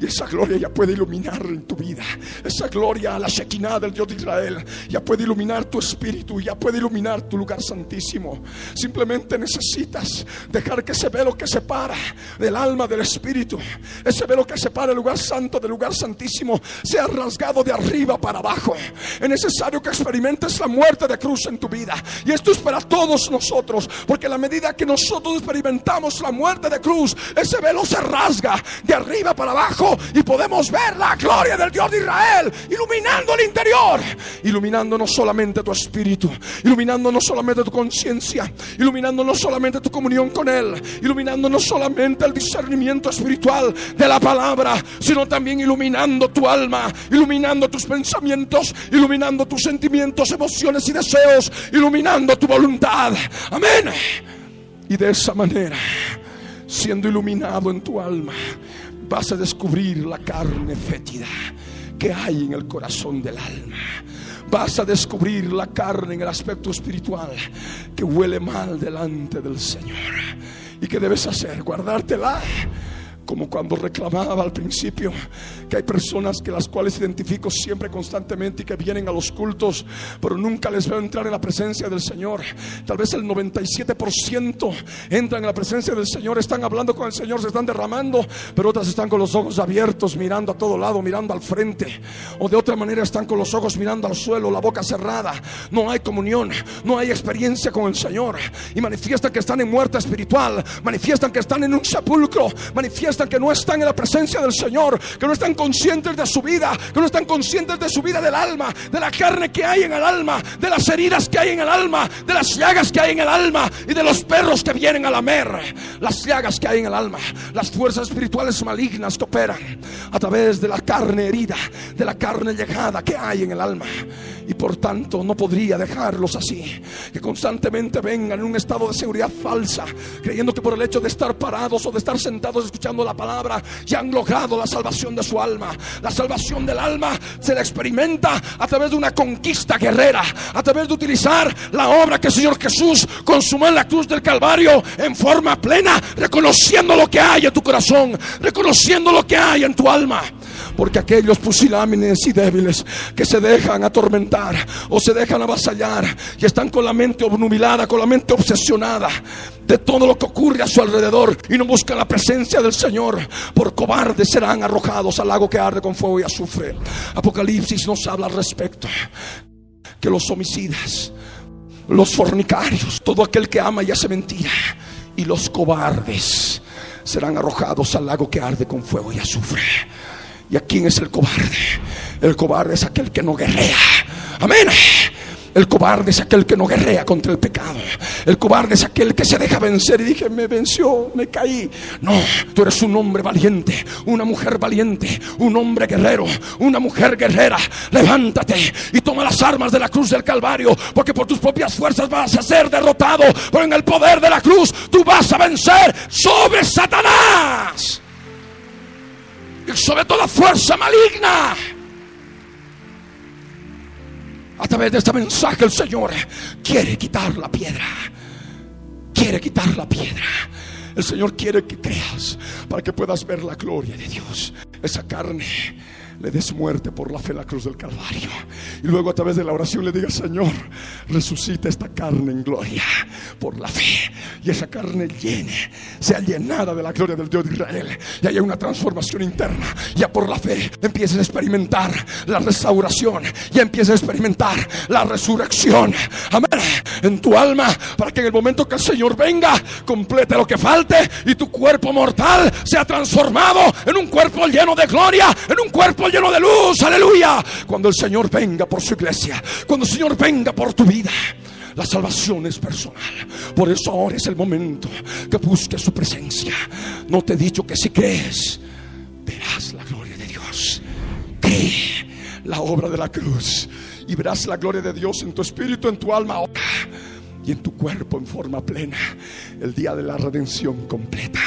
Y 0.00 0.06
esa 0.06 0.26
gloria 0.26 0.56
ya 0.56 0.68
puede 0.68 0.92
iluminar 0.92 1.44
en 1.46 1.62
tu 1.62 1.74
vida. 1.74 2.04
Esa 2.44 2.68
gloria, 2.68 3.18
la 3.18 3.28
Shekinah 3.28 3.80
del 3.80 3.92
Dios 3.92 4.06
de 4.08 4.14
Israel, 4.14 4.64
ya 4.88 5.04
puede 5.04 5.24
iluminar 5.24 5.64
tu 5.64 5.80
espíritu, 5.80 6.40
ya 6.40 6.54
puede 6.54 6.78
iluminar 6.78 7.22
tu 7.22 7.36
lugar 7.36 7.60
santísimo. 7.62 8.42
Simplemente 8.74 9.36
necesitas 9.38 10.24
dejar 10.50 10.84
que 10.84 10.92
ese 10.92 11.08
velo 11.08 11.36
que 11.36 11.46
separa 11.46 11.96
del 12.38 12.54
alma 12.54 12.86
del 12.86 13.00
espíritu, 13.00 13.58
ese 14.04 14.26
velo 14.26 14.46
que 14.46 14.56
separa 14.56 14.92
el 14.92 14.96
lugar 14.96 15.18
santo 15.18 15.58
del 15.58 15.70
lugar 15.70 15.94
santísimo, 15.94 16.60
sea 16.82 17.06
rasgado 17.06 17.64
de 17.64 17.72
arriba 17.72 18.20
para 18.20 18.38
abajo. 18.38 18.74
Es 19.20 19.28
necesario 19.28 19.82
que 19.82 19.88
experimentes 19.88 20.60
la 20.60 20.68
muerte 20.68 21.08
de 21.08 21.18
cruz 21.18 21.46
en 21.46 21.58
tu 21.58 21.68
vida. 21.68 21.94
Y 22.24 22.32
esto 22.32 22.52
es 22.52 22.58
para 22.58 22.80
todos 22.80 23.30
nosotros, 23.30 23.88
porque 24.06 24.26
a 24.26 24.30
la 24.30 24.38
medida 24.38 24.74
que 24.74 24.86
nosotros 24.86 25.36
experimentamos 25.36 26.20
la 26.20 26.30
muerte 26.30 26.68
de 26.68 26.80
cruz, 26.80 27.16
ese 27.36 27.60
velo 27.60 27.84
se 27.84 28.00
rasga 28.00 28.62
de 28.82 28.94
arriba 28.94 29.34
para 29.34 29.52
abajo 29.52 29.96
y 30.14 30.22
podemos 30.22 30.70
ver 30.70 30.96
la 30.96 31.16
gloria 31.16 31.56
del 31.56 31.70
Dios 31.70 31.90
de 31.90 31.98
Israel 31.98 32.52
iluminando 32.70 33.34
el 33.34 33.46
interior, 33.46 34.00
iluminando 34.44 34.98
no 34.98 35.06
solamente 35.06 35.62
tu 35.62 35.72
espíritu, 35.72 36.30
iluminando 36.64 37.10
no 37.10 37.20
solamente 37.20 37.62
tu 37.64 37.70
conciencia, 37.70 38.50
iluminando 38.78 39.24
no 39.24 39.34
solamente 39.34 39.80
tu 39.80 39.90
comunión 39.90 40.30
con 40.30 40.48
Él, 40.48 40.80
iluminando 41.02 41.48
no 41.48 41.58
solamente 41.58 42.24
el 42.24 42.32
discernimiento 42.32 43.10
espiritual 43.10 43.74
de 43.96 44.08
la 44.08 44.20
palabra, 44.20 44.82
sino 45.00 45.26
también 45.26 45.60
iluminando 45.60 46.28
tu 46.28 46.48
alma, 46.48 46.92
iluminando 47.10 47.68
tus 47.68 47.84
pensamientos, 47.86 48.74
iluminando 48.92 49.46
tus 49.46 49.62
sentimientos, 49.62 50.30
emociones 50.30 50.88
y 50.88 50.92
deseos, 50.92 51.50
iluminando 51.72 51.97
tu 52.38 52.46
voluntad. 52.46 53.14
Amén. 53.50 53.92
Y 54.88 54.96
de 54.96 55.10
esa 55.10 55.34
manera, 55.34 55.76
siendo 56.66 57.08
iluminado 57.08 57.70
en 57.70 57.80
tu 57.80 58.00
alma, 58.00 58.32
vas 59.08 59.32
a 59.32 59.36
descubrir 59.36 60.06
la 60.06 60.18
carne 60.18 60.76
fétida 60.76 61.26
que 61.98 62.12
hay 62.12 62.44
en 62.44 62.54
el 62.54 62.66
corazón 62.66 63.22
del 63.22 63.36
alma. 63.38 63.76
Vas 64.50 64.78
a 64.78 64.84
descubrir 64.84 65.52
la 65.52 65.66
carne 65.66 66.14
en 66.14 66.22
el 66.22 66.28
aspecto 66.28 66.70
espiritual 66.70 67.32
que 67.94 68.04
huele 68.04 68.40
mal 68.40 68.80
delante 68.80 69.40
del 69.40 69.58
Señor. 69.58 69.96
¿Y 70.80 70.86
qué 70.86 70.98
debes 70.98 71.26
hacer? 71.26 71.62
Guardártela 71.62 72.40
como 73.28 73.50
cuando 73.50 73.76
reclamaba 73.76 74.42
al 74.42 74.54
principio 74.54 75.12
que 75.68 75.76
hay 75.76 75.82
personas 75.82 76.38
que 76.42 76.50
las 76.50 76.66
cuales 76.66 76.98
identifico 76.98 77.50
siempre 77.50 77.90
constantemente 77.90 78.62
y 78.62 78.64
que 78.64 78.74
vienen 78.74 79.06
a 79.06 79.12
los 79.12 79.30
cultos, 79.30 79.84
pero 80.18 80.38
nunca 80.38 80.70
les 80.70 80.88
veo 80.88 80.98
entrar 80.98 81.26
en 81.26 81.32
la 81.32 81.40
presencia 81.40 81.90
del 81.90 82.00
Señor. 82.00 82.40
Tal 82.86 82.96
vez 82.96 83.12
el 83.12 83.24
97% 83.24 84.74
entran 85.10 85.42
en 85.42 85.46
la 85.46 85.52
presencia 85.52 85.94
del 85.94 86.06
Señor, 86.06 86.38
están 86.38 86.64
hablando 86.64 86.94
con 86.94 87.06
el 87.06 87.12
Señor, 87.12 87.42
se 87.42 87.48
están 87.48 87.66
derramando, 87.66 88.26
pero 88.54 88.70
otras 88.70 88.88
están 88.88 89.10
con 89.10 89.18
los 89.18 89.34
ojos 89.34 89.58
abiertos, 89.58 90.16
mirando 90.16 90.52
a 90.52 90.56
todo 90.56 90.78
lado, 90.78 91.02
mirando 91.02 91.34
al 91.34 91.42
frente, 91.42 92.00
o 92.38 92.48
de 92.48 92.56
otra 92.56 92.76
manera 92.76 93.02
están 93.02 93.26
con 93.26 93.36
los 93.36 93.52
ojos 93.52 93.76
mirando 93.76 94.08
al 94.08 94.16
suelo, 94.16 94.50
la 94.50 94.60
boca 94.60 94.82
cerrada. 94.82 95.34
No 95.70 95.90
hay 95.90 96.00
comunión, 96.00 96.50
no 96.82 96.98
hay 96.98 97.10
experiencia 97.10 97.70
con 97.70 97.88
el 97.88 97.94
Señor 97.94 98.38
y 98.74 98.80
manifiestan 98.80 99.30
que 99.30 99.40
están 99.40 99.60
en 99.60 99.70
muerte 99.70 99.98
espiritual, 99.98 100.64
manifiestan 100.82 101.30
que 101.30 101.40
están 101.40 101.62
en 101.64 101.74
un 101.74 101.84
sepulcro, 101.84 102.48
manifiestan 102.74 103.17
que 103.26 103.40
no 103.40 103.50
están 103.50 103.80
en 103.80 103.86
la 103.86 103.94
presencia 103.94 104.40
del 104.40 104.52
Señor, 104.52 105.00
que 105.18 105.26
no 105.26 105.32
están 105.32 105.54
conscientes 105.54 106.16
de 106.16 106.26
su 106.26 106.42
vida, 106.42 106.72
que 106.92 107.00
no 107.00 107.06
están 107.06 107.24
conscientes 107.24 107.78
de 107.78 107.88
su 107.88 108.02
vida 108.02 108.20
del 108.20 108.34
alma, 108.34 108.72
de 108.90 109.00
la 109.00 109.10
carne 109.10 109.50
que 109.50 109.64
hay 109.64 109.84
en 109.84 109.92
el 109.92 110.02
alma, 110.02 110.42
de 110.60 110.70
las 110.70 110.88
heridas 110.88 111.28
que 111.28 111.38
hay 111.38 111.50
en 111.50 111.60
el 111.60 111.68
alma, 111.68 112.08
de 112.26 112.34
las 112.34 112.54
llagas 112.56 112.92
que 112.92 113.00
hay 113.00 113.12
en 113.12 113.20
el 113.20 113.28
alma 113.28 113.70
y 113.86 113.94
de 113.94 114.02
los 114.02 114.22
perros 114.24 114.62
que 114.62 114.72
vienen 114.72 115.06
a 115.06 115.10
lamer, 115.10 115.74
las 116.00 116.24
llagas 116.24 116.60
que 116.60 116.68
hay 116.68 116.80
en 116.80 116.86
el 116.86 116.94
alma, 116.94 117.18
las 117.52 117.70
fuerzas 117.70 118.08
espirituales 118.08 118.62
malignas 118.64 119.16
que 119.16 119.24
operan 119.24 119.80
a 120.12 120.18
través 120.18 120.60
de 120.60 120.68
la 120.68 120.80
carne 120.80 121.26
herida, 121.26 121.56
de 121.94 122.04
la 122.04 122.14
carne 122.16 122.54
llegada 122.54 123.02
que 123.02 123.16
hay 123.16 123.44
en 123.44 123.52
el 123.52 123.60
alma. 123.60 123.86
Y 124.48 124.54
por 124.54 124.76
tanto 124.76 125.22
no 125.22 125.36
podría 125.36 125.76
dejarlos 125.76 126.34
así, 126.34 126.82
que 127.12 127.20
constantemente 127.20 128.00
vengan 128.00 128.40
en 128.40 128.46
un 128.46 128.56
estado 128.56 128.88
de 128.88 128.94
seguridad 128.94 129.30
falsa, 129.30 129.84
creyendo 130.22 130.54
que 130.54 130.62
por 130.62 130.72
el 130.72 130.82
hecho 130.82 131.00
de 131.00 131.08
estar 131.08 131.34
parados 131.36 131.84
o 131.84 131.92
de 131.92 131.98
estar 131.98 132.18
sentados 132.18 132.64
escuchando 132.64 133.04
la 133.04 133.14
palabra, 133.14 133.62
ya 133.84 134.00
han 134.00 134.10
logrado 134.10 134.56
la 134.56 134.66
salvación 134.66 135.14
de 135.14 135.22
su 135.22 135.40
alma. 135.40 135.76
La 136.00 136.10
salvación 136.10 136.64
del 136.64 136.78
alma 136.78 137.18
se 137.40 137.54
la 137.54 137.60
experimenta 137.60 138.42
a 138.58 138.66
través 138.66 138.90
de 138.90 138.96
una 138.96 139.10
conquista 139.10 139.76
guerrera, 139.76 140.22
a 140.54 140.62
través 140.62 140.88
de 140.88 140.94
utilizar 140.94 141.54
la 141.72 141.88
obra 141.88 142.18
que 142.18 142.28
el 142.28 142.34
Señor 142.34 142.58
Jesús 142.58 143.06
consumó 143.24 143.68
en 143.68 143.74
la 143.74 143.86
cruz 143.86 144.08
del 144.08 144.22
Calvario 144.22 144.82
en 144.96 145.14
forma 145.14 145.60
plena, 145.60 146.00
reconociendo 146.16 146.96
lo 146.96 147.08
que 147.08 147.20
hay 147.20 147.46
en 147.46 147.52
tu 147.52 147.62
corazón, 147.62 148.18
reconociendo 148.40 149.12
lo 149.12 149.26
que 149.26 149.36
hay 149.36 149.64
en 149.64 149.74
tu 149.74 149.90
alma. 149.90 150.22
Porque 150.78 151.00
aquellos 151.00 151.38
pusilámines 151.38 152.24
y 152.24 152.32
débiles 152.32 152.86
que 153.16 153.26
se 153.26 153.40
dejan 153.40 153.82
atormentar 153.82 154.54
o 154.88 155.00
se 155.00 155.12
dejan 155.12 155.42
avasallar 155.42 156.06
y 156.38 156.46
están 156.46 156.68
con 156.68 156.84
la 156.84 156.92
mente 156.92 157.24
obnubilada, 157.24 157.88
con 157.88 157.98
la 157.98 158.06
mente 158.06 158.32
obsesionada 158.32 159.08
de 159.66 159.78
todo 159.78 160.06
lo 160.06 160.16
que 160.16 160.26
ocurre 160.26 160.62
a 160.62 160.68
su 160.68 160.80
alrededor 160.80 161.36
y 161.48 161.58
no 161.58 161.64
buscan 161.64 161.98
la 161.98 162.06
presencia 162.06 162.62
del 162.62 162.72
Señor, 162.72 163.18
por 163.54 163.74
cobardes 163.74 164.30
serán 164.30 164.62
arrojados 164.62 165.18
al 165.18 165.26
lago 165.26 165.50
que 165.50 165.58
arde 165.58 165.80
con 165.80 165.96
fuego 165.96 166.20
y 166.20 166.22
azufre. 166.22 166.76
Apocalipsis 167.12 167.84
nos 167.88 168.06
habla 168.06 168.26
al 168.26 168.34
respecto 168.34 168.86
que 169.98 170.08
los 170.08 170.30
homicidas, 170.30 171.10
los 171.88 172.14
fornicarios, 172.14 173.02
todo 173.02 173.24
aquel 173.24 173.48
que 173.48 173.58
ama 173.58 173.82
y 173.82 173.90
hace 173.90 174.06
mentira 174.08 174.52
y 175.16 175.24
los 175.24 175.50
cobardes 175.50 176.62
serán 177.02 177.36
arrojados 177.36 177.96
al 177.96 178.06
lago 178.06 178.30
que 178.30 178.40
arde 178.40 178.64
con 178.64 178.84
fuego 178.84 179.12
y 179.12 179.18
azufre. 179.18 179.60
¿Y 180.50 180.56
a 180.56 180.60
quién 180.60 180.86
es 180.86 180.98
el 180.98 181.10
cobarde? 181.10 181.58
El 182.20 182.36
cobarde 182.36 182.74
es 182.74 182.84
aquel 182.84 183.10
que 183.10 183.22
no 183.22 183.34
guerrea. 183.34 183.76
Amén. 184.40 184.68
El 185.54 185.66
cobarde 185.66 186.10
es 186.10 186.20
aquel 186.20 186.46
que 186.46 186.56
no 186.56 186.66
guerrea 186.66 187.04
contra 187.04 187.32
el 187.32 187.38
pecado. 187.38 187.80
El 188.24 188.38
cobarde 188.38 188.74
es 188.74 188.84
aquel 188.84 189.14
que 189.14 189.24
se 189.24 189.38
deja 189.38 189.58
vencer 189.58 190.00
y 190.00 190.04
dije, 190.04 190.28
me 190.28 190.46
venció, 190.46 191.10
me 191.14 191.26
caí. 191.28 191.68
No, 192.00 192.12
tú 192.54 192.62
eres 192.62 192.80
un 192.82 192.94
hombre 192.94 193.22
valiente, 193.22 193.84
una 194.06 194.24
mujer 194.24 194.58
valiente, 194.58 195.20
un 195.38 195.56
hombre 195.56 195.86
guerrero, 195.86 196.26
una 196.60 196.78
mujer 196.78 197.16
guerrera. 197.16 197.58
Levántate 197.90 198.72
y 198.92 199.00
toma 199.00 199.24
las 199.24 199.42
armas 199.42 199.72
de 199.72 199.80
la 199.80 199.88
cruz 199.88 200.10
del 200.10 200.22
Calvario, 200.22 200.76
porque 200.94 201.14
por 201.14 201.26
tus 201.26 201.38
propias 201.38 201.74
fuerzas 201.74 202.08
vas 202.08 202.36
a 202.36 202.42
ser 202.42 202.70
derrotado, 202.70 203.24
pero 203.50 203.64
en 203.64 203.72
el 203.72 203.82
poder 203.82 204.20
de 204.20 204.30
la 204.30 204.40
cruz 204.40 204.72
tú 204.90 205.02
vas 205.02 205.32
a 205.32 205.38
vencer 205.38 205.94
sobre 206.08 206.62
Satanás 206.62 208.02
sobre 209.76 210.04
toda 210.04 210.26
fuerza 210.28 210.76
maligna. 210.76 211.56
A 214.58 214.66
través 214.66 214.92
de 214.92 214.98
este 214.98 215.12
mensaje 215.12 215.64
el 215.64 215.70
Señor 215.70 216.10
quiere 216.62 216.96
quitar 216.98 217.36
la 217.36 217.50
piedra. 217.50 217.86
Quiere 219.14 219.40
quitar 219.40 219.76
la 219.76 219.88
piedra. 219.88 220.24
El 220.96 221.04
Señor 221.04 221.36
quiere 221.36 221.64
que 221.64 221.78
creas 221.80 222.38
para 222.68 222.82
que 222.82 222.92
puedas 222.92 223.24
ver 223.24 223.44
la 223.44 223.54
gloria 223.54 223.96
de 223.96 224.08
Dios. 224.08 224.52
Esa 224.82 225.06
carne 225.06 225.44
le 226.20 226.30
des 226.30 226.52
muerte 226.52 226.90
por 226.90 227.12
la 227.12 227.18
fe 227.18 227.32
la 227.32 227.44
cruz 227.44 227.64
del 227.64 227.76
Calvario. 227.76 228.28
Y 228.82 228.86
luego 228.86 229.10
a 229.10 229.14
través 229.14 229.36
de 229.36 229.44
la 229.44 229.52
oración 229.52 229.84
le 229.84 229.92
diga, 229.92 230.10
Señor, 230.10 230.50
resucita 231.08 231.68
esta 231.68 231.88
carne 231.88 232.32
en 232.32 232.42
gloria 232.42 232.82
por 233.38 233.58
la 233.58 233.68
fe. 233.68 234.12
Y 234.42 234.50
esa 234.50 234.66
carne 234.66 235.08
llene, 235.08 235.70
sea 236.00 236.20
llenada 236.20 236.74
de 236.74 236.82
la 236.82 236.92
gloria 236.92 237.16
del 237.16 237.28
Dios 237.28 237.44
de 237.44 237.54
Israel. 237.54 237.98
Y 238.22 238.26
haya 238.26 238.42
una 238.42 238.58
transformación 238.58 239.22
interna. 239.22 239.74
Ya 239.94 240.12
por 240.12 240.28
la 240.28 240.38
fe 240.38 240.70
empieces 240.82 241.18
a 241.18 241.20
experimentar 241.20 241.92
la 242.26 242.38
restauración. 242.40 243.22
Ya 243.52 243.62
empieces 243.62 243.90
a 243.90 243.94
experimentar 243.94 244.56
la 244.88 245.04
resurrección. 245.04 245.94
Amén. 246.32 246.67
En 247.02 247.20
tu 247.20 247.36
alma, 247.36 247.68
para 247.96 248.10
que 248.10 248.20
en 248.20 248.26
el 248.26 248.32
momento 248.32 248.68
que 248.68 248.76
el 248.76 248.80
Señor 248.80 249.16
venga, 249.16 249.54
complete 249.84 250.34
lo 250.34 250.46
que 250.46 250.58
falte 250.58 251.08
y 251.26 251.34
tu 251.34 251.50
cuerpo 251.50 251.92
mortal 251.92 252.52
sea 252.64 252.84
transformado 252.84 253.60
en 253.86 253.96
un 253.96 254.06
cuerpo 254.08 254.46
lleno 254.46 254.74
de 254.74 254.86
gloria, 254.86 255.34
en 255.48 255.60
un 255.60 255.70
cuerpo 255.70 256.08
lleno 256.08 256.30
de 256.30 256.40
luz, 256.40 256.82
aleluya. 256.82 257.44
Cuando 257.66 257.88
el 257.88 257.94
Señor 257.94 258.30
venga 258.30 258.66
por 258.66 258.80
su 258.80 258.94
iglesia, 258.94 259.42
cuando 259.66 259.86
el 259.86 259.92
Señor 259.92 260.16
venga 260.16 260.52
por 260.52 260.74
tu 260.74 260.84
vida. 260.84 261.10
La 261.74 261.86
salvación 261.86 262.44
es 262.46 262.58
personal. 262.58 263.28
Por 263.54 263.70
eso 263.70 263.92
ahora 263.92 264.16
es 264.16 264.26
el 264.26 264.34
momento 264.34 264.88
que 265.30 265.36
busques 265.36 265.80
su 265.80 265.92
presencia. 265.92 266.52
No 267.08 267.22
te 267.22 267.34
he 267.34 267.36
dicho 267.36 267.64
que 267.64 267.76
si 267.76 267.90
crees, 267.90 268.58
verás 269.24 269.74
la 269.74 269.84
gloria 269.84 270.16
de 270.16 270.26
Dios. 270.26 270.82
Cree 271.40 272.40
la 272.44 272.60
obra 272.60 272.88
de 272.88 272.98
la 272.98 273.08
cruz 273.08 273.68
y 274.08 274.14
verás 274.14 274.46
la 274.46 274.56
gloria 274.56 274.80
de 274.80 274.92
Dios 274.92 275.22
en 275.22 275.32
tu 275.32 275.42
espíritu, 275.42 275.86
en 275.86 275.98
tu 275.98 276.12
alma 276.12 276.34
ahora 276.34 276.60
y 277.44 277.52
en 277.52 277.62
tu 277.62 277.76
cuerpo 277.76 278.18
en 278.18 278.26
forma 278.26 278.64
plena. 278.64 278.96
El 279.60 279.74
día 279.74 279.94
de 279.94 280.02
la 280.02 280.16
redención 280.16 280.86
completa. 280.86 281.40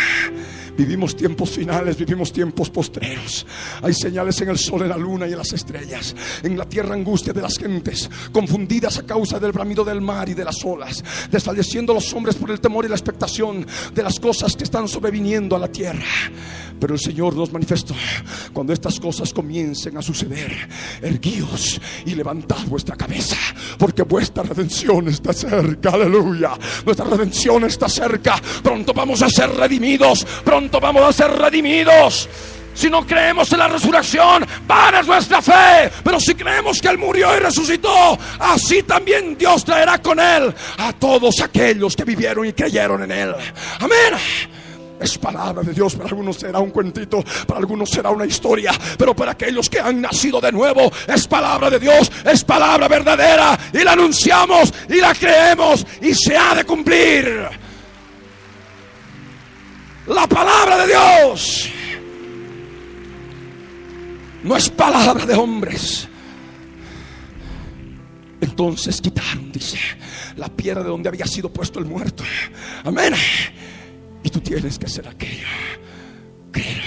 Vivimos 0.78 1.15
tiempos 1.15 1.49
finales, 1.51 1.97
vivimos 1.97 2.32
tiempos 2.32 2.69
postreros. 2.69 3.45
Hay 3.82 3.93
señales 3.93 4.39
en 4.41 4.49
el 4.49 4.57
sol, 4.57 4.84
en 4.84 4.89
la 4.89 4.97
luna 4.97 5.28
y 5.28 5.32
en 5.32 5.38
las 5.38 5.53
estrellas. 5.53 6.15
En 6.43 6.57
la 6.57 6.65
tierra 6.65 6.95
angustia 6.95 7.34
de 7.34 7.41
las 7.41 7.57
gentes, 7.57 8.09
confundidas 8.32 8.97
a 8.97 9.05
causa 9.05 9.39
del 9.39 9.51
bramido 9.51 9.84
del 9.84 10.01
mar 10.01 10.30
y 10.30 10.34
de 10.34 10.45
las 10.45 10.63
olas, 10.63 11.03
desfalleciendo 11.30 11.93
los 11.93 12.13
hombres 12.13 12.36
por 12.36 12.51
el 12.51 12.61
temor 12.61 12.86
y 12.86 12.89
la 12.89 12.95
expectación 12.95 13.65
de 13.93 14.03
las 14.03 14.19
cosas 14.19 14.55
que 14.55 14.63
están 14.63 14.88
sobreviniendo 14.88 15.55
a 15.55 15.59
la 15.59 15.67
tierra. 15.67 16.05
Pero 16.80 16.95
el 16.95 16.99
Señor 16.99 17.36
nos 17.36 17.53
manifestó, 17.53 17.93
cuando 18.53 18.74
estas 18.74 18.99
cosas 18.99 19.32
comiencen 19.34 19.97
a 19.97 20.01
suceder, 20.01 20.51
erguíos 21.01 21.80
y 22.07 22.15
levantad 22.15 22.65
vuestra 22.65 22.95
cabeza, 22.95 23.38
porque 23.78 24.01
vuestra 24.01 24.41
redención 24.41 25.07
está 25.07 25.32
cerca, 25.32 25.91
aleluya. 25.91 26.57
Nuestra 26.84 27.05
redención 27.05 27.65
está 27.65 27.88
cerca, 27.88 28.41
pronto 28.63 28.93
vamos 28.93 29.22
a 29.22 29.30
ser 29.30 29.51
redimidos, 29.51 30.26
pronto 30.43 30.61
vamos 30.70 31.03
a 31.03 31.14
ser 31.14 31.32
redimidos. 31.32 32.30
Si 32.74 32.89
no 32.89 33.05
creemos 33.05 33.51
en 33.51 33.59
la 33.59 33.68
resurrección, 33.68 34.45
vana 34.66 35.01
es 35.01 35.07
nuestra 35.07 35.41
fe. 35.41 35.91
Pero 36.03 36.20
si 36.20 36.36
creemos 36.36 36.80
que 36.80 36.88
Él 36.88 36.97
murió 36.97 37.36
y 37.36 37.39
resucitó, 37.39 38.18
así 38.39 38.84
también 38.84 39.38
Dios 39.38 39.66
traerá 39.66 39.97
con 39.99 40.20
Él 40.20 40.53
a 40.78 40.93
todos 40.93 41.41
aquellos 41.41 41.95
que 41.95 42.03
vivieron 42.03 42.45
y 42.45 42.53
creyeron 42.53 43.03
en 43.03 43.12
Él. 43.12 43.36
Amén. 43.80 44.20
Es 44.99 45.18
palabra 45.18 45.64
de 45.64 45.74
Dios. 45.74 45.95
Para 45.95 46.09
algunos 46.09 46.38
será 46.38 46.59
un 46.59 46.70
cuentito, 46.70 47.24
para 47.47 47.59
algunos 47.59 47.89
será 47.89 48.12
una 48.12 48.26
historia. 48.26 48.72
Pero 48.97 49.16
para 49.16 49.32
aquellos 49.32 49.70
que 49.70 49.80
han 49.80 49.99
nacido 49.99 50.39
de 50.39 50.51
nuevo, 50.51 50.91
es 51.07 51.28
palabra 51.28 51.70
de 51.70 51.80
Dios, 51.80 52.12
es 52.24 52.43
palabra 52.43 52.88
verdadera. 52.88 53.59
Y 53.74 53.80
la 53.80 53.93
anunciamos 53.93 54.74
y 54.88 54.95
la 54.95 55.14
creemos 55.14 55.86
y 56.01 56.14
se 56.14 56.38
ha 56.38 56.55
de 56.55 56.64
cumplir. 56.64 57.70
La 60.08 60.28
palabra 60.28 60.78
de 60.80 60.88
Dios 60.88 61.70
no 64.43 64.58
es 64.58 64.70
palabra 64.70 65.26
de 65.26 65.36
hombres. 65.36 66.08
Entonces 68.39 68.99
quitaron, 68.99 69.52
dice, 69.52 69.78
la 70.36 70.49
piedra 70.49 70.82
de 70.82 70.89
donde 70.89 71.10
había 71.10 71.28
sido 71.28 71.52
puesto 71.52 71.80
el 71.80 71.86
muerto. 71.86 72.24
Amén. 72.84 73.14
Y 74.24 74.30
tú 74.30 74.41
tienes 74.41 74.80
que 74.80 74.88
hacer 74.88 75.08
aquello. 75.08 75.47
Creer. 76.52 76.82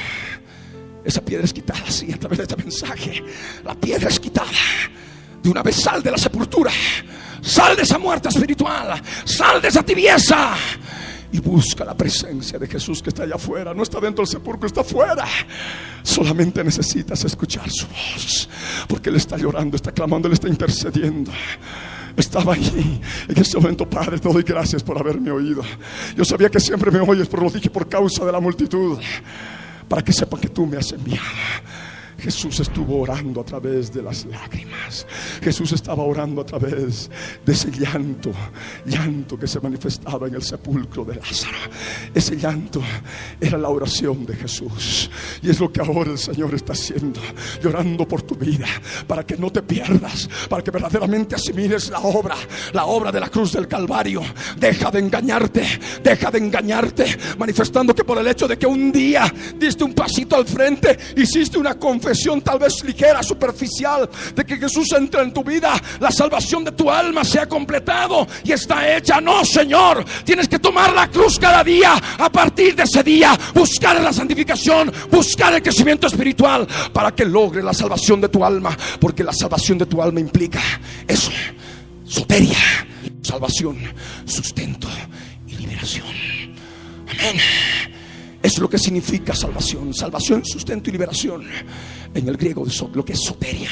Esa 1.04 1.20
piedra 1.20 1.44
es 1.44 1.52
quitada 1.52 1.84
así 1.86 2.12
a 2.12 2.18
través 2.18 2.38
de 2.38 2.44
este 2.44 2.56
mensaje. 2.56 3.22
La 3.64 3.74
piedra 3.74 4.08
es 4.08 4.18
quitada. 4.18 4.48
De 5.42 5.50
una 5.50 5.62
vez 5.62 5.76
sal 5.76 6.02
de 6.02 6.10
la 6.10 6.18
sepultura. 6.18 6.72
Sal 7.40 7.76
de 7.76 7.82
esa 7.82 7.98
muerte 7.98 8.30
espiritual. 8.30 9.00
Sal 9.24 9.60
de 9.60 9.68
esa 9.68 9.82
tibieza. 9.82 10.56
Y 11.34 11.40
busca 11.40 11.84
la 11.84 11.96
presencia 11.96 12.60
de 12.60 12.68
Jesús 12.68 13.02
que 13.02 13.08
está 13.08 13.24
allá 13.24 13.34
afuera. 13.34 13.74
No 13.74 13.82
está 13.82 13.98
dentro 13.98 14.22
del 14.22 14.28
sepulcro, 14.30 14.68
está 14.68 14.82
afuera. 14.82 15.24
Solamente 16.00 16.62
necesitas 16.62 17.24
escuchar 17.24 17.68
su 17.68 17.88
voz. 17.88 18.48
Porque 18.86 19.10
Él 19.10 19.16
está 19.16 19.36
llorando, 19.36 19.74
está 19.74 19.90
clamando, 19.90 20.28
Él 20.28 20.34
está 20.34 20.48
intercediendo. 20.48 21.32
Estaba 22.16 22.54
allí. 22.54 23.00
En 23.26 23.36
ese 23.36 23.58
momento, 23.58 23.84
Padre, 23.90 24.20
te 24.20 24.32
doy 24.32 24.44
gracias 24.44 24.80
por 24.84 24.96
haberme 24.96 25.32
oído. 25.32 25.62
Yo 26.16 26.24
sabía 26.24 26.48
que 26.48 26.60
siempre 26.60 26.92
me 26.92 27.00
oyes, 27.00 27.26
pero 27.26 27.42
lo 27.42 27.50
dije 27.50 27.68
por 27.68 27.88
causa 27.88 28.24
de 28.24 28.30
la 28.30 28.38
multitud. 28.38 28.96
Para 29.88 30.02
que 30.02 30.12
sepan 30.12 30.38
que 30.38 30.50
tú 30.50 30.66
me 30.66 30.76
has 30.76 30.92
enviado. 30.92 31.26
Jesús 32.24 32.58
estuvo 32.60 33.02
orando 33.02 33.42
a 33.42 33.44
través 33.44 33.92
de 33.92 34.00
las 34.02 34.24
lágrimas. 34.24 35.06
Jesús 35.42 35.72
estaba 35.72 36.04
orando 36.04 36.40
a 36.40 36.46
través 36.46 37.10
de 37.44 37.52
ese 37.52 37.70
llanto, 37.70 38.32
llanto 38.86 39.38
que 39.38 39.46
se 39.46 39.60
manifestaba 39.60 40.26
en 40.26 40.36
el 40.36 40.42
sepulcro 40.42 41.04
de 41.04 41.16
Lázaro. 41.16 41.58
Ese 42.14 42.36
llanto 42.36 42.80
era 43.38 43.58
la 43.58 43.68
oración 43.68 44.24
de 44.24 44.36
Jesús. 44.36 45.10
Y 45.42 45.50
es 45.50 45.60
lo 45.60 45.70
que 45.70 45.82
ahora 45.82 46.12
el 46.12 46.18
Señor 46.18 46.54
está 46.54 46.72
haciendo, 46.72 47.20
llorando 47.62 48.08
por 48.08 48.22
tu 48.22 48.36
vida, 48.36 48.68
para 49.06 49.26
que 49.26 49.36
no 49.36 49.52
te 49.52 49.60
pierdas, 49.60 50.26
para 50.48 50.64
que 50.64 50.70
verdaderamente 50.70 51.34
asimiles 51.34 51.90
la 51.90 51.98
obra, 51.98 52.36
la 52.72 52.86
obra 52.86 53.12
de 53.12 53.20
la 53.20 53.28
cruz 53.28 53.52
del 53.52 53.68
Calvario. 53.68 54.22
Deja 54.56 54.90
de 54.90 55.00
engañarte, 55.00 55.62
deja 56.02 56.30
de 56.30 56.38
engañarte, 56.38 57.18
manifestando 57.36 57.94
que 57.94 58.04
por 58.04 58.16
el 58.16 58.28
hecho 58.28 58.48
de 58.48 58.56
que 58.56 58.66
un 58.66 58.90
día 58.90 59.30
diste 59.58 59.84
un 59.84 59.92
pasito 59.92 60.36
al 60.36 60.46
frente, 60.46 60.98
hiciste 61.16 61.58
una 61.58 61.78
confesión 61.78 62.13
tal 62.42 62.58
vez 62.58 62.82
ligera, 62.84 63.22
superficial, 63.22 64.08
de 64.34 64.44
que 64.44 64.56
Jesús 64.56 64.92
entra 64.92 65.22
en 65.22 65.32
tu 65.32 65.42
vida, 65.42 65.74
la 66.00 66.10
salvación 66.10 66.64
de 66.64 66.72
tu 66.72 66.90
alma 66.90 67.24
se 67.24 67.40
ha 67.40 67.46
completado 67.46 68.26
y 68.42 68.52
está 68.52 68.96
hecha. 68.96 69.20
No, 69.20 69.44
Señor, 69.44 70.04
tienes 70.24 70.48
que 70.48 70.58
tomar 70.58 70.92
la 70.94 71.08
cruz 71.10 71.38
cada 71.38 71.62
día. 71.64 71.94
A 72.18 72.30
partir 72.30 72.74
de 72.74 72.84
ese 72.84 73.02
día, 73.02 73.38
buscar 73.54 74.00
la 74.00 74.12
santificación, 74.12 74.92
buscar 75.10 75.54
el 75.54 75.62
crecimiento 75.62 76.06
espiritual 76.06 76.66
para 76.92 77.14
que 77.14 77.24
logre 77.24 77.62
la 77.62 77.74
salvación 77.74 78.20
de 78.20 78.28
tu 78.28 78.44
alma, 78.44 78.76
porque 79.00 79.24
la 79.24 79.32
salvación 79.32 79.78
de 79.78 79.86
tu 79.86 80.00
alma 80.02 80.20
implica 80.20 80.60
eso, 81.06 81.30
soteria, 82.04 82.58
salvación, 83.22 83.78
sustento 84.24 84.88
y 85.46 85.56
liberación. 85.56 86.06
Amén. 87.08 87.40
Es 88.44 88.58
lo 88.58 88.68
que 88.68 88.78
significa 88.78 89.34
salvación. 89.34 89.94
Salvación, 89.94 90.44
sustento 90.44 90.90
y 90.90 90.92
liberación. 90.92 91.46
En 92.14 92.28
el 92.28 92.36
griego 92.36 92.64
lo 92.94 93.04
que 93.04 93.12
es 93.12 93.20
soteria. 93.20 93.70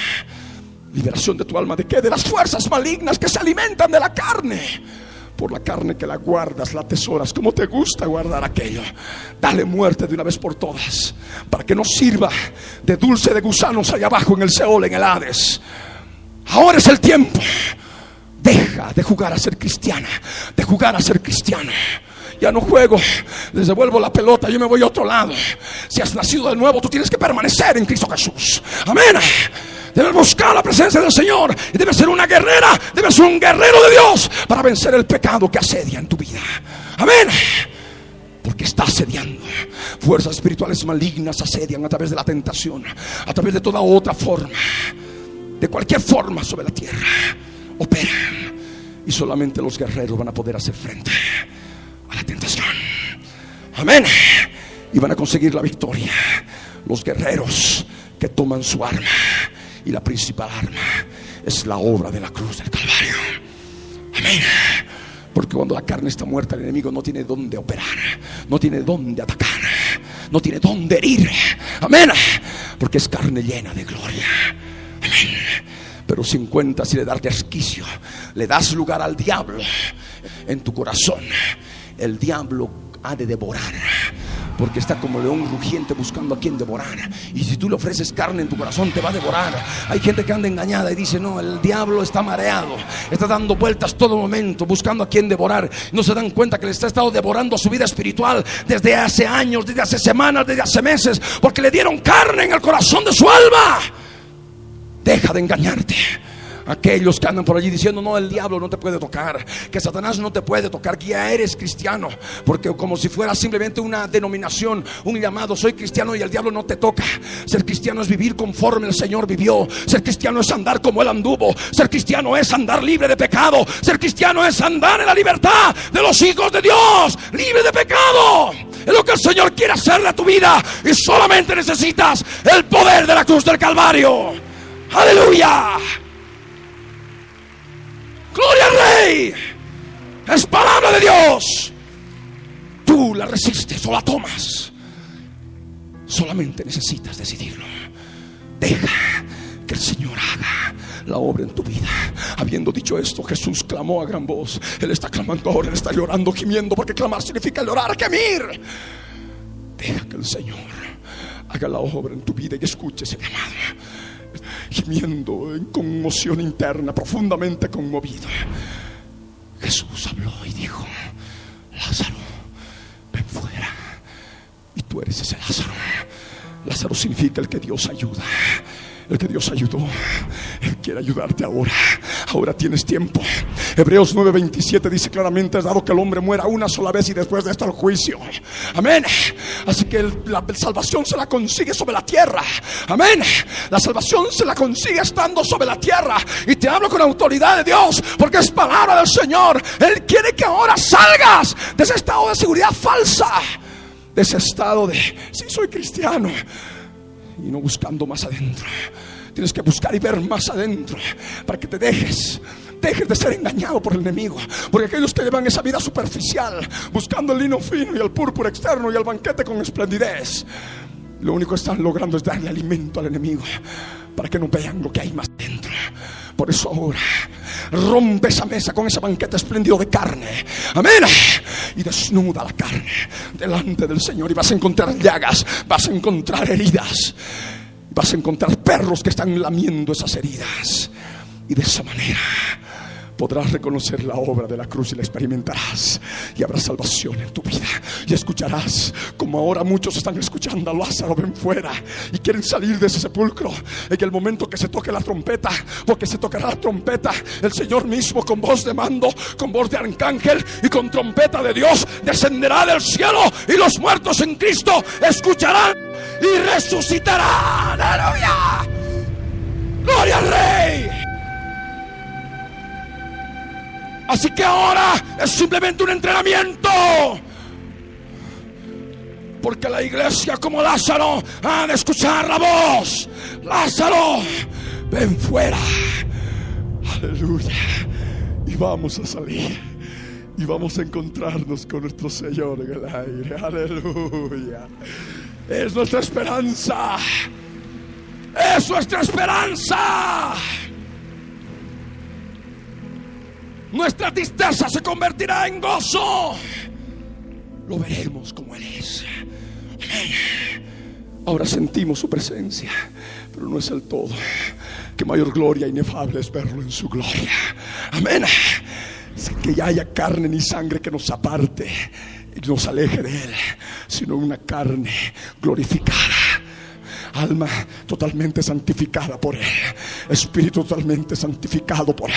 Liberación 0.93 1.37
de 1.37 1.45
tu 1.45 1.57
alma. 1.57 1.77
¿De 1.77 1.85
qué? 1.85 2.01
De 2.01 2.11
las 2.11 2.25
fuerzas 2.25 2.69
malignas 2.69 3.19
que 3.19 3.29
se 3.29 3.39
alimentan 3.39 3.91
de 3.91 4.01
la 4.01 4.13
carne. 4.13 4.61
Por 5.37 5.53
la 5.53 5.61
carne 5.61 5.97
que 5.97 6.07
la 6.07 6.17
guardas, 6.17 6.75
la 6.75 6.83
atesoras. 6.83 7.33
Como 7.33 7.53
te 7.53 7.67
gusta 7.67 8.05
guardar 8.07 8.45
aquello. 8.45 8.83
Dale 9.41 9.65
muerte 9.65 10.07
de 10.07 10.15
una 10.15 10.25
vez 10.25 10.39
por 10.39 10.57
todas. 10.57 11.15
Para 11.49 11.65
que 11.65 11.75
no 11.75 11.85
sirva 11.85 12.31
de 12.83 12.97
dulce 12.97 13.33
de 13.33 13.41
gusanos 13.41 13.93
allá 13.93 14.07
abajo 14.07 14.35
en 14.35 14.43
el 14.43 14.51
Seol, 14.51 14.85
en 14.85 14.95
el 14.95 15.03
Hades. 15.03 15.61
Ahora 16.49 16.79
es 16.79 16.87
el 16.89 17.01
tiempo. 17.01 17.41
Deja 18.43 18.93
de 18.93 19.03
jugar 19.03 19.33
a 19.33 19.39
ser 19.39 19.57
cristiana. 19.57 20.09
De 20.55 20.65
jugar 20.65 20.97
a 20.97 21.01
ser 21.01 21.23
cristiano 21.23 21.71
ya 22.43 22.51
no 22.51 22.61
juego, 22.61 22.97
les 23.53 23.69
devuelvo 23.69 24.01
la 24.01 24.13
pelota, 24.13 24.51
yo 24.51 24.59
me 24.59 24.67
voy 24.67 24.83
a 24.83 24.87
otro 24.87 25.05
lado. 25.05 25.33
Si 25.89 26.03
has 26.03 26.13
nacido 26.13 26.51
de 26.51 26.57
nuevo, 26.57 26.81
tú 26.81 26.89
tienes 26.89 27.09
que 27.09 27.17
permanecer 27.17 27.77
en 27.77 27.87
Cristo 27.87 28.09
Jesús. 28.11 28.61
Amén. 28.85 29.15
Debes 29.95 30.13
buscar 30.13 30.53
la 30.53 30.61
presencia 30.61 31.01
del 31.01 31.13
Señor. 31.13 31.55
Y 31.73 31.79
debes 31.79 31.97
ser 31.97 32.09
una 32.09 32.27
guerrera. 32.27 32.77
Debes 32.93 33.15
ser 33.15 33.27
un 33.27 33.39
guerrero 33.39 33.81
de 33.85 33.91
Dios 33.93 34.29
para 34.49 34.61
vencer 34.61 34.93
el 34.95 35.07
pecado 35.07 35.49
que 35.49 35.59
asedia 35.59 36.01
en 36.01 36.09
tu 36.09 36.17
vida. 36.17 36.41
Amén. 36.97 37.29
Porque 38.43 38.65
está 38.65 38.83
asediando. 38.85 39.41
Fuerzas 40.01 40.35
espirituales 40.35 40.85
malignas 40.85 41.41
asedian 41.43 41.85
a 41.85 41.89
través 41.89 42.11
de 42.11 42.17
la 42.17 42.25
tentación. 42.25 42.83
A 43.25 43.33
través 43.33 43.55
de 43.55 43.61
toda 43.61 43.81
otra 43.81 44.15
forma. 44.15 44.59
De 45.61 45.69
cualquier 45.69 46.01
forma 46.01 46.43
sobre 46.43 46.65
la 46.65 46.71
tierra. 46.71 47.07
Operan. 47.79 48.53
Y 49.07 49.13
solamente 49.13 49.63
los 49.63 49.79
guerreros 49.79 50.19
van 50.19 50.29
a 50.29 50.35
poder 50.35 50.57
hacer 50.57 50.75
frente 50.75 51.13
la 52.15 52.25
tentación. 52.25 52.67
Amén. 53.77 54.05
Y 54.93 54.99
van 54.99 55.13
a 55.13 55.17
conseguir 55.17 55.55
la 55.55 55.63
victoria. 55.63 56.13
Los 56.87 57.03
guerreros 57.03 57.87
que 58.19 58.29
toman 58.29 58.63
su 58.63 58.85
arma. 58.85 59.07
Y 59.85 59.91
la 59.91 60.03
principal 60.03 60.49
arma 60.51 61.07
es 61.45 61.67
la 61.67 61.79
obra 61.79 62.11
de 62.11 62.21
la 62.21 62.31
cruz 62.31 62.59
del 62.59 62.71
Calvario. 62.71 63.15
Amén. 64.17 64.41
Porque 65.33 65.57
cuando 65.57 65.75
la 65.75 65.83
carne 65.83 66.09
está 66.11 66.25
muerta, 66.25 66.57
el 66.57 66.63
enemigo 66.63 66.93
no 66.93 67.03
tiene 67.03 67.25
dónde 67.25 67.57
operar, 67.57 67.87
no 68.49 68.59
tiene 68.59 68.81
dónde 68.81 69.23
atacar, 69.23 69.49
no 70.31 70.41
tiene 70.41 70.61
dónde 70.61 70.99
herir. 70.99 71.31
Amén. 71.81 72.11
Porque 72.79 72.99
es 72.99 73.09
carne 73.09 73.43
llena 73.43 73.73
de 73.73 73.85
gloria. 73.85 74.27
Amén. 74.99 75.37
Pero 76.07 76.23
si 76.23 76.37
encuentras 76.37 76.93
y 76.93 76.97
le 76.97 77.05
das 77.05 77.23
resquicio, 77.23 77.85
le 78.35 78.47
das 78.47 78.75
lugar 78.75 79.01
al 79.01 79.17
diablo 79.17 79.63
en 80.47 80.61
tu 80.61 80.75
corazón, 80.75 81.21
el 81.99 82.19
diablo 82.19 82.71
ha 83.03 83.17
de 83.17 83.27
devorar 83.27 83.73
porque 84.63 84.79
está 84.79 84.97
como 84.97 85.19
león 85.19 85.49
rugiente 85.51 85.93
buscando 85.95 86.35
a 86.35 86.39
quien 86.39 86.57
devorar. 86.57 86.97
Y 87.35 87.43
si 87.43 87.57
tú 87.57 87.69
le 87.69 87.75
ofreces 87.75 88.13
carne 88.13 88.43
en 88.43 88.49
tu 88.49 88.57
corazón, 88.57 88.93
te 88.93 89.01
va 89.01 89.11
a 89.11 89.13
devorar. 89.13 89.53
Hay 89.89 89.99
gente 89.99 90.25
que 90.25 90.33
anda 90.33 90.47
engañada 90.47 90.93
y 90.93 90.95
dice, 90.95 91.19
no, 91.19 91.41
el 91.41 91.61
diablo 91.61 92.01
está 92.01 92.23
mareado, 92.23 92.77
está 93.11 93.27
dando 93.27 93.57
vueltas 93.57 93.97
todo 93.97 94.17
momento, 94.17 94.65
buscando 94.65 95.03
a 95.03 95.09
quien 95.09 95.29
devorar. 95.29 95.69
No 95.91 96.05
se 96.05 96.15
dan 96.15 96.31
cuenta 96.31 96.59
que 96.59 96.67
le 96.67 96.73
está 96.73 96.87
estado 96.87 97.11
devorando 97.11 97.59
su 97.59 97.69
vida 97.71 97.85
espiritual 97.85 98.45
desde 98.67 98.95
hace 98.95 99.27
años, 99.27 99.67
desde 99.67 99.83
hace 99.83 99.99
semanas, 99.99 100.47
desde 100.47 100.63
hace 100.63 100.81
meses, 100.81 101.21
porque 101.41 101.61
le 101.61 101.71
dieron 101.71 101.99
carne 101.99 102.45
en 102.45 102.53
el 102.53 102.61
corazón 102.61 103.05
de 103.05 103.13
su 103.13 103.29
alma. 103.29 103.81
Deja 105.03 105.33
de 105.33 105.41
engañarte 105.41 105.97
aquellos 106.73 107.21
que 107.21 107.27
andan 107.27 107.45
por 107.45 107.57
allí 107.57 107.71
diciendo, 107.71 108.03
no, 108.03 108.17
el 108.17 108.29
diablo 108.29 108.59
no 108.59 108.69
te 108.69 108.77
puede 108.77 108.99
tocar, 108.99 109.45
que 109.71 109.81
Satanás 109.81 110.19
no 110.19 110.33
te 110.33 110.43
puede 110.43 110.69
tocar, 110.69 110.99
que 110.99 111.09
ya 111.09 111.33
eres 111.33 111.57
cristiano, 111.57 112.09
porque 112.45 112.75
como 112.75 112.97
si 112.97 113.09
fuera 113.09 113.35
simplemente 113.35 113.81
una 113.81 114.07
denominación, 114.07 114.85
un 115.05 115.21
llamado, 115.21 115.55
soy 115.57 115.75
cristiano 115.75 116.15
y 116.15 116.23
el 116.23 116.31
diablo 116.31 116.51
no 116.51 116.65
te 116.65 116.77
toca. 116.77 117.05
Ser 117.47 117.65
cristiano 117.65 118.03
es 118.03 118.09
vivir 118.09 118.37
conforme 118.37 118.87
el 118.87 118.95
Señor 118.95 119.27
vivió, 119.27 119.69
ser 119.87 120.03
cristiano 120.03 120.41
es 120.41 120.51
andar 120.51 120.81
como 120.81 121.03
él 121.03 121.09
anduvo, 121.09 121.55
ser 121.71 121.89
cristiano 121.89 122.37
es 122.37 122.53
andar 122.53 122.83
libre 122.83 123.09
de 123.09 123.17
pecado, 123.17 123.65
ser 123.81 123.99
cristiano 123.99 124.45
es 124.45 124.61
andar 124.61 125.01
en 125.01 125.07
la 125.07 125.15
libertad 125.15 125.75
de 125.93 126.03
los 126.03 126.21
hijos 126.23 126.51
de 126.53 126.63
Dios, 126.63 127.19
libre 127.33 127.63
de 127.63 127.73
pecado. 127.73 128.53
Es 128.85 128.93
lo 128.93 129.05
que 129.05 129.13
el 129.13 129.19
Señor 129.19 129.53
quiere 129.53 129.75
hacerle 129.75 130.09
a 130.09 130.13
tu 130.13 130.25
vida 130.25 130.63
y 130.85 130.93
solamente 130.95 131.55
necesitas 131.55 132.25
el 132.53 132.65
poder 132.65 133.07
de 133.07 133.15
la 133.15 133.25
cruz 133.25 133.45
del 133.45 133.59
Calvario. 133.59 134.33
Aleluya. 134.93 135.79
Gloria 138.35 138.67
al 138.67 139.07
Rey. 139.07 139.35
Es 140.29 140.47
palabra 140.47 140.93
de 140.93 141.01
Dios. 141.01 141.73
Tú 142.85 143.15
la 143.15 143.27
resistes 143.27 143.85
o 143.87 143.93
la 143.93 144.03
tomas. 144.03 144.73
Solamente 146.07 146.65
necesitas 146.65 147.19
decidirlo. 147.19 147.65
Deja 148.61 149.25
que 149.67 149.75
el 149.75 149.81
Señor 149.81 150.17
haga 150.19 150.75
la 151.07 151.19
obra 151.19 151.45
en 151.45 151.51
tu 151.51 151.63
vida. 151.63 151.89
Habiendo 152.37 152.71
dicho 152.71 152.99
esto, 152.99 153.23
Jesús 153.23 153.65
clamó 153.65 154.03
a 154.03 154.07
gran 154.07 154.27
voz. 154.27 154.61
Él 154.81 154.91
está 154.91 155.09
clamando 155.09 155.51
ahora, 155.51 155.69
él 155.69 155.75
está 155.75 155.93
llorando, 155.93 156.33
gimiendo, 156.33 156.75
porque 156.77 156.95
clamar 156.95 157.23
significa 157.23 157.63
llorar, 157.63 157.97
gemir. 157.99 158.61
Deja 159.77 160.07
que 160.09 160.17
el 160.17 160.25
Señor 160.25 160.59
haga 161.49 161.69
la 161.69 161.79
obra 161.79 162.15
en 162.15 162.23
tu 162.23 162.33
vida 162.33 162.57
y 162.61 162.65
escuche 162.65 163.05
ese 163.05 163.17
llamado 163.17 163.53
gimiendo 164.71 165.55
en 165.55 165.67
conmoción 165.67 166.41
interna, 166.41 166.95
profundamente 166.95 167.69
conmovido. 167.69 168.29
Jesús 169.61 170.07
habló 170.09 170.33
y 170.45 170.53
dijo, 170.53 170.87
Lázaro, 171.73 172.17
ven 173.13 173.25
fuera. 173.25 173.69
Y 174.75 174.83
tú 174.83 175.01
eres 175.01 175.21
ese 175.21 175.37
Lázaro. 175.37 175.73
Lázaro 176.67 176.95
significa 176.95 177.41
el 177.41 177.49
que 177.49 177.59
Dios 177.59 177.89
ayuda 177.89 178.23
el 179.13 179.19
que 179.19 179.29
Dios 179.29 179.51
ayudó. 179.51 179.79
Él 180.61 180.77
quiere 180.79 181.01
ayudarte 181.01 181.45
ahora. 181.45 181.73
Ahora 182.29 182.55
tienes 182.55 182.85
tiempo. 182.85 183.21
Hebreos 183.77 184.15
9:27 184.17 184.89
dice 184.89 185.11
claramente, 185.11 185.59
es 185.59 185.65
dado 185.65 185.85
que 185.85 185.93
el 185.93 185.99
hombre 185.99 186.21
muera 186.21 186.47
una 186.47 186.69
sola 186.69 186.91
vez 186.91 187.09
y 187.11 187.15
después 187.15 187.45
de 187.45 187.51
esto 187.51 187.65
el 187.67 187.73
juicio. 187.73 188.19
Amén. 188.75 189.05
Así 189.67 189.85
que 189.85 190.03
la 190.27 190.43
salvación 190.55 191.05
se 191.05 191.17
la 191.17 191.27
consigue 191.27 191.75
sobre 191.75 191.93
la 191.93 192.05
tierra. 192.05 192.43
Amén. 192.89 193.23
La 193.71 193.79
salvación 193.79 194.27
se 194.33 194.45
la 194.45 194.55
consigue 194.55 195.01
estando 195.01 195.45
sobre 195.45 195.67
la 195.67 195.79
tierra. 195.79 196.17
Y 196.47 196.57
te 196.57 196.69
hablo 196.69 196.89
con 196.89 197.03
autoridad 197.03 197.59
de 197.59 197.65
Dios, 197.65 198.03
porque 198.19 198.39
es 198.39 198.51
palabra 198.51 198.97
del 198.97 199.09
Señor. 199.09 199.63
Él 199.79 200.05
quiere 200.07 200.35
que 200.35 200.45
ahora 200.45 200.77
salgas 200.77 201.55
de 201.77 201.85
ese 201.85 201.95
estado 201.95 202.31
de 202.31 202.37
seguridad 202.37 202.71
falsa. 202.71 203.31
De 204.15 204.23
ese 204.23 204.37
estado 204.37 204.87
de, 204.87 204.95
si 205.31 205.49
soy 205.49 205.69
cristiano 205.69 206.31
y 207.43 207.51
no 207.51 207.61
buscando 207.61 208.07
más 208.07 208.25
adentro. 208.25 208.67
Tienes 209.35 209.53
que 209.53 209.63
buscar 209.63 209.95
y 209.95 209.99
ver 209.99 210.21
más 210.21 210.49
adentro 210.51 210.99
para 211.47 211.59
que 211.59 211.67
te 211.67 211.79
dejes. 211.79 212.41
Dejes 212.81 213.09
de 213.09 213.17
ser 213.17 213.33
engañado 213.35 213.81
por 213.81 213.95
el 213.95 214.01
enemigo. 214.01 214.37
Porque 214.71 214.87
aquellos 214.87 215.15
que 215.15 215.23
llevan 215.23 215.47
esa 215.47 215.63
vida 215.63 215.81
superficial, 215.81 216.67
buscando 216.93 217.33
el 217.33 217.41
lino 217.41 217.59
fino 217.61 217.97
y 217.97 218.01
el 218.01 218.11
púrpura 218.11 218.49
externo 218.49 218.93
y 218.93 218.97
el 218.97 219.05
banquete 219.05 219.45
con 219.45 219.61
esplendidez, 219.61 220.45
lo 221.21 221.35
único 221.35 221.51
que 221.51 221.57
están 221.57 221.83
logrando 221.83 222.17
es 222.17 222.23
darle 222.23 222.51
alimento 222.51 223.01
al 223.01 223.07
enemigo 223.07 223.43
para 224.17 224.29
que 224.29 224.39
no 224.39 224.49
vean 224.49 224.83
lo 224.83 224.93
que 224.93 225.01
hay 225.01 225.13
más 225.13 225.31
dentro. 225.37 225.71
Por 226.43 226.51
eso 226.51 226.71
ahora 226.71 226.99
rompe 227.71 228.27
esa 228.27 228.45
mesa 228.47 228.73
con 228.73 228.89
ese 228.89 228.99
banquete 228.99 229.37
espléndido 229.37 229.79
de 229.79 229.89
carne. 229.89 230.45
Amén. 230.75 231.05
Y 231.77 231.85
desnuda 231.85 232.43
la 232.43 232.53
carne 232.53 232.91
delante 233.39 233.87
del 233.87 234.01
Señor 234.01 234.29
y 234.29 234.35
vas 234.35 234.51
a 234.51 234.55
encontrar 234.55 234.99
llagas, 234.99 235.47
vas 235.69 235.87
a 235.87 235.93
encontrar 235.93 236.51
heridas, 236.51 237.15
vas 237.95 238.13
a 238.13 238.17
encontrar 238.17 238.59
perros 238.59 239.05
que 239.05 239.11
están 239.11 239.41
lamiendo 239.41 239.93
esas 239.93 240.17
heridas. 240.17 240.91
Y 241.49 241.55
de 241.55 241.63
esa 241.63 241.85
manera 241.85 242.19
podrás 243.23 243.53
reconocer 243.53 244.03
la 244.03 244.17
obra 244.17 244.49
de 244.49 244.57
la 244.57 244.67
cruz 244.67 244.91
y 244.91 244.97
la 244.97 245.03
experimentarás. 245.03 246.01
Y 246.35 246.43
habrá 246.43 246.59
salvación 246.59 247.21
en 247.21 247.31
tu 247.31 247.41
vida. 247.41 247.69
Y 248.05 248.15
escucharás 248.15 248.93
como 249.17 249.39
ahora 249.39 249.63
muchos 249.63 249.97
están 249.97 250.19
escuchando 250.19 250.69
a 250.73 250.75
Lázaro 250.75 251.15
ven 251.15 251.33
fuera 251.33 251.71
y 252.13 252.19
quieren 252.19 252.43
salir 252.43 252.81
de 252.81 252.89
ese 252.89 252.99
sepulcro. 252.99 253.53
En 253.89 254.03
el 254.03 254.11
momento 254.11 254.51
que 254.51 254.57
se 254.57 254.69
toque 254.69 254.91
la 254.91 254.99
trompeta, 254.99 255.51
porque 255.87 256.05
se 256.05 256.19
tocará 256.19 256.49
la 256.49 256.57
trompeta, 256.57 257.13
el 257.41 257.53
Señor 257.53 257.87
mismo 257.87 258.25
con 258.25 258.41
voz 258.41 258.65
de 258.65 258.75
mando, 258.75 259.15
con 259.39 259.53
voz 259.53 259.71
de 259.71 259.77
arcángel 259.77 260.45
y 260.61 260.69
con 260.69 260.91
trompeta 260.91 261.45
de 261.45 261.55
Dios 261.55 261.87
descenderá 262.03 262.67
del 262.67 262.81
cielo 262.81 263.23
y 263.47 263.53
los 263.53 263.79
muertos 263.79 264.21
en 264.21 264.35
Cristo 264.35 264.83
escucharán 265.01 265.77
y 266.21 266.39
resucitarán. 266.39 267.81
Aleluya. 267.81 268.69
Gloria 269.85 270.19
al 270.19 270.29
Rey. 270.29 271.02
Así 274.13 274.29
que 274.35 274.45
ahora 274.45 274.93
es 275.23 275.31
simplemente 275.31 275.83
un 275.83 275.89
entrenamiento. 275.89 276.69
Porque 279.41 279.71
la 279.71 279.83
iglesia 279.83 280.37
como 280.37 280.61
Lázaro 280.61 281.23
han 281.43 281.69
de 281.69 281.75
escuchar 281.75 282.29
la 282.29 282.37
voz. 282.39 283.09
Lázaro, 283.43 284.19
ven 284.91 285.17
fuera. 285.17 285.57
Aleluya. 286.95 287.55
Y 288.47 288.55
vamos 288.55 288.99
a 288.99 289.07
salir. 289.07 289.59
Y 290.37 290.45
vamos 290.45 290.79
a 290.79 290.83
encontrarnos 290.83 291.65
con 291.65 291.81
nuestro 291.81 292.11
Señor 292.11 292.61
en 292.61 292.71
el 292.71 292.85
aire. 292.85 293.37
Aleluya. 293.43 294.69
Es 295.49 295.75
nuestra 295.75 296.01
esperanza. 296.01 296.99
Es 298.57 298.69
nuestra 298.69 299.01
esperanza. 299.01 300.35
Nuestra 303.73 304.13
tristeza 304.13 304.69
se 304.69 304.83
convertirá 304.83 305.49
en 305.49 305.61
gozo. 305.61 306.35
Lo 307.67 307.79
veremos 307.79 308.33
como 308.33 308.55
Él 308.55 308.63
es. 308.79 309.05
Ahora 311.25 311.47
sentimos 311.47 311.99
su 311.99 312.11
presencia, 312.11 312.71
pero 313.33 313.49
no 313.49 313.59
es 313.59 313.71
el 313.71 313.83
todo. 313.83 314.15
Que 314.97 315.05
mayor 315.05 315.33
gloria 315.33 315.67
inefable 315.67 316.21
es 316.21 316.31
verlo 316.31 316.61
en 316.61 316.71
su 316.71 316.89
gloria. 316.89 317.31
Amén. 317.93 318.25
Que 319.43 319.55
ya 319.55 319.67
haya 319.67 319.93
carne 319.93 320.29
ni 320.29 320.41
sangre 320.41 320.81
que 320.81 320.91
nos 320.91 321.11
aparte 321.11 321.69
y 322.35 322.47
nos 322.47 322.67
aleje 322.67 323.03
de 323.03 323.11
Él, 323.11 323.35
sino 323.87 324.17
una 324.17 324.37
carne 324.37 324.91
glorificada 325.41 325.93
alma 327.15 327.47
totalmente 327.87 328.43
santificada 328.43 329.21
por 329.21 329.37
Él. 329.37 329.45
espíritu 330.09 330.65
totalmente 330.65 331.15
santificado 331.15 331.95
por 331.95 332.11
Él 332.11 332.17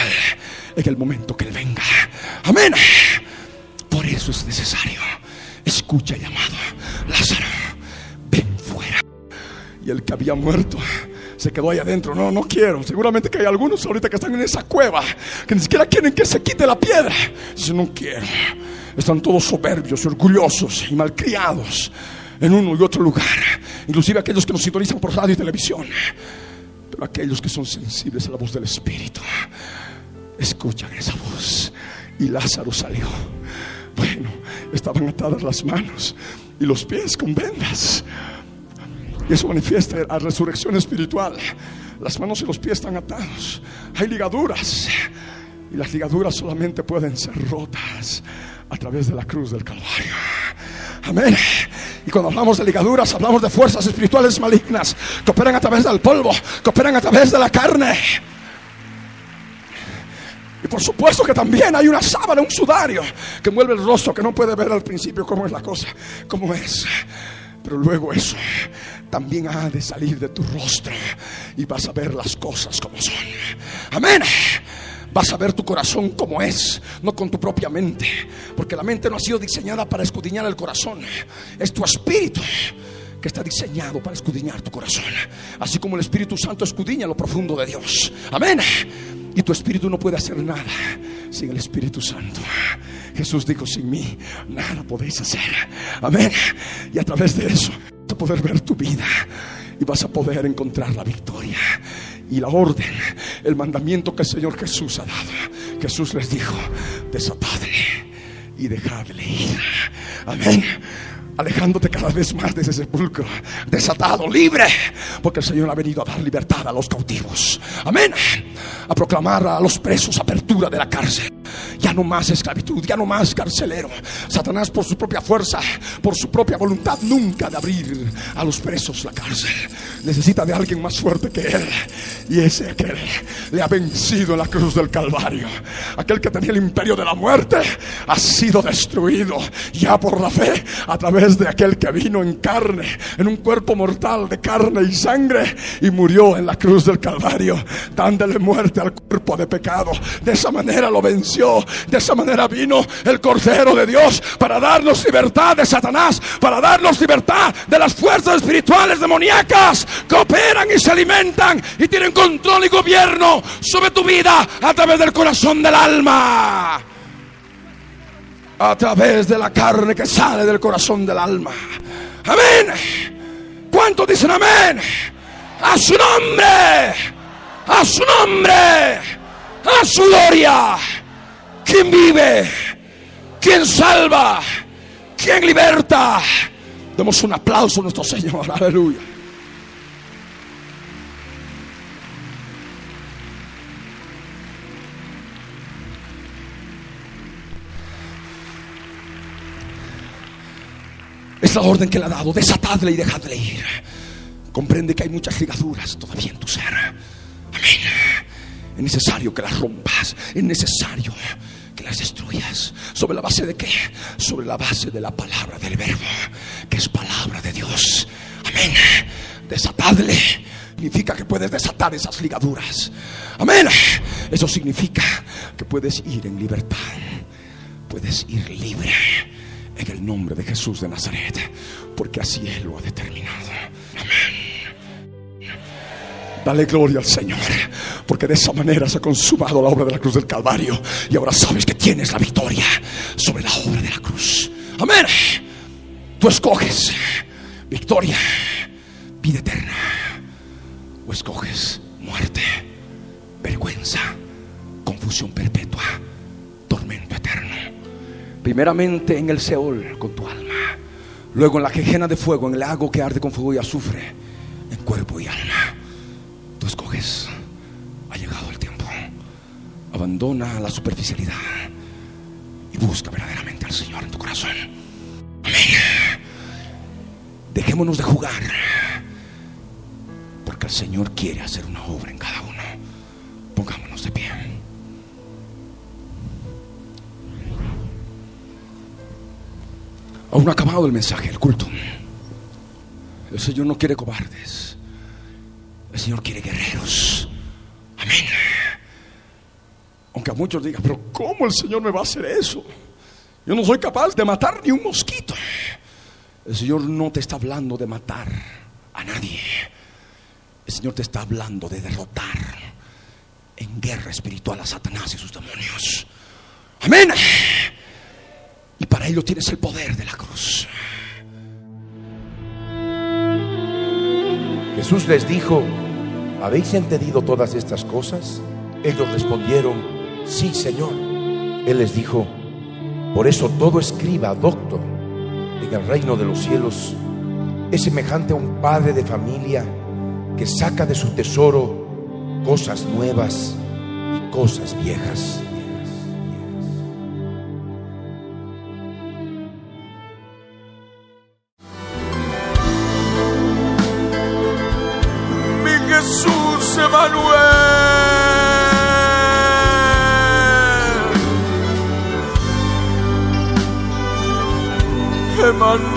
en 0.76 0.90
el 0.90 0.98
momento 0.98 1.36
que 1.36 1.46
Él 1.46 1.52
venga. 1.52 1.84
Amén. 2.44 2.74
Por 3.90 4.06
eso 4.06 4.32
es 4.32 4.46
necesario. 4.46 5.00
Escucha 5.64 6.16
llamado. 6.16 6.56
Lázaro, 7.08 7.46
ven 8.30 8.58
fuera. 8.58 9.00
Y 9.86 9.90
el 9.90 10.04
que 10.04 10.14
había 10.14 10.36
muerto 10.36 10.78
se 11.38 11.52
quedó 11.52 11.70
ahí 11.70 11.80
adentro. 11.80 12.14
No, 12.14 12.32
no 12.32 12.44
quiero. 12.44 12.84
Seguramente 12.84 13.30
que 13.30 13.40
hay 13.40 13.46
algunos 13.46 13.86
ahorita 13.86 14.10
que 14.10 14.16
están 14.16 14.34
en 14.34 14.42
esa 14.42 14.64
cueva 14.64 15.04
que 15.48 15.56
ni 15.56 15.62
siquiera 15.62 15.86
quieren 15.86 16.14
que 16.14 16.26
se 16.26 16.42
quite 16.42 16.66
la 16.66 16.80
piedra. 16.80 17.14
Dice, 17.56 17.74
no 17.74 17.92
quiero. 17.94 18.26
Están 18.98 19.22
todos 19.22 19.44
soberbios 19.44 20.06
orgullosos 20.06 20.88
y 20.90 20.96
malcriados 20.96 21.92
en 22.40 22.54
uno 22.54 22.76
y 22.76 22.84
otro 22.84 23.02
lugar. 23.04 23.26
Inclusive 23.88 24.20
aquellos 24.20 24.46
que 24.46 24.54
nos 24.54 24.62
sintonizan 24.62 25.00
por 25.00 25.16
radio 25.16 25.34
y 25.34 25.38
televisión. 25.38 25.86
Pero 26.90 27.04
aquellos 27.04 27.42
que 27.42 27.50
son 27.50 27.66
sensibles 27.66 28.28
a 28.28 28.32
la 28.32 28.38
voz 28.38 28.54
del 28.54 28.64
Espíritu, 28.64 29.22
escuchan 30.38 30.92
esa 30.94 31.14
voz. 31.16 31.72
Y 32.20 32.30
Lázaro 32.30 32.72
salió. 32.72 33.08
Bueno, 33.96 34.30
estaban 34.74 35.08
atadas 35.08 35.44
las 35.44 35.64
manos 35.64 36.16
y 36.60 36.66
los 36.66 36.86
pies 36.86 37.18
con 37.18 37.34
vendas. 37.34 38.04
Y 39.30 39.34
eso 39.34 39.48
manifiesta 39.48 39.98
la 40.08 40.20
resurrección 40.20 40.76
espiritual. 40.76 41.36
Las 42.00 42.20
manos 42.20 42.42
y 42.42 42.46
los 42.46 42.60
pies 42.60 42.74
están 42.74 42.96
atados. 42.98 43.62
Hay 43.96 44.08
ligaduras. 44.08 44.88
Y 45.72 45.78
las 45.78 45.94
ligaduras 45.94 46.36
solamente 46.36 46.84
pueden 46.84 47.18
ser 47.18 47.34
rotas 47.50 48.24
a 48.70 48.78
través 48.78 49.08
de 49.08 49.16
la 49.16 49.26
cruz 49.26 49.52
del 49.52 49.64
Calvario. 49.64 50.14
Amén. 51.04 51.36
Y 52.06 52.12
cuando 52.12 52.30
hablamos 52.30 52.58
de 52.58 52.66
ligaduras, 52.66 53.14
hablamos 53.14 53.42
de 53.42 53.50
fuerzas 53.50 53.86
espirituales 53.86 54.40
malignas 54.40 54.96
que 55.24 55.32
operan 55.32 55.56
a 55.56 55.60
través 55.60 55.84
del 55.84 56.00
polvo, 56.00 56.32
que 56.64 56.70
operan 56.70 56.96
a 56.96 57.02
través 57.02 57.32
de 57.32 57.40
la 57.40 57.50
carne. 57.50 57.98
Y 60.66 60.68
por 60.68 60.82
supuesto 60.82 61.24
que 61.24 61.32
también 61.36 61.76
hay 61.76 61.88
una 61.88 62.01
sábana, 62.01 62.41
un 62.41 62.49
sudario 62.49 63.03
que 63.43 63.49
envuelve 63.49 63.74
el 63.74 63.86
rostro, 63.86 64.16
que 64.16 64.24
no 64.24 64.34
puede 64.34 64.55
ver 64.55 64.72
al 64.72 64.82
principio 64.82 65.24
cómo 65.24 65.45
es 65.45 65.51
la 65.51 65.61
cosa, 65.61 65.88
cómo 66.28 66.51
es. 66.55 66.84
Pero 67.63 67.78
luego 67.78 68.11
eso 68.11 68.36
también 69.11 69.47
ha 69.47 69.70
de 69.70 69.80
salir 69.80 70.18
de 70.18 70.30
tu 70.30 70.41
rostro 70.41 70.91
y 71.55 71.66
vas 71.66 71.88
a 71.88 71.91
ver 71.91 72.16
las 72.16 72.36
cosas 72.36 72.82
como 72.82 72.99
son. 72.99 73.13
Amén. 73.91 74.24
Vas 75.13 75.32
a 75.34 75.38
ver 75.38 75.53
tu 75.53 75.63
corazón 75.63 76.09
como 76.09 76.41
es, 76.41 76.82
no 77.03 77.13
con 77.13 77.30
tu 77.30 77.39
propia 77.39 77.70
mente. 77.70 78.07
Porque 78.57 78.76
la 78.76 78.82
mente 78.82 79.07
no 79.07 79.18
ha 79.18 79.20
sido 79.20 79.38
diseñada 79.38 79.88
para 79.88 80.01
escudriñar 80.01 80.47
el 80.47 80.55
corazón. 80.55 80.99
Es 81.59 81.72
tu 81.72 81.86
espíritu 81.86 82.41
que 83.22 83.28
está 83.28 83.43
diseñado 83.43 84.01
para 84.01 84.16
escudriñar 84.16 84.63
tu 84.63 84.72
corazón. 84.72 85.03
Así 85.59 85.78
como 85.78 85.95
el 85.95 86.01
Espíritu 86.01 86.36
Santo 86.36 86.63
escudriña 86.63 87.05
lo 87.05 87.16
profundo 87.16 87.55
de 87.55 87.68
Dios. 87.68 88.11
Amén. 88.32 88.59
Y 89.36 89.44
tu 89.44 89.52
espíritu 89.52 89.90
no 89.90 90.00
puede 90.00 90.18
hacer 90.18 90.38
nada 90.38 90.64
sin 91.30 91.52
el 91.52 91.58
Espíritu 91.58 92.02
Santo. 92.02 92.40
Jesús 93.16 93.46
dijo, 93.46 93.66
sin 93.66 93.90
mí 93.90 94.18
nada 94.50 94.84
podéis 94.84 95.20
hacer. 95.22 95.42
Amén. 96.02 96.32
Y 96.94 97.00
a 97.00 97.04
través 97.04 97.36
de 97.38 97.48
eso 97.48 97.72
vas 97.72 98.14
a 98.14 98.18
poder 98.18 98.42
ver 98.42 98.62
tu 98.62 98.76
vida 98.76 99.06
y 99.80 99.84
vas 99.84 100.04
a 100.04 100.08
poder 100.08 100.46
encontrar 100.46 100.96
la 100.96 101.04
victoria 101.04 101.58
y 102.32 102.40
la 102.40 102.48
orden, 102.48 102.94
el 103.44 103.56
mandamiento 103.56 104.16
que 104.16 104.24
el 104.24 104.30
Señor 104.30 104.58
Jesús 104.58 105.00
ha 105.00 105.06
dado. 105.06 105.82
Jesús 105.82 106.14
les 106.14 106.30
dijo, 106.30 106.56
desatadle 107.12 107.70
y 108.58 108.70
dejadle 108.70 109.24
ir. 109.24 109.60
Amén 110.26 110.64
alejándote 111.38 111.90
cada 111.90 112.10
vez 112.10 112.34
más 112.34 112.56
de 112.56 112.62
ese 112.62 112.74
sepulcro, 112.74 113.26
desatado, 113.68 114.28
libre, 114.28 114.66
porque 115.22 115.40
el 115.40 115.46
Señor 115.46 115.70
ha 115.70 115.76
venido 115.76 116.02
a 116.02 116.06
dar 116.06 116.20
libertad 116.22 116.68
a 116.68 116.72
los 116.72 116.88
cautivos. 116.88 117.60
Amén. 117.84 118.14
A 118.88 118.96
proclamar 118.96 119.46
a 119.48 119.60
los 119.60 119.80
presos 119.80 120.20
apertura 120.20 120.70
de 120.70 120.78
la 120.78 120.90
cárcel. 120.90 121.35
Ya 121.80 121.93
no 121.93 122.03
más 122.03 122.30
esclavitud, 122.30 122.84
ya 122.86 122.95
no 122.95 123.05
más 123.05 123.34
carcelero. 123.34 123.89
Satanás 124.28 124.70
por 124.70 124.84
su 124.84 124.97
propia 124.97 125.22
fuerza, 125.22 125.59
por 126.01 126.16
su 126.16 126.30
propia 126.30 126.57
voluntad, 126.57 126.97
nunca 127.01 127.49
de 127.49 127.57
abrir 127.57 128.11
a 128.36 128.43
los 128.43 128.59
presos 128.59 129.03
la 129.03 129.11
cárcel. 129.11 129.51
Necesita 130.03 130.45
de 130.45 130.53
alguien 130.53 130.82
más 130.82 130.99
fuerte 130.99 131.30
que 131.30 131.41
él. 131.41 131.68
Y 132.30 132.39
ese 132.39 132.72
aquel 132.72 132.97
le 133.51 133.61
ha 133.61 133.68
vencido 133.68 134.34
en 134.34 134.39
la 134.39 134.47
cruz 134.47 134.76
del 134.76 134.89
Calvario. 134.89 135.47
Aquel 135.97 136.20
que 136.20 136.32
tenía 136.32 136.51
el 136.51 136.57
imperio 136.57 136.95
de 136.95 137.05
la 137.05 137.13
muerte 137.13 137.57
ha 138.07 138.18
sido 138.18 138.61
destruido 138.61 139.38
ya 139.74 139.99
por 139.99 140.20
la 140.20 140.30
fe 140.30 140.63
a 140.88 140.97
través 140.97 141.38
de 141.38 141.47
aquel 141.47 141.78
que 141.78 141.91
vino 141.91 142.24
en 142.24 142.36
carne, 142.36 142.88
en 143.18 143.28
un 143.28 143.38
cuerpo 143.38 143.76
mortal 143.76 144.28
de 144.30 144.39
carne 144.39 144.82
y 144.84 144.93
sangre 144.93 145.55
y 145.82 145.89
murió 145.91 146.38
en 146.38 146.45
la 146.45 146.55
cruz 146.55 146.86
del 146.86 146.99
Calvario, 146.99 147.63
dándole 147.95 148.39
muerte 148.39 148.82
al 148.82 148.93
cuerpo 148.93 149.38
de 149.38 149.47
pecado. 149.47 149.91
De 150.24 150.34
esa 150.34 150.51
manera 150.51 150.89
lo 150.89 151.01
venció 151.01 151.55
de 151.88 151.97
esa 151.97 152.16
manera 152.16 152.47
vino 152.47 152.86
el 153.03 153.22
Cordero 153.22 153.76
de 153.76 153.86
Dios 153.86 154.22
para 154.39 154.60
darnos 154.60 155.06
libertad 155.06 155.56
de 155.56 155.66
Satanás, 155.66 156.22
para 156.39 156.60
darnos 156.60 156.99
libertad 156.99 157.53
de 157.68 157.80
las 157.80 157.93
fuerzas 157.93 158.38
espirituales 158.38 158.99
demoníacas 158.99 159.88
que 160.08 160.16
operan 160.16 160.68
y 160.76 160.80
se 160.80 160.91
alimentan 160.91 161.62
y 161.78 161.88
tienen 161.88 162.12
control 162.12 162.66
y 162.66 162.70
gobierno 162.70 163.41
sobre 163.60 163.91
tu 163.91 164.03
vida 164.03 164.47
a 164.62 164.74
través 164.74 164.99
del 164.99 165.14
corazón 165.14 165.62
del 165.62 165.76
alma. 165.76 166.82
A 168.58 168.76
través 168.78 169.28
de 169.28 169.38
la 169.38 169.51
carne 169.51 169.93
que 169.93 170.06
sale 170.06 170.45
del 170.45 170.60
corazón 170.60 171.06
del 171.06 171.18
alma. 171.18 171.51
Amén. 172.26 173.70
¿Cuántos 173.70 174.08
dicen 174.08 174.32
amén? 174.32 174.80
A 175.62 175.78
su 175.78 175.93
nombre. 175.93 176.93
A 177.68 177.84
su 177.84 178.03
nombre. 178.06 178.53
A 179.66 179.86
su 179.86 180.03
gloria. 180.06 180.78
¿Quién 181.66 181.89
vive? 181.89 182.49
¿Quién 183.41 183.66
salva? 183.66 184.41
¿Quién 185.18 185.45
liberta? 185.45 186.22
Demos 186.95 187.22
un 187.24 187.34
aplauso 187.34 187.82
a 187.82 187.84
nuestro 187.84 188.03
Señor. 188.03 188.49
Aleluya. 188.53 188.99
Es 201.41 201.53
la 201.53 201.61
orden 201.61 201.89
que 201.89 201.99
le 201.99 202.05
ha 202.05 202.09
dado. 202.09 202.32
Desatadle 202.32 202.91
y 202.91 202.95
dejadle 202.95 203.36
ir. 203.36 203.66
Comprende 204.51 204.95
que 204.95 205.03
hay 205.03 205.09
muchas 205.09 205.39
ligaduras 205.39 205.97
todavía 205.97 206.32
en 206.32 206.38
tu 206.38 206.47
ser. 206.47 206.63
Amén. 206.63 206.95
Es 208.78 208.84
necesario 208.84 209.34
que 209.34 209.41
las 209.41 209.59
rompas. 209.59 210.16
Es 210.34 210.43
necesario 210.43 211.13
que 211.76 211.84
las 211.84 211.98
destruyas. 211.98 212.74
¿Sobre 212.94 213.16
la 213.16 213.22
base 213.22 213.46
de 213.46 213.56
qué? 213.56 213.70
Sobre 214.18 214.46
la 214.46 214.58
base 214.58 214.92
de 214.92 215.02
la 215.02 215.12
palabra 215.12 215.60
del 215.60 215.76
verbo, 215.78 216.06
que 216.70 216.78
es 216.78 216.90
palabra 216.90 217.42
de 217.42 217.52
Dios. 217.52 218.08
Amén. 218.46 218.72
Desatadle. 219.50 220.18
Significa 220.76 221.16
que 221.16 221.26
puedes 221.26 221.52
desatar 221.52 221.94
esas 221.94 222.22
ligaduras. 222.22 222.92
Amén. 223.40 223.68
Eso 224.32 224.48
significa 224.48 225.04
que 225.56 225.66
puedes 225.66 226.04
ir 226.06 226.26
en 226.28 226.38
libertad. 226.38 226.78
Puedes 227.88 228.26
ir 228.28 228.50
libre 228.50 228.92
en 229.78 229.92
el 229.92 230.06
nombre 230.06 230.36
de 230.36 230.44
Jesús 230.44 230.82
de 230.82 230.90
Nazaret. 230.90 231.52
Porque 231.96 232.22
así 232.22 232.48
Él 232.48 232.64
lo 232.64 232.78
ha 232.78 232.82
determinado. 232.82 233.52
Amén. 233.96 234.45
Dale 236.46 236.66
gloria 236.66 237.00
al 237.00 237.06
Señor. 237.06 237.39
Porque 238.06 238.28
de 238.28 238.36
esa 238.36 238.54
manera 238.54 238.88
se 238.88 239.00
ha 239.00 239.02
consumado 239.02 239.64
la 239.64 239.70
obra 239.70 239.84
de 239.86 239.93
la 239.93 240.00
cruz 240.00 240.14
del 240.14 240.28
Calvario. 240.28 240.80
Y 241.10 241.18
ahora 241.18 241.32
sabes 241.32 241.66
que 241.66 241.74
tienes 241.74 242.12
la 242.12 242.20
victoria 242.20 242.66
sobre 243.16 243.43
la 243.43 243.52
obra 243.52 243.82
de 243.82 243.89
la 243.89 243.98
cruz. 243.98 244.52
Amén. 244.80 245.08
Tú 246.20 246.28
escoges 246.28 246.93
victoria, 247.68 248.16
vida 249.24 249.39
eterna. 249.39 249.74
O 251.08 251.14
escoges 251.14 251.82
muerte, 252.00 252.41
vergüenza, 253.41 254.00
confusión 254.84 255.32
perpetua, 255.32 255.84
tormento 256.68 257.16
eterno. 257.16 257.56
Primeramente 258.43 259.18
en 259.18 259.32
el 259.32 259.39
Seol 259.39 259.98
con 259.98 260.12
tu 260.12 260.28
alma. 260.28 260.54
Luego 261.34 261.58
en 261.58 261.64
la 261.64 261.72
quejena 261.72 262.08
de 262.08 262.16
fuego, 262.16 262.48
en 262.48 262.54
el 262.54 262.60
lago 262.60 262.91
que 262.91 263.02
arde 263.02 263.20
con 263.20 263.32
fuego 263.32 263.56
y 263.56 263.58
azufre, 263.58 264.14
en 264.70 264.78
cuerpo 264.86 265.20
y 265.20 265.26
alma 265.26 265.85
escoges. 266.68 267.28
Ha 268.09 268.18
llegado 268.18 268.49
el 268.49 268.59
tiempo. 268.59 268.86
Abandona 269.93 270.59
la 270.59 270.70
superficialidad 270.70 271.34
y 272.74 272.78
busca 272.78 273.09
verdaderamente 273.11 273.66
al 273.66 273.72
Señor 273.72 274.03
en 274.03 274.11
tu 274.11 274.18
corazón. 274.18 274.55
Amén. 275.43 275.55
Dejémonos 277.53 277.97
de 277.97 278.03
jugar. 278.03 278.43
Porque 280.45 280.68
el 280.68 280.72
Señor 280.72 281.11
quiere 281.11 281.41
hacer 281.41 281.66
una 281.66 281.84
obra 281.86 282.11
en 282.11 282.18
cada 282.18 282.41
uno. 282.41 282.63
Pongámonos 283.55 284.03
de 284.03 284.11
pie. 284.11 284.30
Aún 290.32 290.49
ha 290.49 290.51
acabado 290.51 290.86
el 290.86 290.91
mensaje, 290.91 291.30
el 291.30 291.39
culto. 291.39 291.66
El 293.32 293.39
Señor 293.39 293.66
no 293.66 293.78
quiere 293.78 293.95
cobardes. 293.95 294.64
El 295.96 296.02
Señor 296.02 296.22
quiere 296.22 296.41
guerreros. 296.41 297.30
muchos 300.36 300.64
digan, 300.64 300.82
pero 300.82 301.00
¿cómo 301.12 301.46
el 301.46 301.54
Señor 301.54 301.82
me 301.82 301.91
va 301.91 302.02
a 302.02 302.04
hacer 302.04 302.26
eso? 302.26 302.64
Yo 303.46 303.56
no 303.56 303.64
soy 303.64 303.80
capaz 303.80 304.16
de 304.16 304.26
matar 304.26 304.62
ni 304.64 304.72
un 304.72 304.84
mosquito. 304.84 305.34
El 306.46 306.56
Señor 306.56 306.82
no 306.82 307.12
te 307.12 307.22
está 307.22 307.38
hablando 307.38 307.78
de 307.78 307.88
matar 307.88 308.28
a 308.93 309.04
nadie. 309.04 309.39
El 310.66 310.74
Señor 310.74 310.93
te 310.93 311.02
está 311.02 311.22
hablando 311.22 311.70
de 311.70 311.80
derrotar 311.82 312.38
en 313.56 313.80
guerra 313.80 314.12
espiritual 314.12 314.60
a 314.60 314.66
Satanás 314.66 315.14
y 315.14 315.18
sus 315.18 315.32
demonios. 315.32 316.06
Amén. 316.82 317.10
Y 318.80 318.86
para 318.86 319.08
ello 319.08 319.24
tienes 319.24 319.48
el 319.48 319.58
poder 319.58 319.96
de 319.96 320.06
la 320.06 320.14
cruz. 320.14 320.68
Jesús 324.76 325.08
les 325.08 325.28
dijo, 325.28 325.64
¿habéis 326.46 326.76
entendido 326.76 327.24
todas 327.24 327.56
estas 327.56 327.84
cosas? 327.84 328.39
Ellos 328.84 329.12
respondieron, 329.12 329.82
sí, 330.26 330.54
Señor. 330.54 330.91
Él 330.93 331.80
les 331.80 331.96
dijo, 331.96 332.28
por 333.16 333.28
eso 333.28 333.50
todo 333.58 333.80
escriba, 333.80 334.36
doctor, 334.36 334.80
en 335.62 335.74
el 335.74 335.88
reino 335.88 336.16
de 336.16 336.26
los 336.26 336.39
cielos 336.39 336.96
es 337.72 337.82
semejante 337.82 338.34
a 338.34 338.36
un 338.36 338.62
padre 338.62 338.93
de 338.93 339.04
familia 339.04 339.66
que 340.38 340.46
saca 340.46 340.86
de 340.86 340.93
su 340.93 341.10
tesoro 341.16 341.84
cosas 342.46 342.86
nuevas 342.96 343.56
y 344.16 344.32
cosas 344.32 344.76
viejas. 344.84 345.41
Emanuel. 356.86 357.56
Emanuel. 365.50 365.95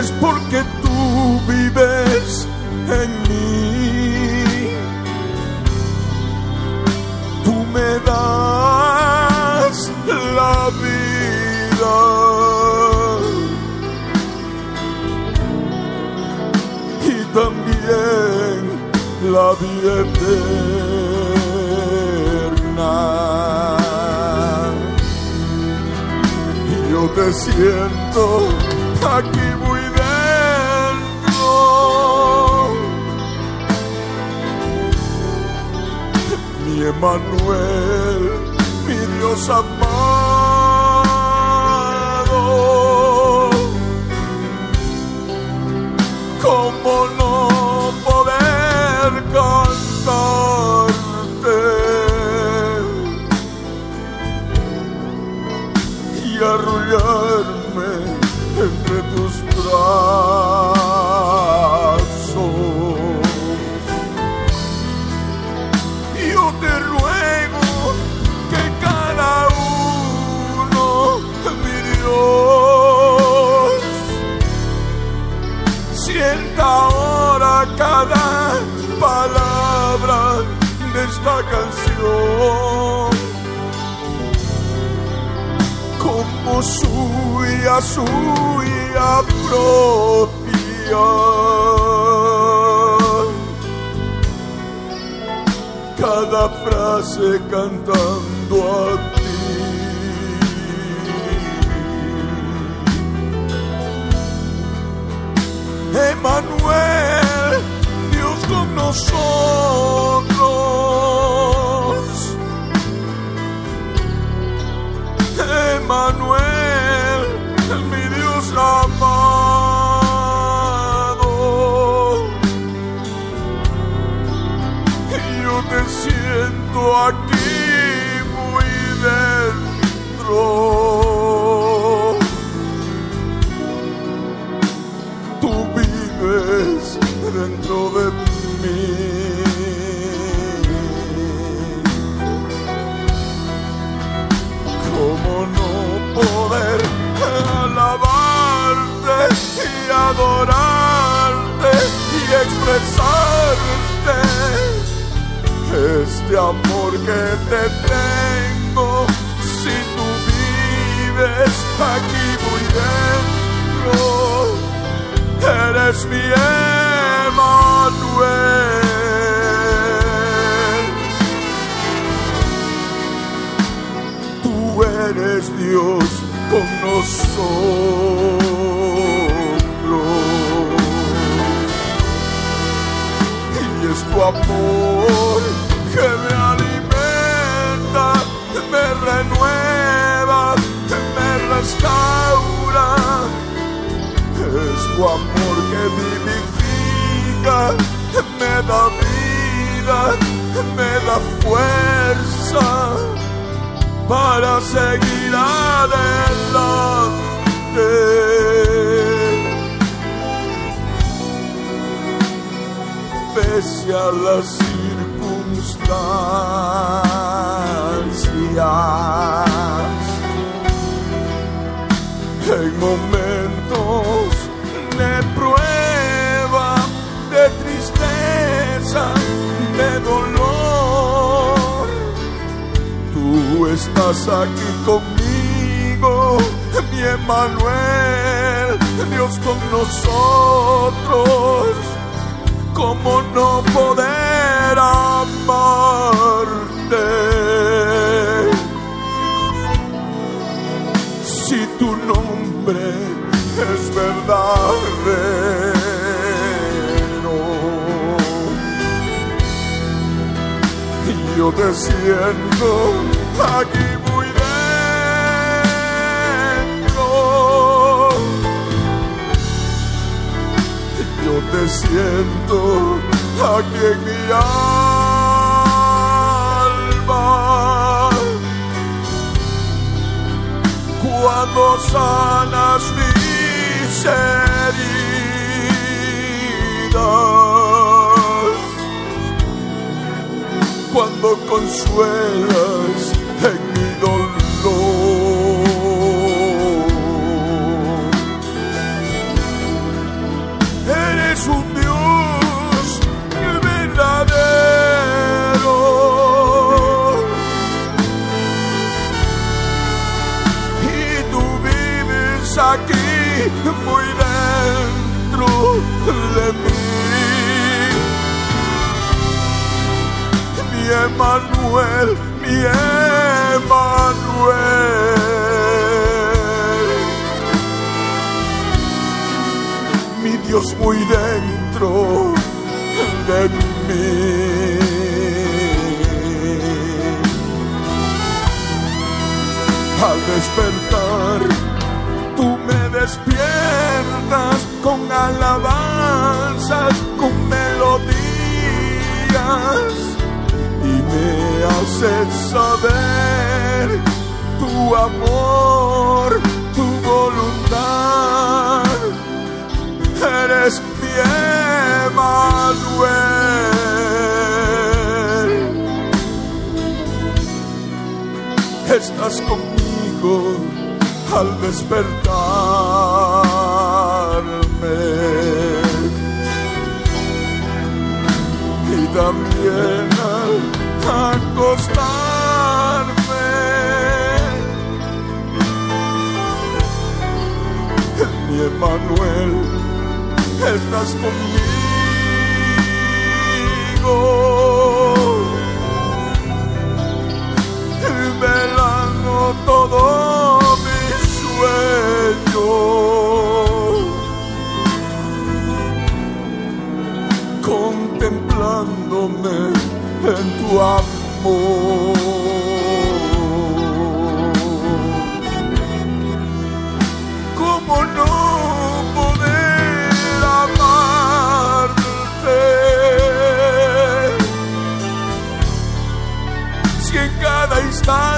Es 0.00 0.10
porque 0.12 0.62
tú 0.82 1.40
vives 1.48 2.46
en 3.00 3.10
mí. 3.28 4.68
Tú 7.44 7.54
me 7.74 7.90
das 8.10 9.90
la 10.38 10.70
vida. 10.84 11.96
Y 17.06 17.16
también 17.38 18.58
la 19.32 19.48
vida 19.62 19.92
eterna. 20.06 20.54
Yo 26.90 27.02
te 27.10 27.26
siento 27.32 28.24
Mi 36.98 37.04
Emanuel, 37.04 38.30
mi 38.84 38.96
Dios 39.18 39.48
amado. 39.48 39.87
Canción 81.44 83.10
como 85.98 86.62
suya, 86.62 87.80
suya 87.80 89.22
propia. 89.46 91.06
Cada 95.96 96.48
frase 96.64 97.40
cantando 97.50 98.56
a 98.72 99.14
ti. 99.14 99.22
Emanuel, 106.12 107.62
Dios 108.12 108.38
con 108.48 108.74
nosotros. 108.74 110.17
Aquí 126.96 128.22
muy 128.36 128.70
dentro. 129.08 130.40
Tú 135.40 135.52
vives 135.74 136.98
dentro 137.32 137.78
de 137.96 138.04
mí. 138.62 138.82
¿Cómo 144.94 145.34
no 145.56 145.70
poder 146.14 146.80
alabarte 147.62 149.16
y 149.56 149.66
adorarte 149.90 151.72
y 152.14 152.20
expresarte 152.42 154.16
este 155.78 156.36
amor 156.36 156.67
que 156.92 157.22
te 157.50 157.64
tengo 157.86 159.06
si 159.42 159.74
tú 159.94 160.06
vives 160.28 161.54
aquí 161.94 162.26
muy 162.44 162.62
dentro? 162.78 163.96
Eres 165.42 165.98
mi 166.06 166.24
Emanuel. 167.26 167.66
Tú 174.42 174.56
eres 174.82 175.44
Dios 175.58 176.04
con 176.50 176.66
nosotros. 176.80 177.98
Y 183.60 183.86
es 183.92 184.00
tu 184.10 184.16
amor 184.22 184.97
renueva, 189.04 190.54
me 191.16 191.30
restaura. 191.54 192.88
Es 194.36 194.82
tu 194.96 195.02
amor 195.08 195.56
que 195.70 195.82
vivifica, 195.98 197.58
me 198.38 198.54
da 198.68 198.82
vida, 199.00 200.00
me 200.76 200.92
da 201.06 201.16
fuerza 201.40 202.68
para 204.08 204.52
seguir 204.60 205.32
adelante. 205.34 206.08
Pese 213.34 213.90
a 213.94 214.10
las 214.10 214.46
circunstancias, 214.46 217.37
en 222.50 222.80
momentos 222.80 224.32
de 224.96 225.22
prueba, 225.34 226.76
de 227.30 227.44
tristeza, 227.62 229.04
de 229.76 229.90
dolor. 230.00 231.58
Tú 233.12 233.66
estás 233.66 234.28
aquí 234.28 234.70
conmigo, 234.86 236.38
mi 236.92 237.00
Emanuel, 237.00 238.78
Dios 239.10 239.38
con 239.44 239.58
nosotros. 239.70 241.66
¿Cómo 242.74 243.22
no 243.34 243.62
poder 243.72 244.78
amarte? 244.78 245.57
Verdadero. 253.98 255.66
Yo 261.36 261.46
te 261.52 261.68
siento 261.74 262.70
aquí 263.56 263.88
muy 264.06 264.26
dentro. 266.76 268.08
Yo 271.24 271.34
te 271.52 271.62
siento 271.68 272.58
aquí 273.56 273.82
en 273.92 273.98
mi 274.04 274.20
alma. 274.32 274.46
Cuando 281.02 281.64
sanas 281.92 282.76
mis 282.76 282.77
heridas. 284.08 285.88
Cuando 290.92 291.36
consuelas 291.48 292.87
muy 313.84 314.04
dentro 314.24 315.46
de 316.36 316.46
mí. 316.52 316.84
Mi 320.72 320.82
Emanuel, 321.06 322.08
mi 322.42 322.54
Emanuel. 323.54 323.98
Mi 330.22 330.32
Dios 330.46 330.66
muy 330.78 330.98
dentro 330.98 332.34
de 333.28 333.40
mí. 333.88 334.08
Al 340.00 340.18
despertar, 340.26 341.40
con 344.82 345.10
alabanzas, 345.10 346.94
con 347.18 347.48
melodías 347.48 348.14
y 350.82 351.02
me 351.10 351.64
haces 351.64 352.28
saber 352.50 353.86
tu 354.58 354.94
amor, 354.94 356.40
tu 356.74 356.86
voluntad. 357.08 358.84
Eres 360.44 360.74
mi 361.00 361.12
Emanuel. 362.06 363.18
Estás 368.94 369.36
conmigo 369.42 370.34
al 371.36 371.48
despertarme. 371.60 372.17
Emanuel, 388.68 389.52
estás 390.74 391.10
conmigo. 391.22 391.68
Velando 398.40 399.36
todo 399.66 400.00
mi 400.84 401.02
sueño, 401.38 402.68
contemplándome 407.62 409.56
en 410.34 410.46
tu 410.58 410.68
amor. 410.80 411.87
find 428.08 428.37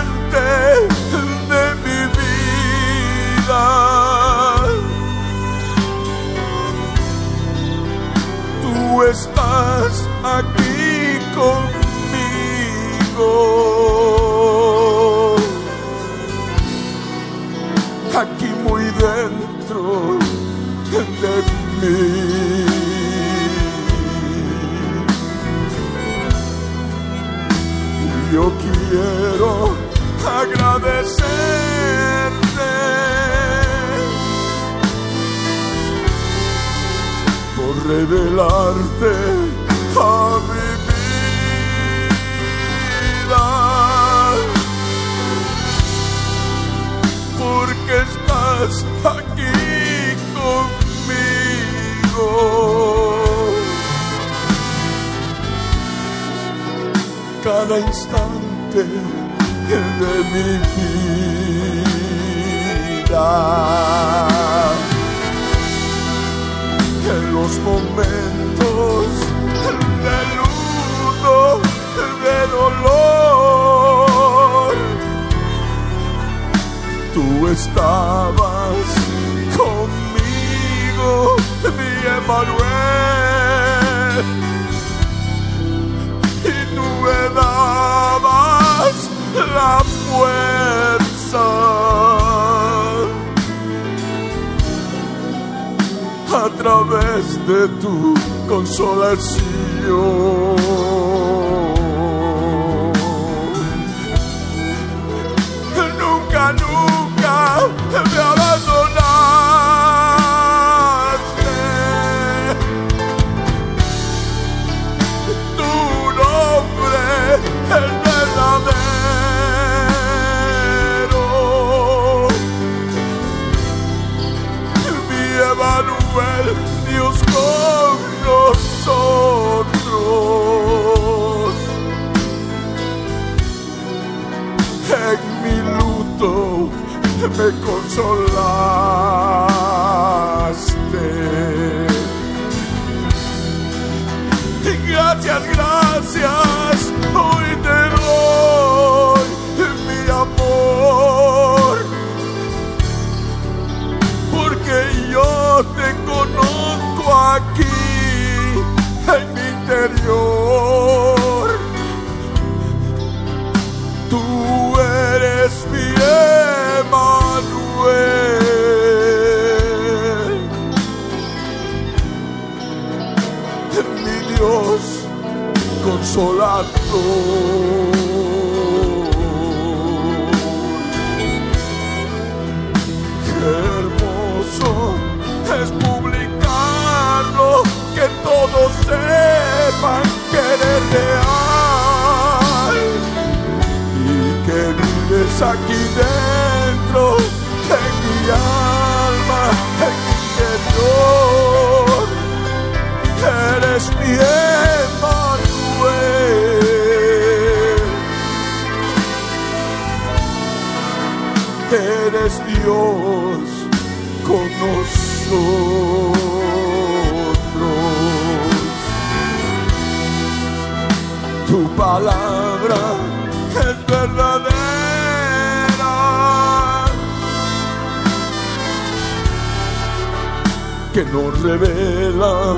que 231.05 231.13
nos 231.13 231.33
revela 231.41 232.57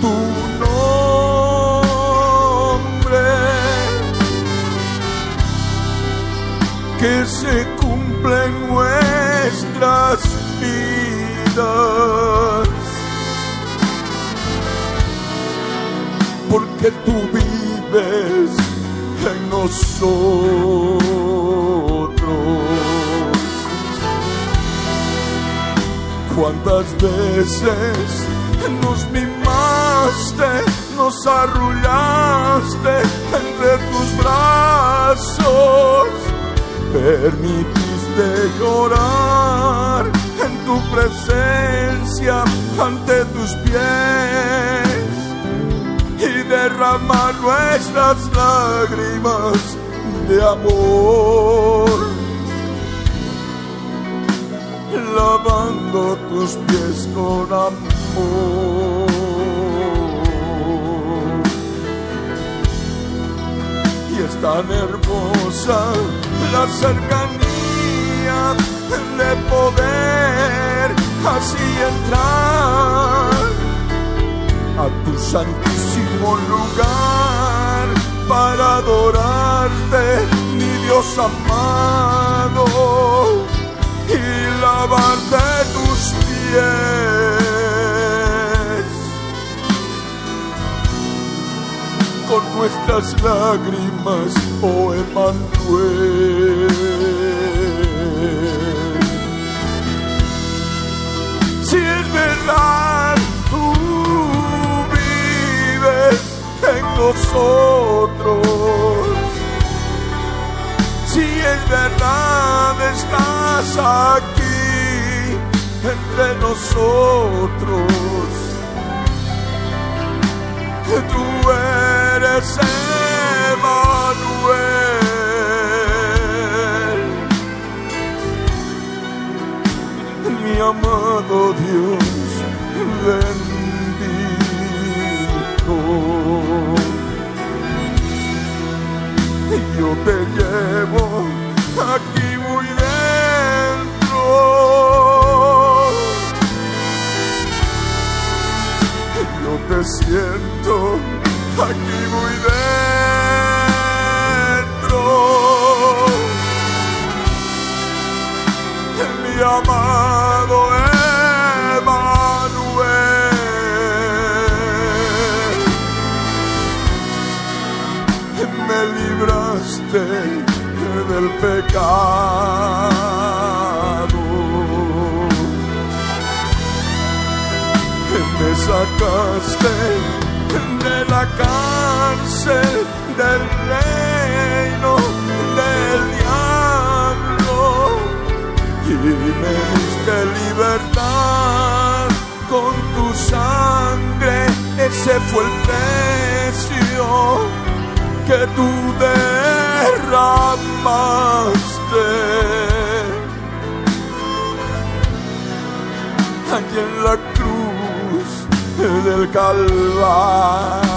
tu 0.00 0.14
nombre. 0.62 0.88
Que 6.98 7.26
se 7.26 7.66
cumple 7.80 8.40
nuestras 8.66 10.20
vidas. 10.60 11.58
Porque 16.50 16.90
tú 17.04 17.16
vives 17.32 18.50
en 19.32 19.40
nosotros. 19.50 20.50
cuántas 26.36 26.86
veces 27.00 28.26
nos 28.82 29.10
mimaste, 29.10 30.52
nos 30.96 31.26
arrullaste 31.26 32.96
entre 33.40 33.78
tus 33.90 34.16
brazos, 34.22 36.08
permitiste 36.92 38.50
llorar 38.58 40.06
en 40.44 40.52
tu 40.66 40.80
presencia 40.94 42.44
ante 42.78 43.24
tus 43.26 43.50
pies 43.64 45.00
y 46.18 46.48
derramar 46.48 47.34
nuestras 47.40 48.18
lágrimas 48.34 49.58
de 50.28 50.42
amor 50.42 52.19
lavando 54.98 56.16
tus 56.28 56.50
pies 56.66 57.08
con 57.14 57.52
amor. 57.52 59.10
Y 64.10 64.22
es 64.22 64.34
tan 64.40 64.70
hermosa 64.70 65.92
la 66.52 66.66
cercanía 66.82 68.40
de 69.18 69.36
poder 69.50 70.86
así 71.36 71.68
entrar 71.92 73.30
a 74.78 74.86
tu 75.04 75.12
santísimo 75.18 76.28
lugar 76.48 77.86
para 78.28 78.76
adorarte, 78.76 80.04
mi 80.54 80.70
Dios 80.84 81.18
amado 81.18 82.64
lavarte 84.80 85.48
tus 85.74 86.02
pies 86.24 86.60
con 92.28 92.42
nuestras 92.56 93.06
lágrimas, 93.22 94.32
oh 94.62 94.94
Emanuel. 94.94 96.68
Si 101.68 101.76
es 101.76 102.06
verdad, 102.12 103.16
tú 103.50 103.64
vives 104.96 106.20
en 106.74 106.84
nosotros 107.02 108.40
si 111.12 111.26
es 111.52 111.62
verdad 111.68 112.74
estás 112.92 113.76
aquí 113.76 114.39
entre 116.20 116.34
nosotros, 116.40 117.92
tú 121.12 121.24
eres 121.50 122.58
Emanuel, 123.52 123.80
mi 130.44 130.56
amado 130.60 131.36
Dios 131.54 132.04
bendito. 133.06 133.50
Yo 139.78 139.90
te 140.04 140.16
llevo 140.36 141.04
aquí 141.94 142.09
Siento 149.82 150.98
aquí 151.56 152.00
muy 152.12 152.34
dentro. 154.84 155.00
Mi 159.24 159.34
amado 159.42 160.60
del 171.08 171.28
pecado. 171.40 172.90
Me 178.40 178.50
sacaste 178.56 179.39
de 179.62 181.04
la 181.10 181.24
cárcel 181.36 182.86
del 183.16 183.40
reino 183.68 184.92
del 185.58 186.00
diablo 186.18 187.58
y 188.86 188.90
me 189.42 189.52
diste 189.74 190.14
libertad 190.44 192.08
con 192.48 192.72
tu 192.94 193.06
sangre. 193.14 194.36
Ese 194.78 195.14
fue 195.28 195.42
el 195.44 195.50
precio 195.68 197.06
que 198.26 198.40
tú 198.56 198.68
derramaste. 198.98 200.20
Allí 206.52 206.78
en 206.78 206.92
la 207.04 207.14
del 208.80 209.30
Calvario. 209.30 210.89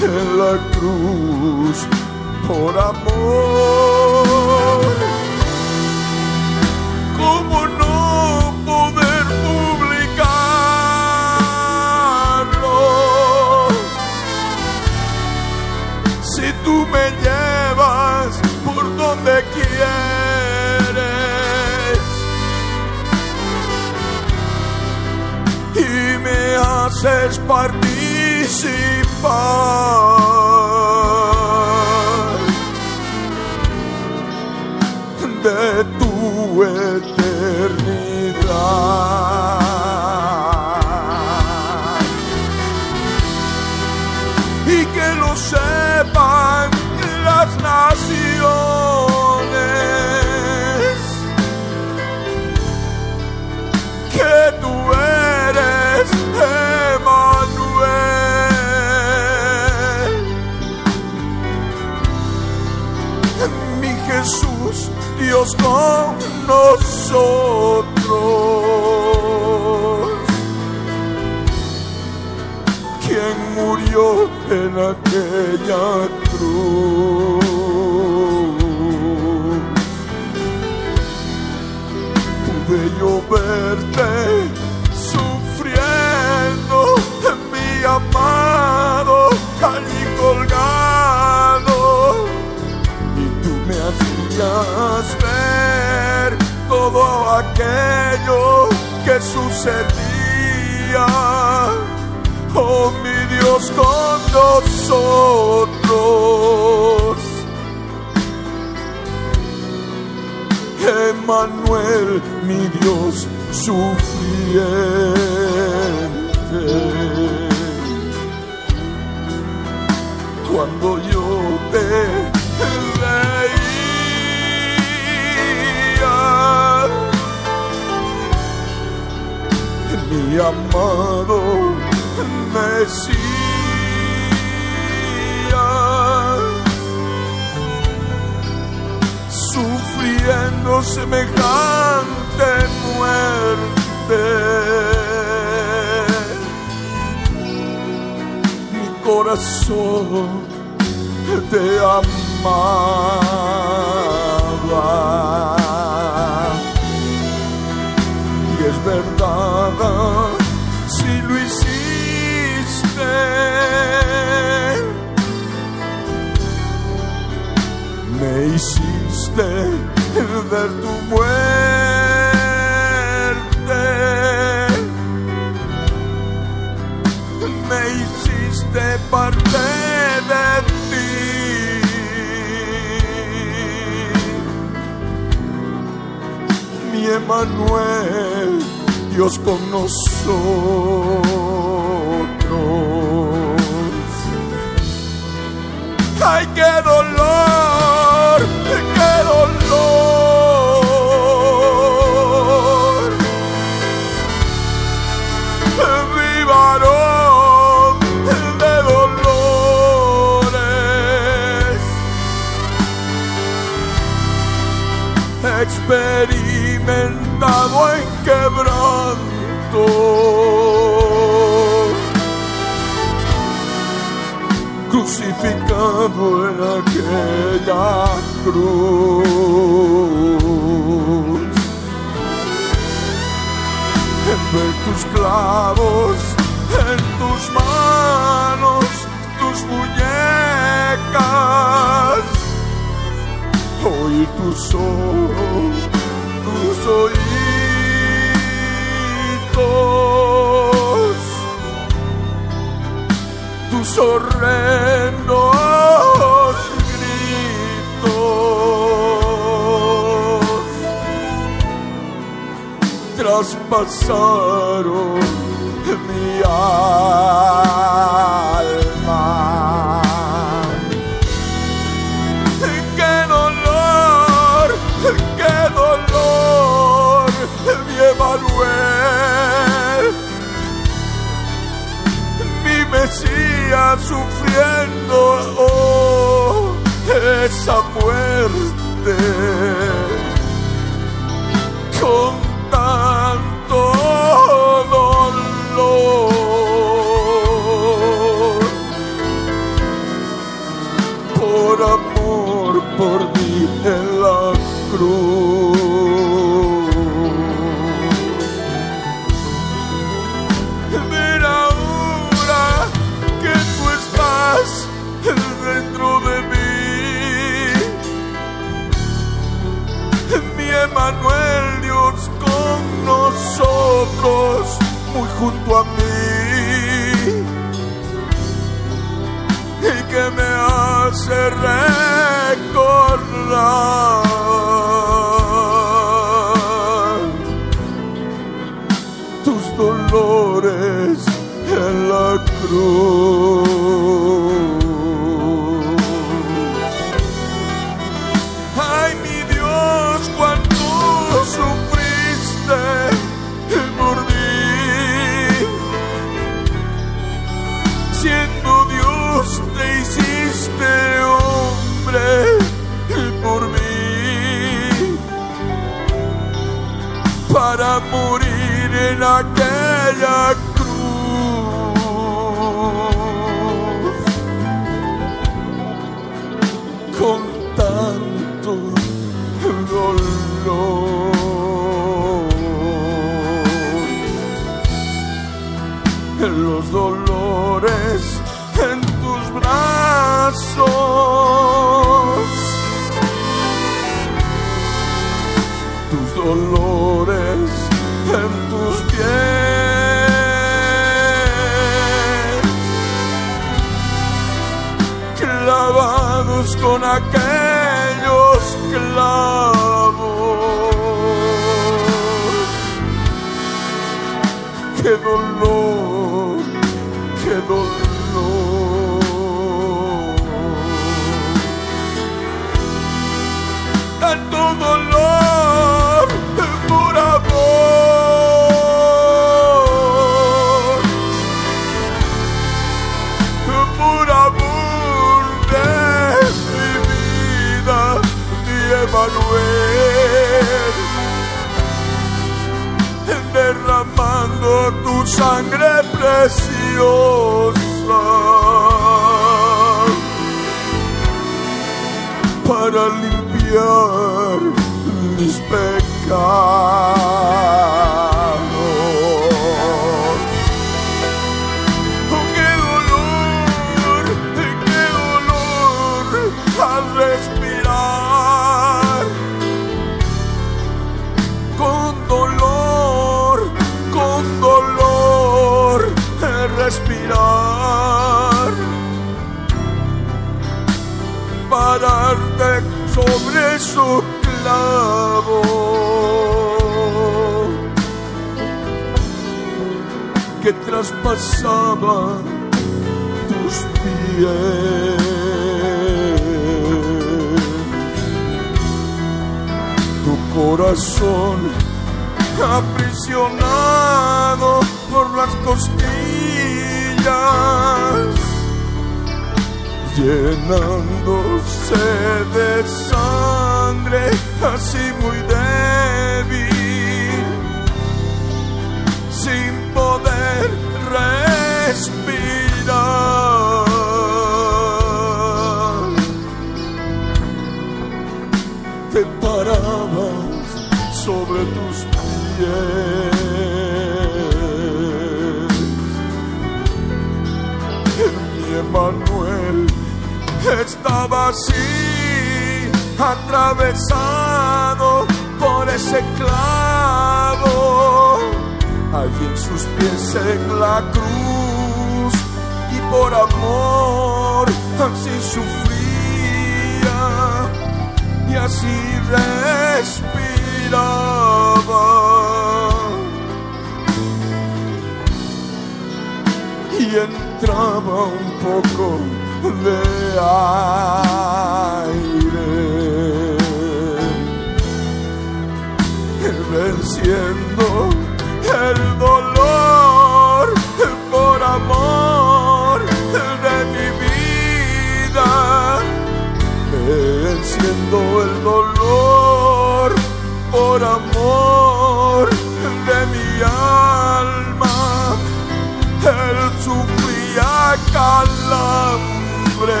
calambres 598.12 600.00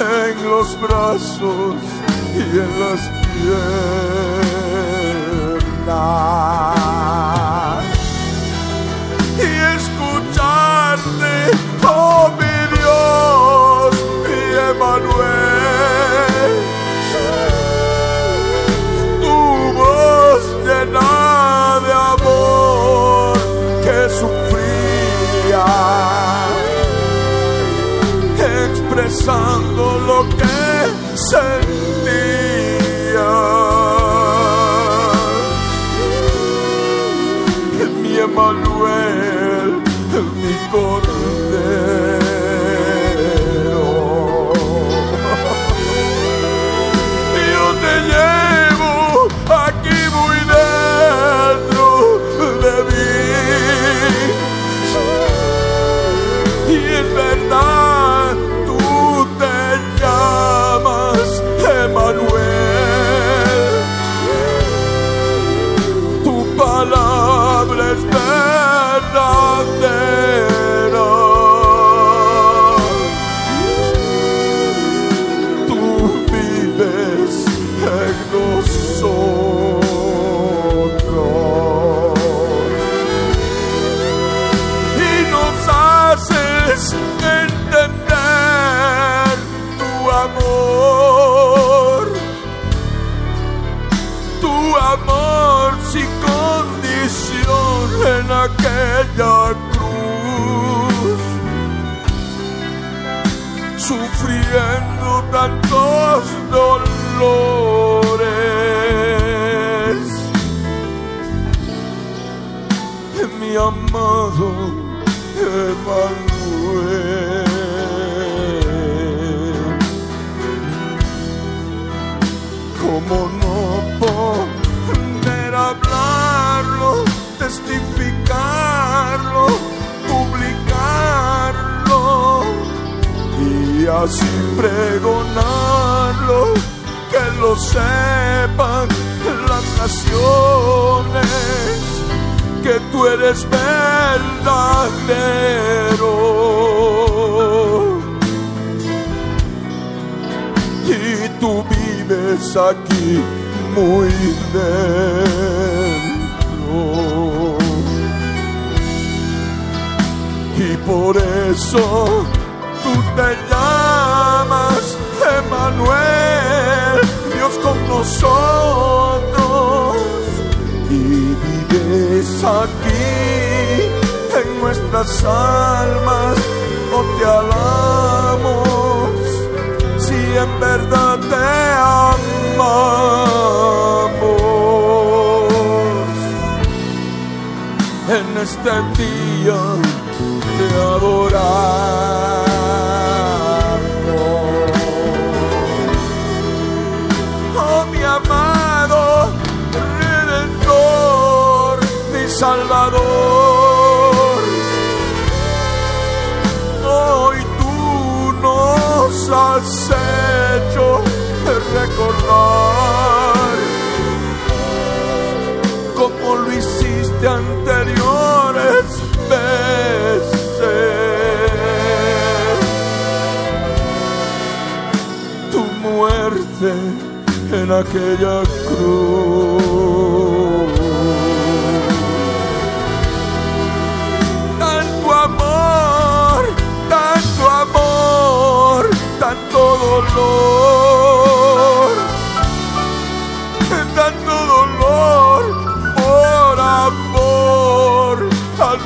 en 0.00 0.48
los 0.48 0.80
brazos 0.80 1.76
y 2.34 2.40
en 2.40 2.80
las 2.80 3.00
piernas. 3.34 3.70
Y 9.38 9.50
escucharte, 9.76 11.34
oh 11.86 12.30
mi 12.38 12.56
Dios, 12.76 13.92
mi 14.26 14.40
Emanuel. 14.70 15.19
pensando 29.30 29.98
lo 30.06 30.28
que 30.36 30.60
sentía. 31.30 31.60
Mi 38.02 38.12
Emanuel, 38.18 39.82
mi 40.42 40.54
corazón. 40.70 41.09
Aquella 98.60 99.54
cruz, 99.72 101.20
sufriendo 103.78 105.24
tantos 105.30 106.24
dolores. 106.50 107.59
Así 134.04 134.26
pregonarlo? 134.56 136.40
Que 137.10 137.24
lo 137.40 137.56
sepan 137.56 138.88
las 139.48 139.64
naciones 139.78 141.26
que 142.62 142.74
tú 142.92 143.06
eres 143.06 143.46
verdadero. 143.50 144.70
Y 150.86 151.28
tú 151.40 151.64
vives 151.70 152.56
aquí 152.56 153.22
muy 153.74 154.10
dentro. 154.52 154.80
Y 160.58 160.76
por 160.86 161.16
eso 161.16 162.24
tú 162.82 162.92
te 163.16 163.28
llamas 163.48 163.79
Emanuel, 165.70 167.00
Dios 167.34 167.54
con 167.62 167.76
nosotros 167.88 169.36
y 170.88 171.34
vives 171.70 172.44
aquí 172.44 173.88
en 174.40 174.60
nuestras 174.60 175.24
almas, 175.24 176.36
oh 176.92 177.04
te 177.18 177.24
alabamos, 177.24 178.68
si 179.98 180.14
en 180.14 180.60
verdad 180.60 181.18
te 181.20 181.46
amamos. 182.56 182.90
En 188.08 188.26
este 188.38 188.72
día 189.00 189.60
te 190.58 190.66
adoramos. 190.74 191.99
Recordar 211.72 213.56
como 215.96 216.36
lo 216.36 216.52
hiciste 216.52 217.28
anteriores 217.28 218.84
veces. 219.28 220.50
Tu 225.52 225.62
muerte 225.86 226.72
en 227.52 227.72
aquella 227.72 228.42
cruz. 228.66 229.90
Tanto 234.58 235.12
amor, 235.12 236.42
tanto 236.88 237.50
amor, 237.50 238.90
tanto 239.18 239.58
dolor, 239.86 241.19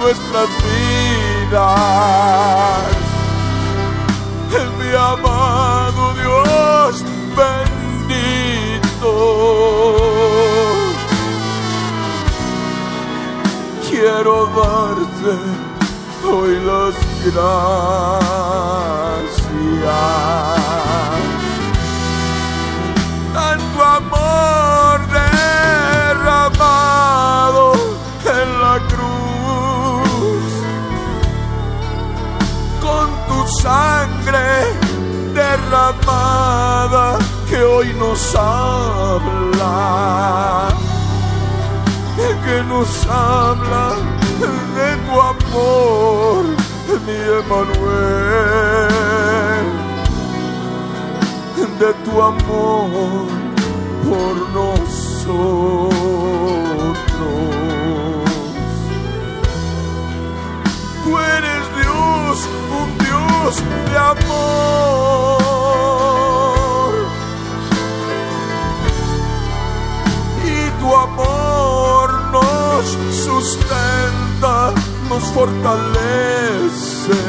nuestras 0.04 0.48
vidas. 0.62 2.02
Mi 4.78 4.90
amado 4.94 6.02
Dios 6.22 6.92
bendito. 7.40 9.12
Quiero 13.88 14.34
darte 14.58 15.34
hoy 16.28 16.54
las 16.70 16.94
gracias. 17.24 18.24
Tanto 23.32 23.78
amor 23.82 24.96
derramado 26.10 27.64
en 28.26 28.48
la 28.60 28.74
sangre 33.46 34.74
derramada 35.34 37.18
que 37.48 37.62
hoy 37.62 37.92
nos 37.98 38.34
habla, 38.34 39.68
que 42.44 42.62
nos 42.64 43.06
habla 43.06 43.96
de 44.76 44.96
tu 45.06 45.20
amor, 45.20 46.44
mi 47.06 47.18
Emanuel, 47.40 47.66
de 51.78 51.90
tu 52.04 52.22
amor 52.22 53.26
por 54.08 54.34
nosotros. 54.58 55.94
Tú 61.02 61.10
eres 61.18 61.64
Dios, 61.80 62.36
de 63.52 63.98
amor. 63.98 65.34
Y 70.42 70.70
tu 70.80 70.96
amor 70.96 72.08
nos 72.32 72.86
sustenta, 73.24 74.72
nos 75.10 75.24
fortalece. 75.34 77.20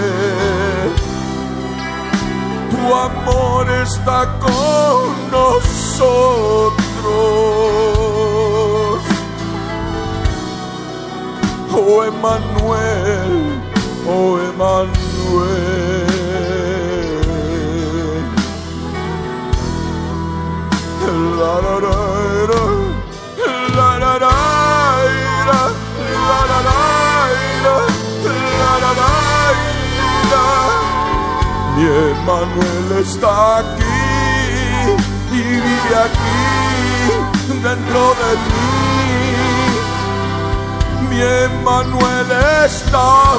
Tu 2.71 2.95
amor 2.95 3.69
está 3.83 4.19
con 4.39 5.31
nosotros. 5.31 6.85
Oh 11.77 12.03
Emanuel, 12.05 13.61
oh 14.07 14.39
Emanuel. 14.39 15.04
Mi 31.75 31.83
Emanuel 31.83 32.87
está 33.01 33.57
aquí 33.59 34.01
y 35.31 35.41
vive 35.41 35.95
aquí 36.07 36.45
dentro 37.61 38.01
de 38.15 38.29
mí 38.35 38.75
mi 41.15 41.21
Emanuel 41.21 42.31
está 42.65 43.37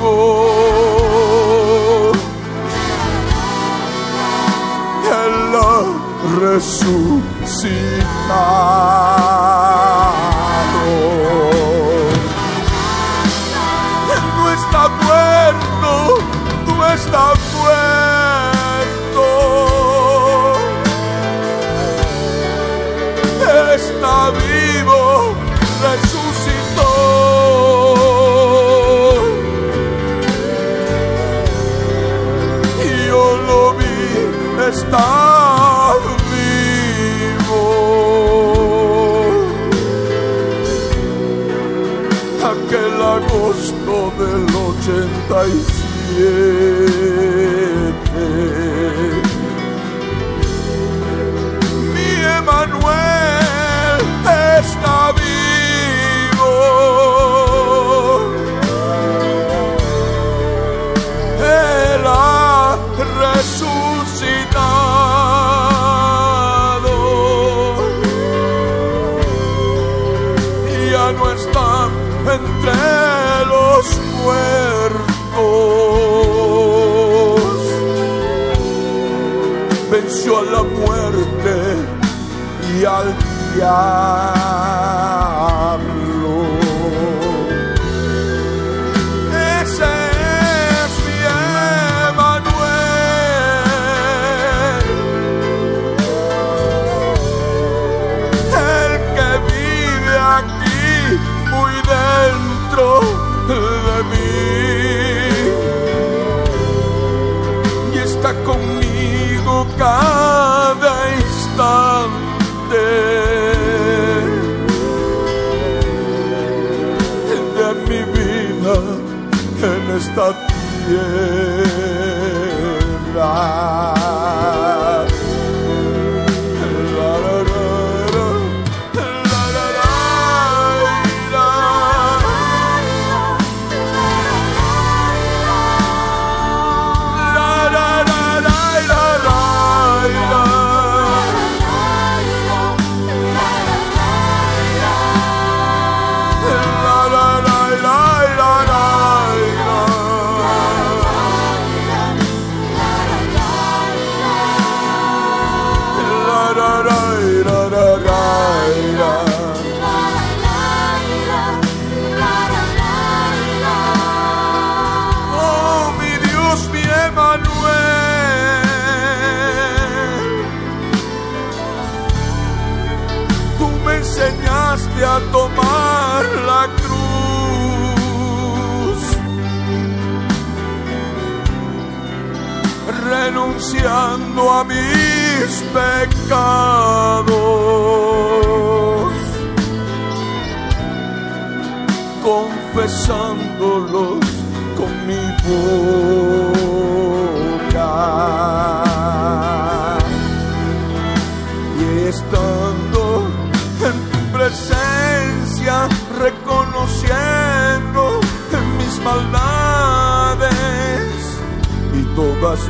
vivo. 0.00 1.03
Resucitado. 6.40 8.14
No 14.36 14.44
está 14.52 14.88
muerto, 14.88 15.92
está 16.94 17.26
muerto, 17.52 19.26
está 23.74 24.30
vivo. 24.30 25.00
Tá 45.28 45.40
aí. 45.40 45.63
Venció 80.14 80.38
a 80.38 80.42
la 80.44 80.62
muerte 80.62 81.74
y 82.78 82.84
al 82.84 83.12
diablo. 83.56 84.33
Esta 120.14 120.32
tierra. 123.16 124.03
Renunciando 183.84 184.50
a 184.50 184.64
mis 184.64 185.62
pecados 185.72 187.32
confesándolos 192.22 194.24
con 194.76 195.06
mi 195.06 195.22
boca. 197.72 198.83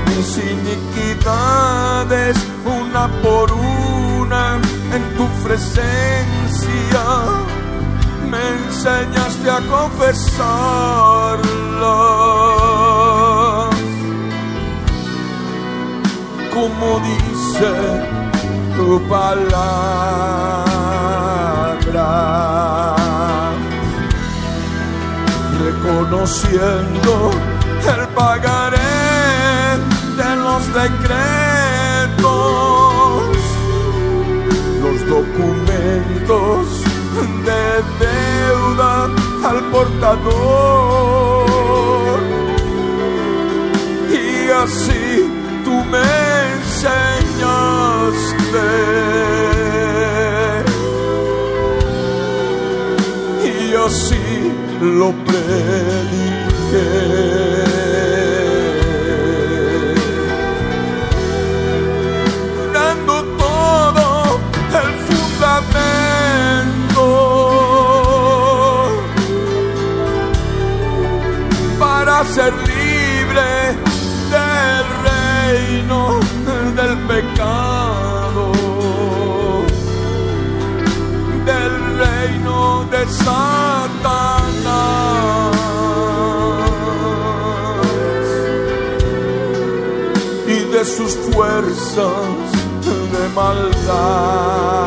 Mis 0.07 0.39
iniquidades, 0.39 2.37
una 2.65 3.09
por 3.23 3.53
una, 3.53 4.59
en 4.95 5.03
tu 5.17 5.27
presencia 5.45 7.05
me 8.31 8.43
enseñaste 8.59 9.49
a 9.51 9.61
confesarlas. 9.77 10.15
Como 16.53 16.89
dice 17.01 17.73
tu 18.77 18.89
palabra, 19.09 19.35
reconociendo 25.65 27.13
los 30.65 30.75
decretos 30.75 32.25
los 34.83 34.99
documentos 35.09 36.67
de 37.45 37.65
deuda 38.05 38.93
al 39.45 39.61
portador. 39.71 40.25
Y 44.11 44.51
así 44.51 45.05
tú 45.65 45.75
me 45.93 46.07
enseñaste. 46.55 47.65
Y 53.45 53.75
así 53.75 54.25
lo 54.81 55.09
prediqué. 55.25 56.75
Ser 72.33 72.53
libre 72.53 73.53
del 74.35 74.87
reino 75.09 76.21
del 76.75 76.99
pecado, 77.07 78.53
del 81.45 81.99
reino 81.99 82.85
de 82.91 83.07
Satanás 83.07 84.45
y 90.47 90.73
de 90.73 90.85
sus 90.85 91.13
fuerzas 91.33 92.53
de 92.85 93.29
maldad. 93.35 94.84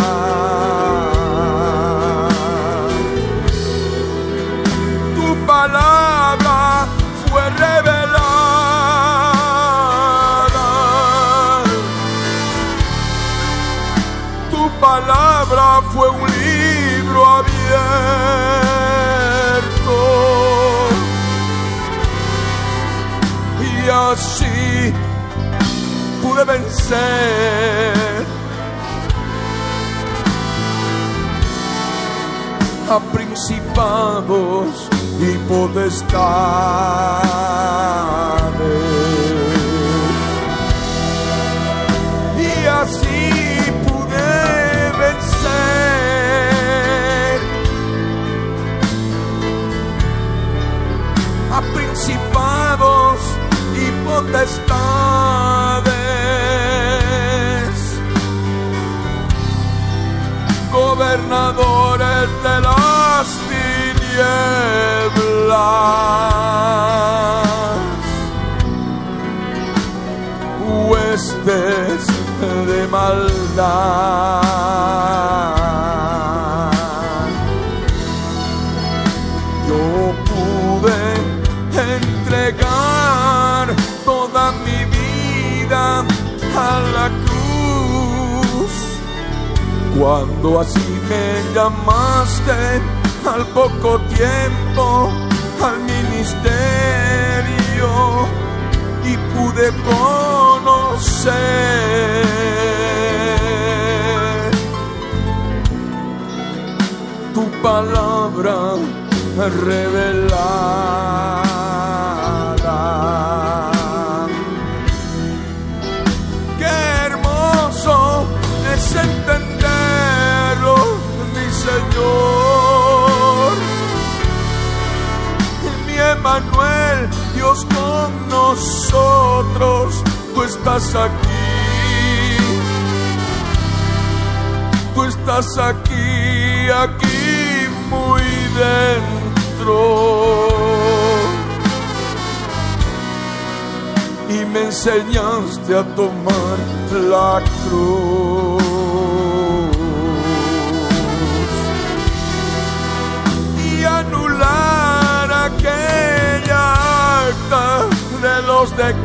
Así 24.18 24.94
pude 26.22 26.44
vencer 26.44 26.98
a 32.90 33.00
principados 33.14 34.90
y 35.20 35.38
potestades. 35.50 36.08
Potestades, 54.18 54.58
gobernadores 60.72 62.30
de 62.46 62.62
las 62.62 63.28
tinieblas, 63.50 64.18
huestes 70.90 72.08
de 72.68 72.88
maldad. 72.88 74.38
Cuando 90.40 90.60
así 90.60 91.02
me 91.10 91.42
llamaste 91.56 92.54
al 93.26 93.44
poco 93.48 94.00
tiempo 94.02 95.10
al 95.64 95.80
ministerio 95.80 96.28
y 99.04 99.18
pude 99.34 99.72
conocer 99.82 101.34
tu 107.34 107.50
palabra 107.64 108.76
revelada. 109.66 111.67
Dios 127.34 127.66
con 127.66 128.30
nosotros, 128.30 130.04
tú 130.34 130.44
estás 130.44 130.96
aquí. 130.96 131.18
Tú 134.94 135.04
estás 135.04 135.58
aquí, 135.58 136.70
aquí 136.70 137.68
muy 137.90 138.22
dentro. 138.64 139.78
Y 144.30 144.46
me 144.46 144.66
enseñaste 144.66 145.76
a 145.76 145.84
tomar 145.96 146.58
la 146.92 147.42
cruz. 147.64 148.57
De 158.38 158.44
los 158.44 158.70
decretos, 158.76 159.02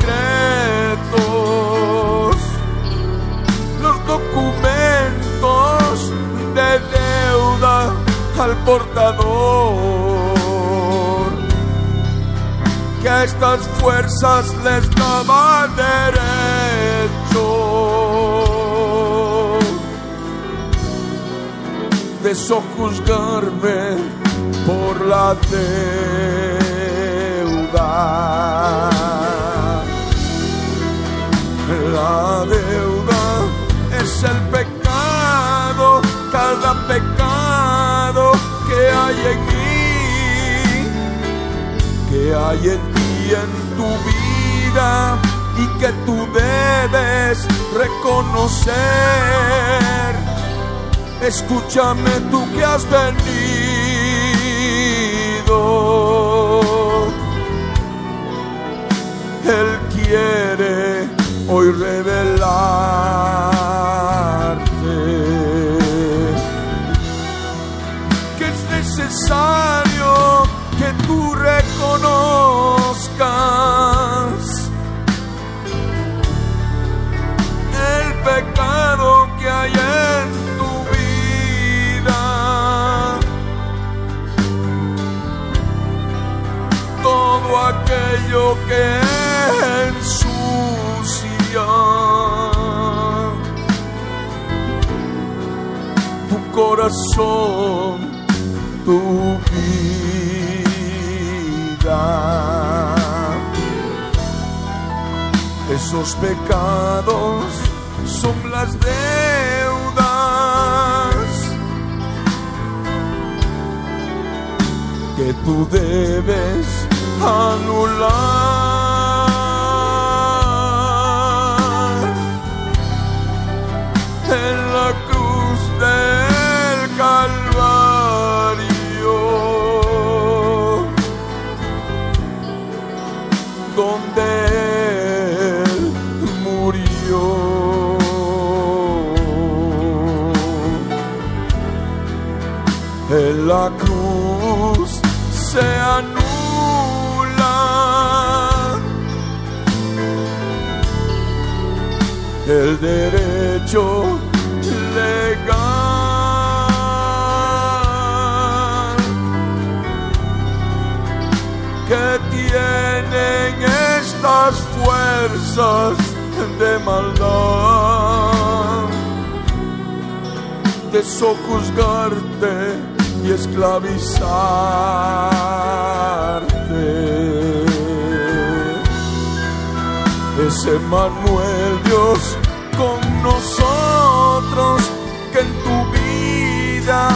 los 3.81 4.07
documentos 4.07 6.13
de 6.55 6.79
deuda 6.99 7.95
al 8.39 8.57
portador 8.65 9.23
que 13.01 13.09
a 13.09 13.25
estas 13.25 13.61
fuerzas 13.81 14.55
les 14.65 14.91
daba 14.95 15.67
derecho 15.77 17.49
de 22.23 22.35
sojuzgarme 22.35 23.97
por 24.67 25.01
la 25.07 25.35
deuda. 25.51 26.43
La 32.03 32.45
deuda 32.47 33.23
es 34.03 34.13
el 34.25 34.39
pecado, 34.57 35.87
cada 36.33 36.71
pecado 36.89 38.25
que 38.67 38.81
hay 39.03 39.19
en 39.33 39.41
mí 39.47 39.63
que 42.11 42.23
hay 42.35 42.63
en 42.75 42.83
ti 42.95 43.13
en 43.45 43.53
tu 43.79 43.89
vida 44.11 44.91
y 45.63 45.65
que 45.79 45.91
tú 46.07 46.17
debes 46.43 47.37
reconocer. 47.83 48.73
Escúchame 51.23 52.15
tú 52.33 52.41
que 52.53 52.63
has 52.65 52.85
venido. 52.91 53.53
Él 59.59 59.69
quiere 59.95 60.72
hoy 61.55 61.71
revelarte 61.73 62.33
que 68.39 68.45
es 68.45 68.61
necesario 68.71 70.13
que 70.79 70.89
tú 71.07 71.35
reconozcas 71.35 72.43
corazón, 96.83 98.01
tu 98.85 98.99
vida. 99.53 100.05
Esos 105.73 106.15
pecados 106.17 107.45
son 108.05 108.51
las 108.51 108.73
deudas 108.81 108.93
que 115.17 115.33
tú 115.45 115.69
debes 115.71 116.67
anular 117.21 118.42
la 143.53 143.69
cruz 143.83 144.91
se 145.51 145.67
anula. 145.99 147.59
El 152.47 152.69
derecho 152.81 153.85
legal 154.99 155.73
que 161.89 162.07
tienen 162.35 163.53
estas 164.01 164.53
fuerzas 164.77 165.95
de 166.61 166.73
maldad 166.91 168.03
de 170.93 171.01
sojuzgarte 171.03 172.55
y 173.25 173.31
esclavizarte. 173.31 174.43
Es 180.47 180.67
Emmanuel 180.67 181.83
Dios 181.85 182.37
con 182.77 183.23
nosotros 183.23 184.83
que 185.33 185.41
en 185.41 185.53
tu 185.63 185.77
vida 185.93 187.09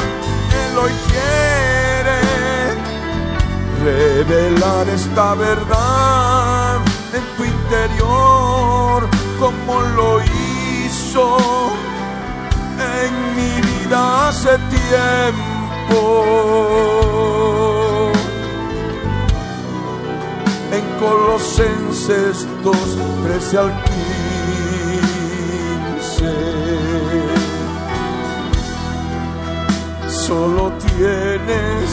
Él 0.62 0.78
hoy 0.78 0.92
quiere 1.08 2.20
revelar 3.84 4.88
esta 4.88 5.34
verdad 5.34 6.76
en 7.14 7.24
tu 7.36 7.44
interior 7.44 9.08
como 9.40 9.80
lo 9.96 10.20
hizo 10.22 11.38
en 12.78 13.36
mi 13.36 13.60
vida 13.60 14.28
hace 14.28 14.58
tiempo. 14.70 15.45
En 20.72 20.84
Colosenses 20.98 22.46
2, 22.64 22.76
13 23.24 23.58
al 23.58 23.72
15. 26.00 26.66
Solo 30.08 30.72
tienes 30.96 31.86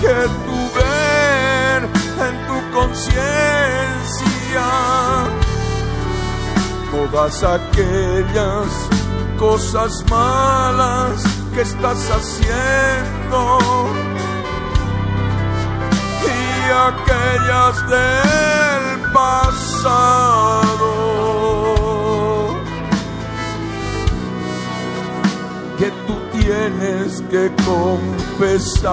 que 0.00 0.16
tu 0.44 0.58
ver 0.78 1.80
en 2.28 2.34
tu 2.46 2.56
conciencia 2.72 3.22
todas 6.92 7.42
aquellas 7.42 8.68
cosas 9.38 10.04
malas 10.08 11.24
que 11.54 11.62
estás 11.62 12.10
haciendo 12.10 13.21
y 16.24 16.70
aquellas 16.90 17.74
del 17.88 18.84
pasado. 19.12 20.90
Que 25.78 25.88
tú 26.06 26.14
tienes 26.32 27.22
que 27.30 27.50
confesar. 27.64 28.92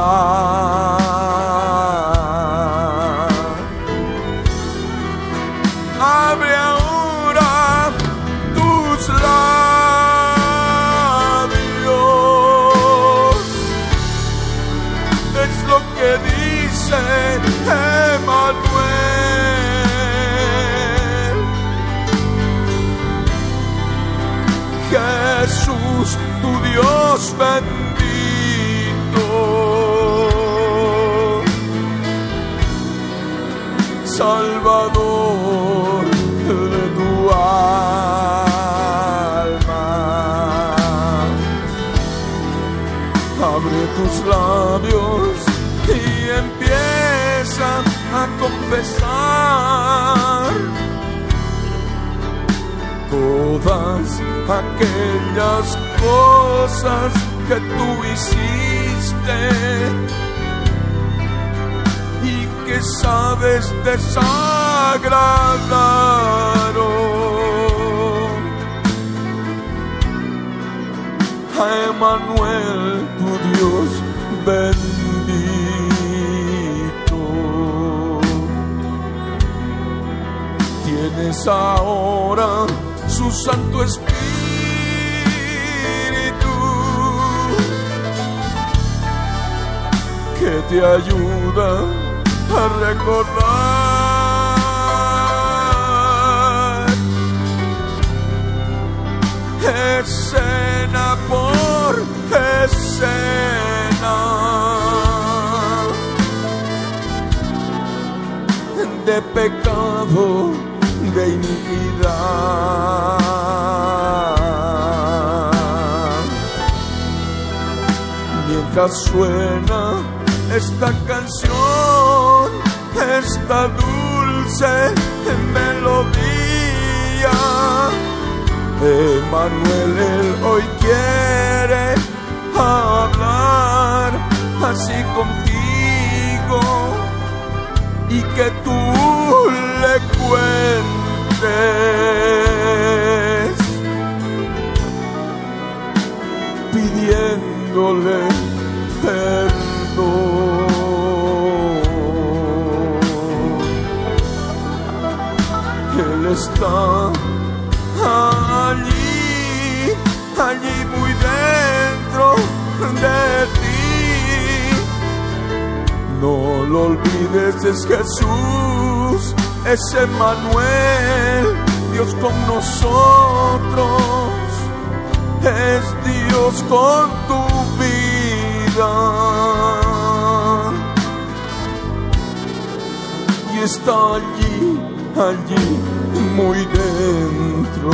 Bendito. 27.38 29.26
Salvador 34.06 36.06
de 36.47 36.81
tu 36.97 37.11
alma. 37.31 37.56
Abre 43.41 43.81
tus 43.97 44.15
labios 44.26 45.38
y 45.88 45.99
empieza 46.43 47.69
a 48.14 48.15
confesar 48.39 50.51
todas 53.10 54.07
aquellas 54.60 55.65
cosas 56.00 57.14
que 57.48 57.56
tú 57.56 57.88
hiciste 58.14 59.40
y 62.24 62.46
que 62.66 62.78
sabes 63.02 63.64
desagradaron 63.84 64.50
a 71.60 71.62
Emanuel, 71.90 72.82
tu 73.18 73.30
Dios 73.50 73.90
bendito. 74.46 74.80
Tienes 80.86 81.48
ahora 81.48 82.50
su 83.08 83.30
Santo 83.32 83.84
Espíritu 83.84 84.09
que 90.50 90.62
te 90.70 90.80
ayuda 90.84 91.70
a 92.60 92.64
recordar 92.88 93.70
escena 100.00 101.06
por 101.28 101.94
escena 102.66 104.18
de 109.06 109.18
pecado, 109.22 110.54
de 111.14 111.24
iniquidad. 111.30 112.50
Mientras 118.48 118.92
suena 119.04 119.89
esta 120.60 120.91
canción, 121.07 122.48
esta 123.18 123.60
dulce 123.69 124.73
melodía. 125.53 127.38
Emanuel 128.81 129.95
hoy 130.44 130.64
quiere 130.81 131.86
hablar 132.57 134.11
así 134.72 134.99
contigo 135.18 136.61
y 138.10 138.19
que 138.36 138.48
tú 138.65 138.81
le 139.81 139.95
cuentes 140.19 140.49
pidiéndole 146.73 148.49
Está 156.31 157.11
allí, 158.06 159.93
allí 160.38 160.85
muy 160.95 161.11
dentro 161.27 162.35
de 163.01 163.47
ti. 163.60 163.80
No 166.22 166.35
lo 166.65 166.80
olvides, 166.84 167.64
es 167.64 167.80
Jesús, 167.88 169.34
es 169.65 169.81
Emmanuel, 169.95 171.45
Dios 171.93 172.14
con 172.22 172.35
nosotros, 172.45 173.91
es 175.41 175.84
Dios 176.06 176.64
con 176.69 177.10
tu 177.27 177.41
vida. 177.81 178.93
Y 183.51 183.60
está 183.64 184.15
allí, 184.15 184.80
allí, 185.18 185.99
muy 186.40 186.60
dentro 186.66 187.91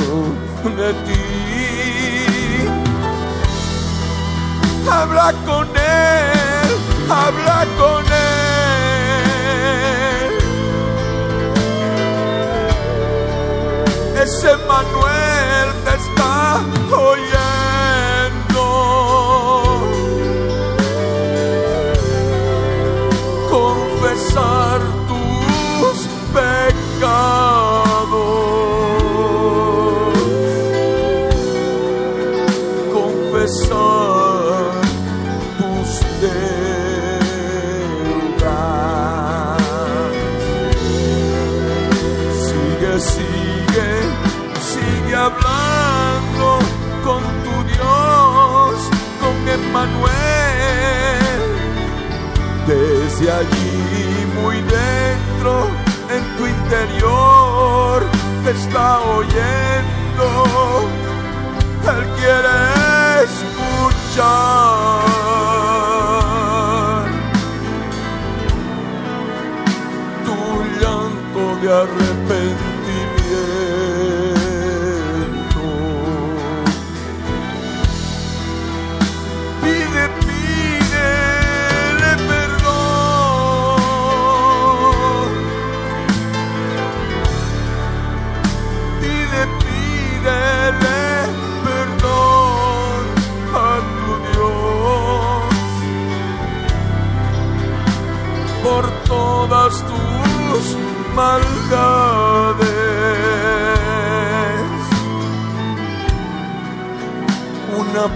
de 0.78 0.90
ti. 1.06 1.24
Habla 4.90 5.34
con 5.46 5.68
él, 5.68 6.70
habla 7.10 7.60
con 7.80 8.04
él. 8.06 8.34
Ese 14.24 14.52
Manuel 14.68 15.68
te 15.86 15.94
está. 16.02 16.36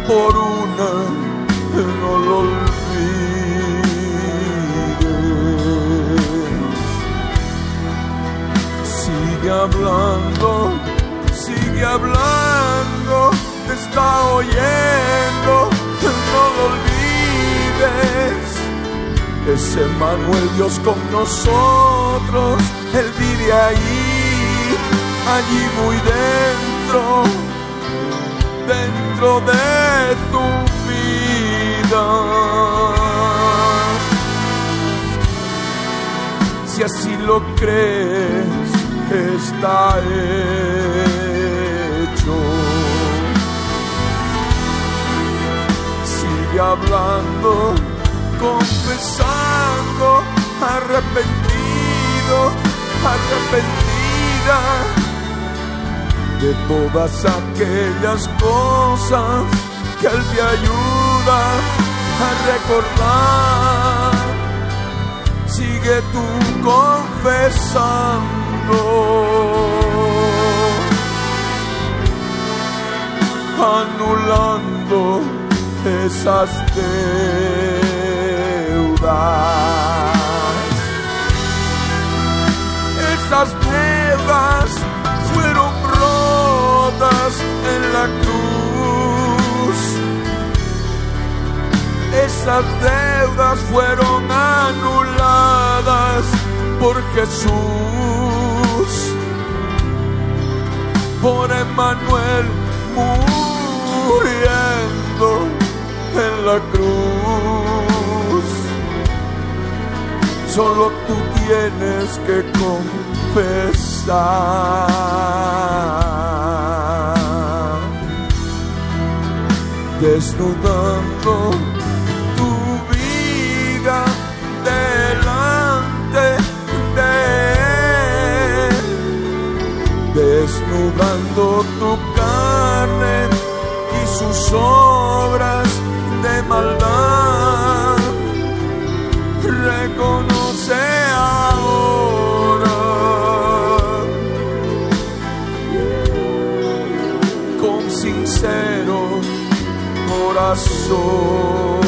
Por 0.09 0.35
una, 0.35 0.91
no 2.01 2.11
lo 2.25 2.39
olvides. 2.39 2.65
Sigue 9.01 9.49
hablando, 9.51 10.49
sigue 11.45 11.83
hablando, 11.85 13.17
te 13.67 13.73
está 13.75 14.07
oyendo, 14.33 15.53
no 16.33 16.43
lo 16.55 16.61
olvides. 16.71 18.49
Es 19.53 19.63
Emmanuel 19.77 20.47
Dios 20.55 20.73
con 20.83 20.99
nosotros, 21.11 22.63
Él 22.95 23.09
vive 23.19 23.53
ahí, 23.53 24.75
allí 25.35 25.63
muy 25.79 25.97
dentro, 25.97 27.03
dentro 28.69 29.41
de 29.41 30.15
tu 30.31 30.45
vida. 30.89 32.05
Si 36.67 36.83
así 36.83 37.13
lo 37.25 37.37
crees, 37.55 38.69
está 39.11 39.99
hecho. 40.11 41.25
Sigue 46.17 46.59
hablando, 46.59 47.51
confesando, 48.39 50.07
arrepentido, 50.61 52.37
arrepentida 53.13 55.08
de 56.41 56.53
todas 56.69 57.25
aquellas 57.25 58.27
cosas 58.41 59.43
que 59.99 60.07
Él 60.07 60.23
te 60.33 60.41
ayuda 60.41 61.39
a 62.27 62.29
recordar. 62.51 64.13
Sigue 65.47 66.01
tú 66.13 66.25
confesando, 66.63 68.19
anulando 73.81 75.01
esas 76.05 76.49
deudas. 76.75 76.99
Esas 83.13 83.49
deudas 83.69 84.88
Esas 92.25 92.65
deudas 92.81 93.59
fueron 93.71 94.31
anuladas 94.31 96.25
por 96.79 96.95
Jesús, 97.13 97.51
por 101.21 101.51
Emmanuel 101.51 102.45
muriendo 104.07 105.29
en 106.15 106.45
la 106.45 106.59
cruz. 106.71 108.45
Solo 110.53 110.91
tú 111.07 111.15
tienes 111.45 112.19
que 112.27 112.37
confesar, 112.59 113.69
desnudando 120.01 121.68
desnudando 130.39 131.65
tu 131.79 131.91
carne 132.15 133.27
y 133.99 134.07
sus 134.17 134.53
obras 134.53 135.67
de 136.23 136.43
maldad. 136.43 137.97
Reconoce 139.43 140.81
ahora 141.13 142.77
con 147.61 147.81
sincero 147.91 148.99
corazón. 150.09 151.78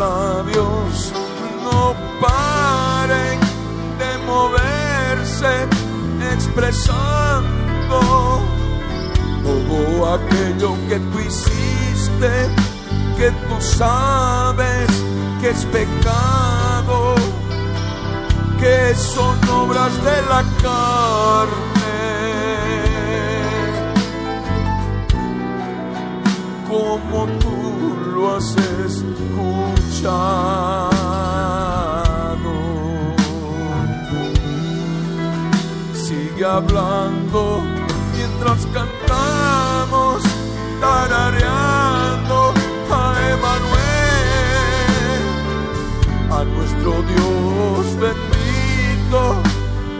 Labios 0.00 1.12
no 1.62 1.94
paren 2.22 3.38
de 4.00 4.10
moverse 4.32 5.52
expresando 6.32 8.00
todo 9.44 10.14
aquello 10.14 10.70
que 10.88 10.98
tú 10.98 11.18
hiciste, 11.28 12.32
que 13.18 13.30
tú 13.46 13.56
sabes 13.60 14.88
que 15.40 15.50
es 15.50 15.66
pecado, 15.66 17.14
que 18.58 18.94
son 18.94 19.36
obras 19.50 19.92
de 20.08 20.18
la 20.32 20.42
carne. 20.62 21.80
Como 26.66 27.26
tú 27.40 27.60
lo 28.14 28.36
has 28.36 28.56
Sigue 35.92 36.44
hablando 36.46 37.60
mientras 38.16 38.66
cantamos, 38.72 40.22
tarareando 40.80 42.54
a 42.90 43.14
Emanuel, 43.34 45.22
a 46.30 46.44
nuestro 46.44 47.02
Dios 47.02 47.84
bendito, 48.00 49.20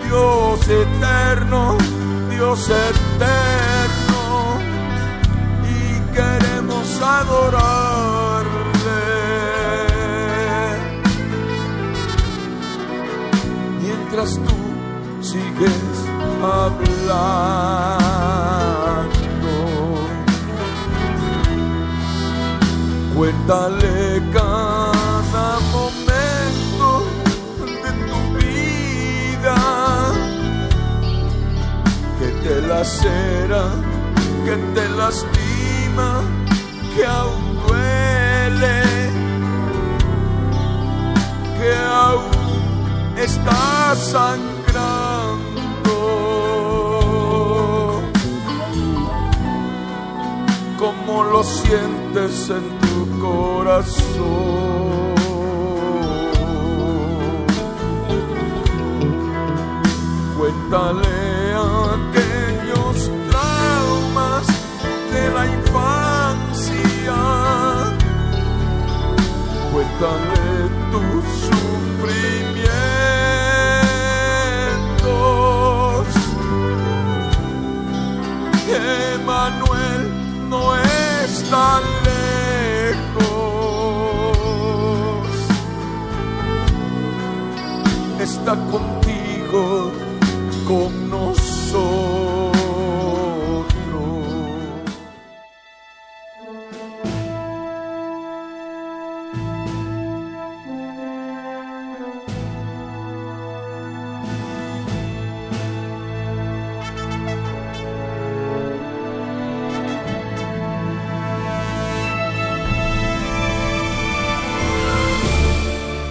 Dios 0.06 0.60
eterno, 0.66 1.76
Dios 2.30 2.70
eterno, 2.70 4.22
y 5.68 6.00
queremos 6.14 7.02
adorarle. 7.02 7.79
Mientras 14.12 14.34
tú 14.44 14.56
sigues 15.22 15.70
hablando. 16.42 17.10
Cuéntale 23.14 24.20
cada 24.32 25.60
momento 25.70 26.88
de 27.84 27.90
tu 28.08 28.20
vida 28.36 29.58
que 32.18 32.28
te 32.42 32.54
lacera, 32.62 33.64
que 34.44 34.56
te 34.74 34.88
lastima, 34.88 36.10
que 36.96 37.06
aún 37.06 37.44
duele, 37.64 38.82
que 41.60 41.70
aún 41.94 42.29
está 43.24 43.94
sangrando. 43.96 44.50
Como 50.78 51.24
lo 51.24 51.42
sientes 51.42 52.50
en 52.50 52.80
corazón. 53.20 54.40
Cuéntale 60.36 61.54
aquellos 61.96 63.10
traumas 63.30 64.46
de 65.12 65.22
la 65.34 65.46
infancia. 65.46 67.18
Cuéntale 69.72 70.49
tan 81.50 82.00
está 88.20 88.54
contigo, 88.70 89.92
con 90.66 90.99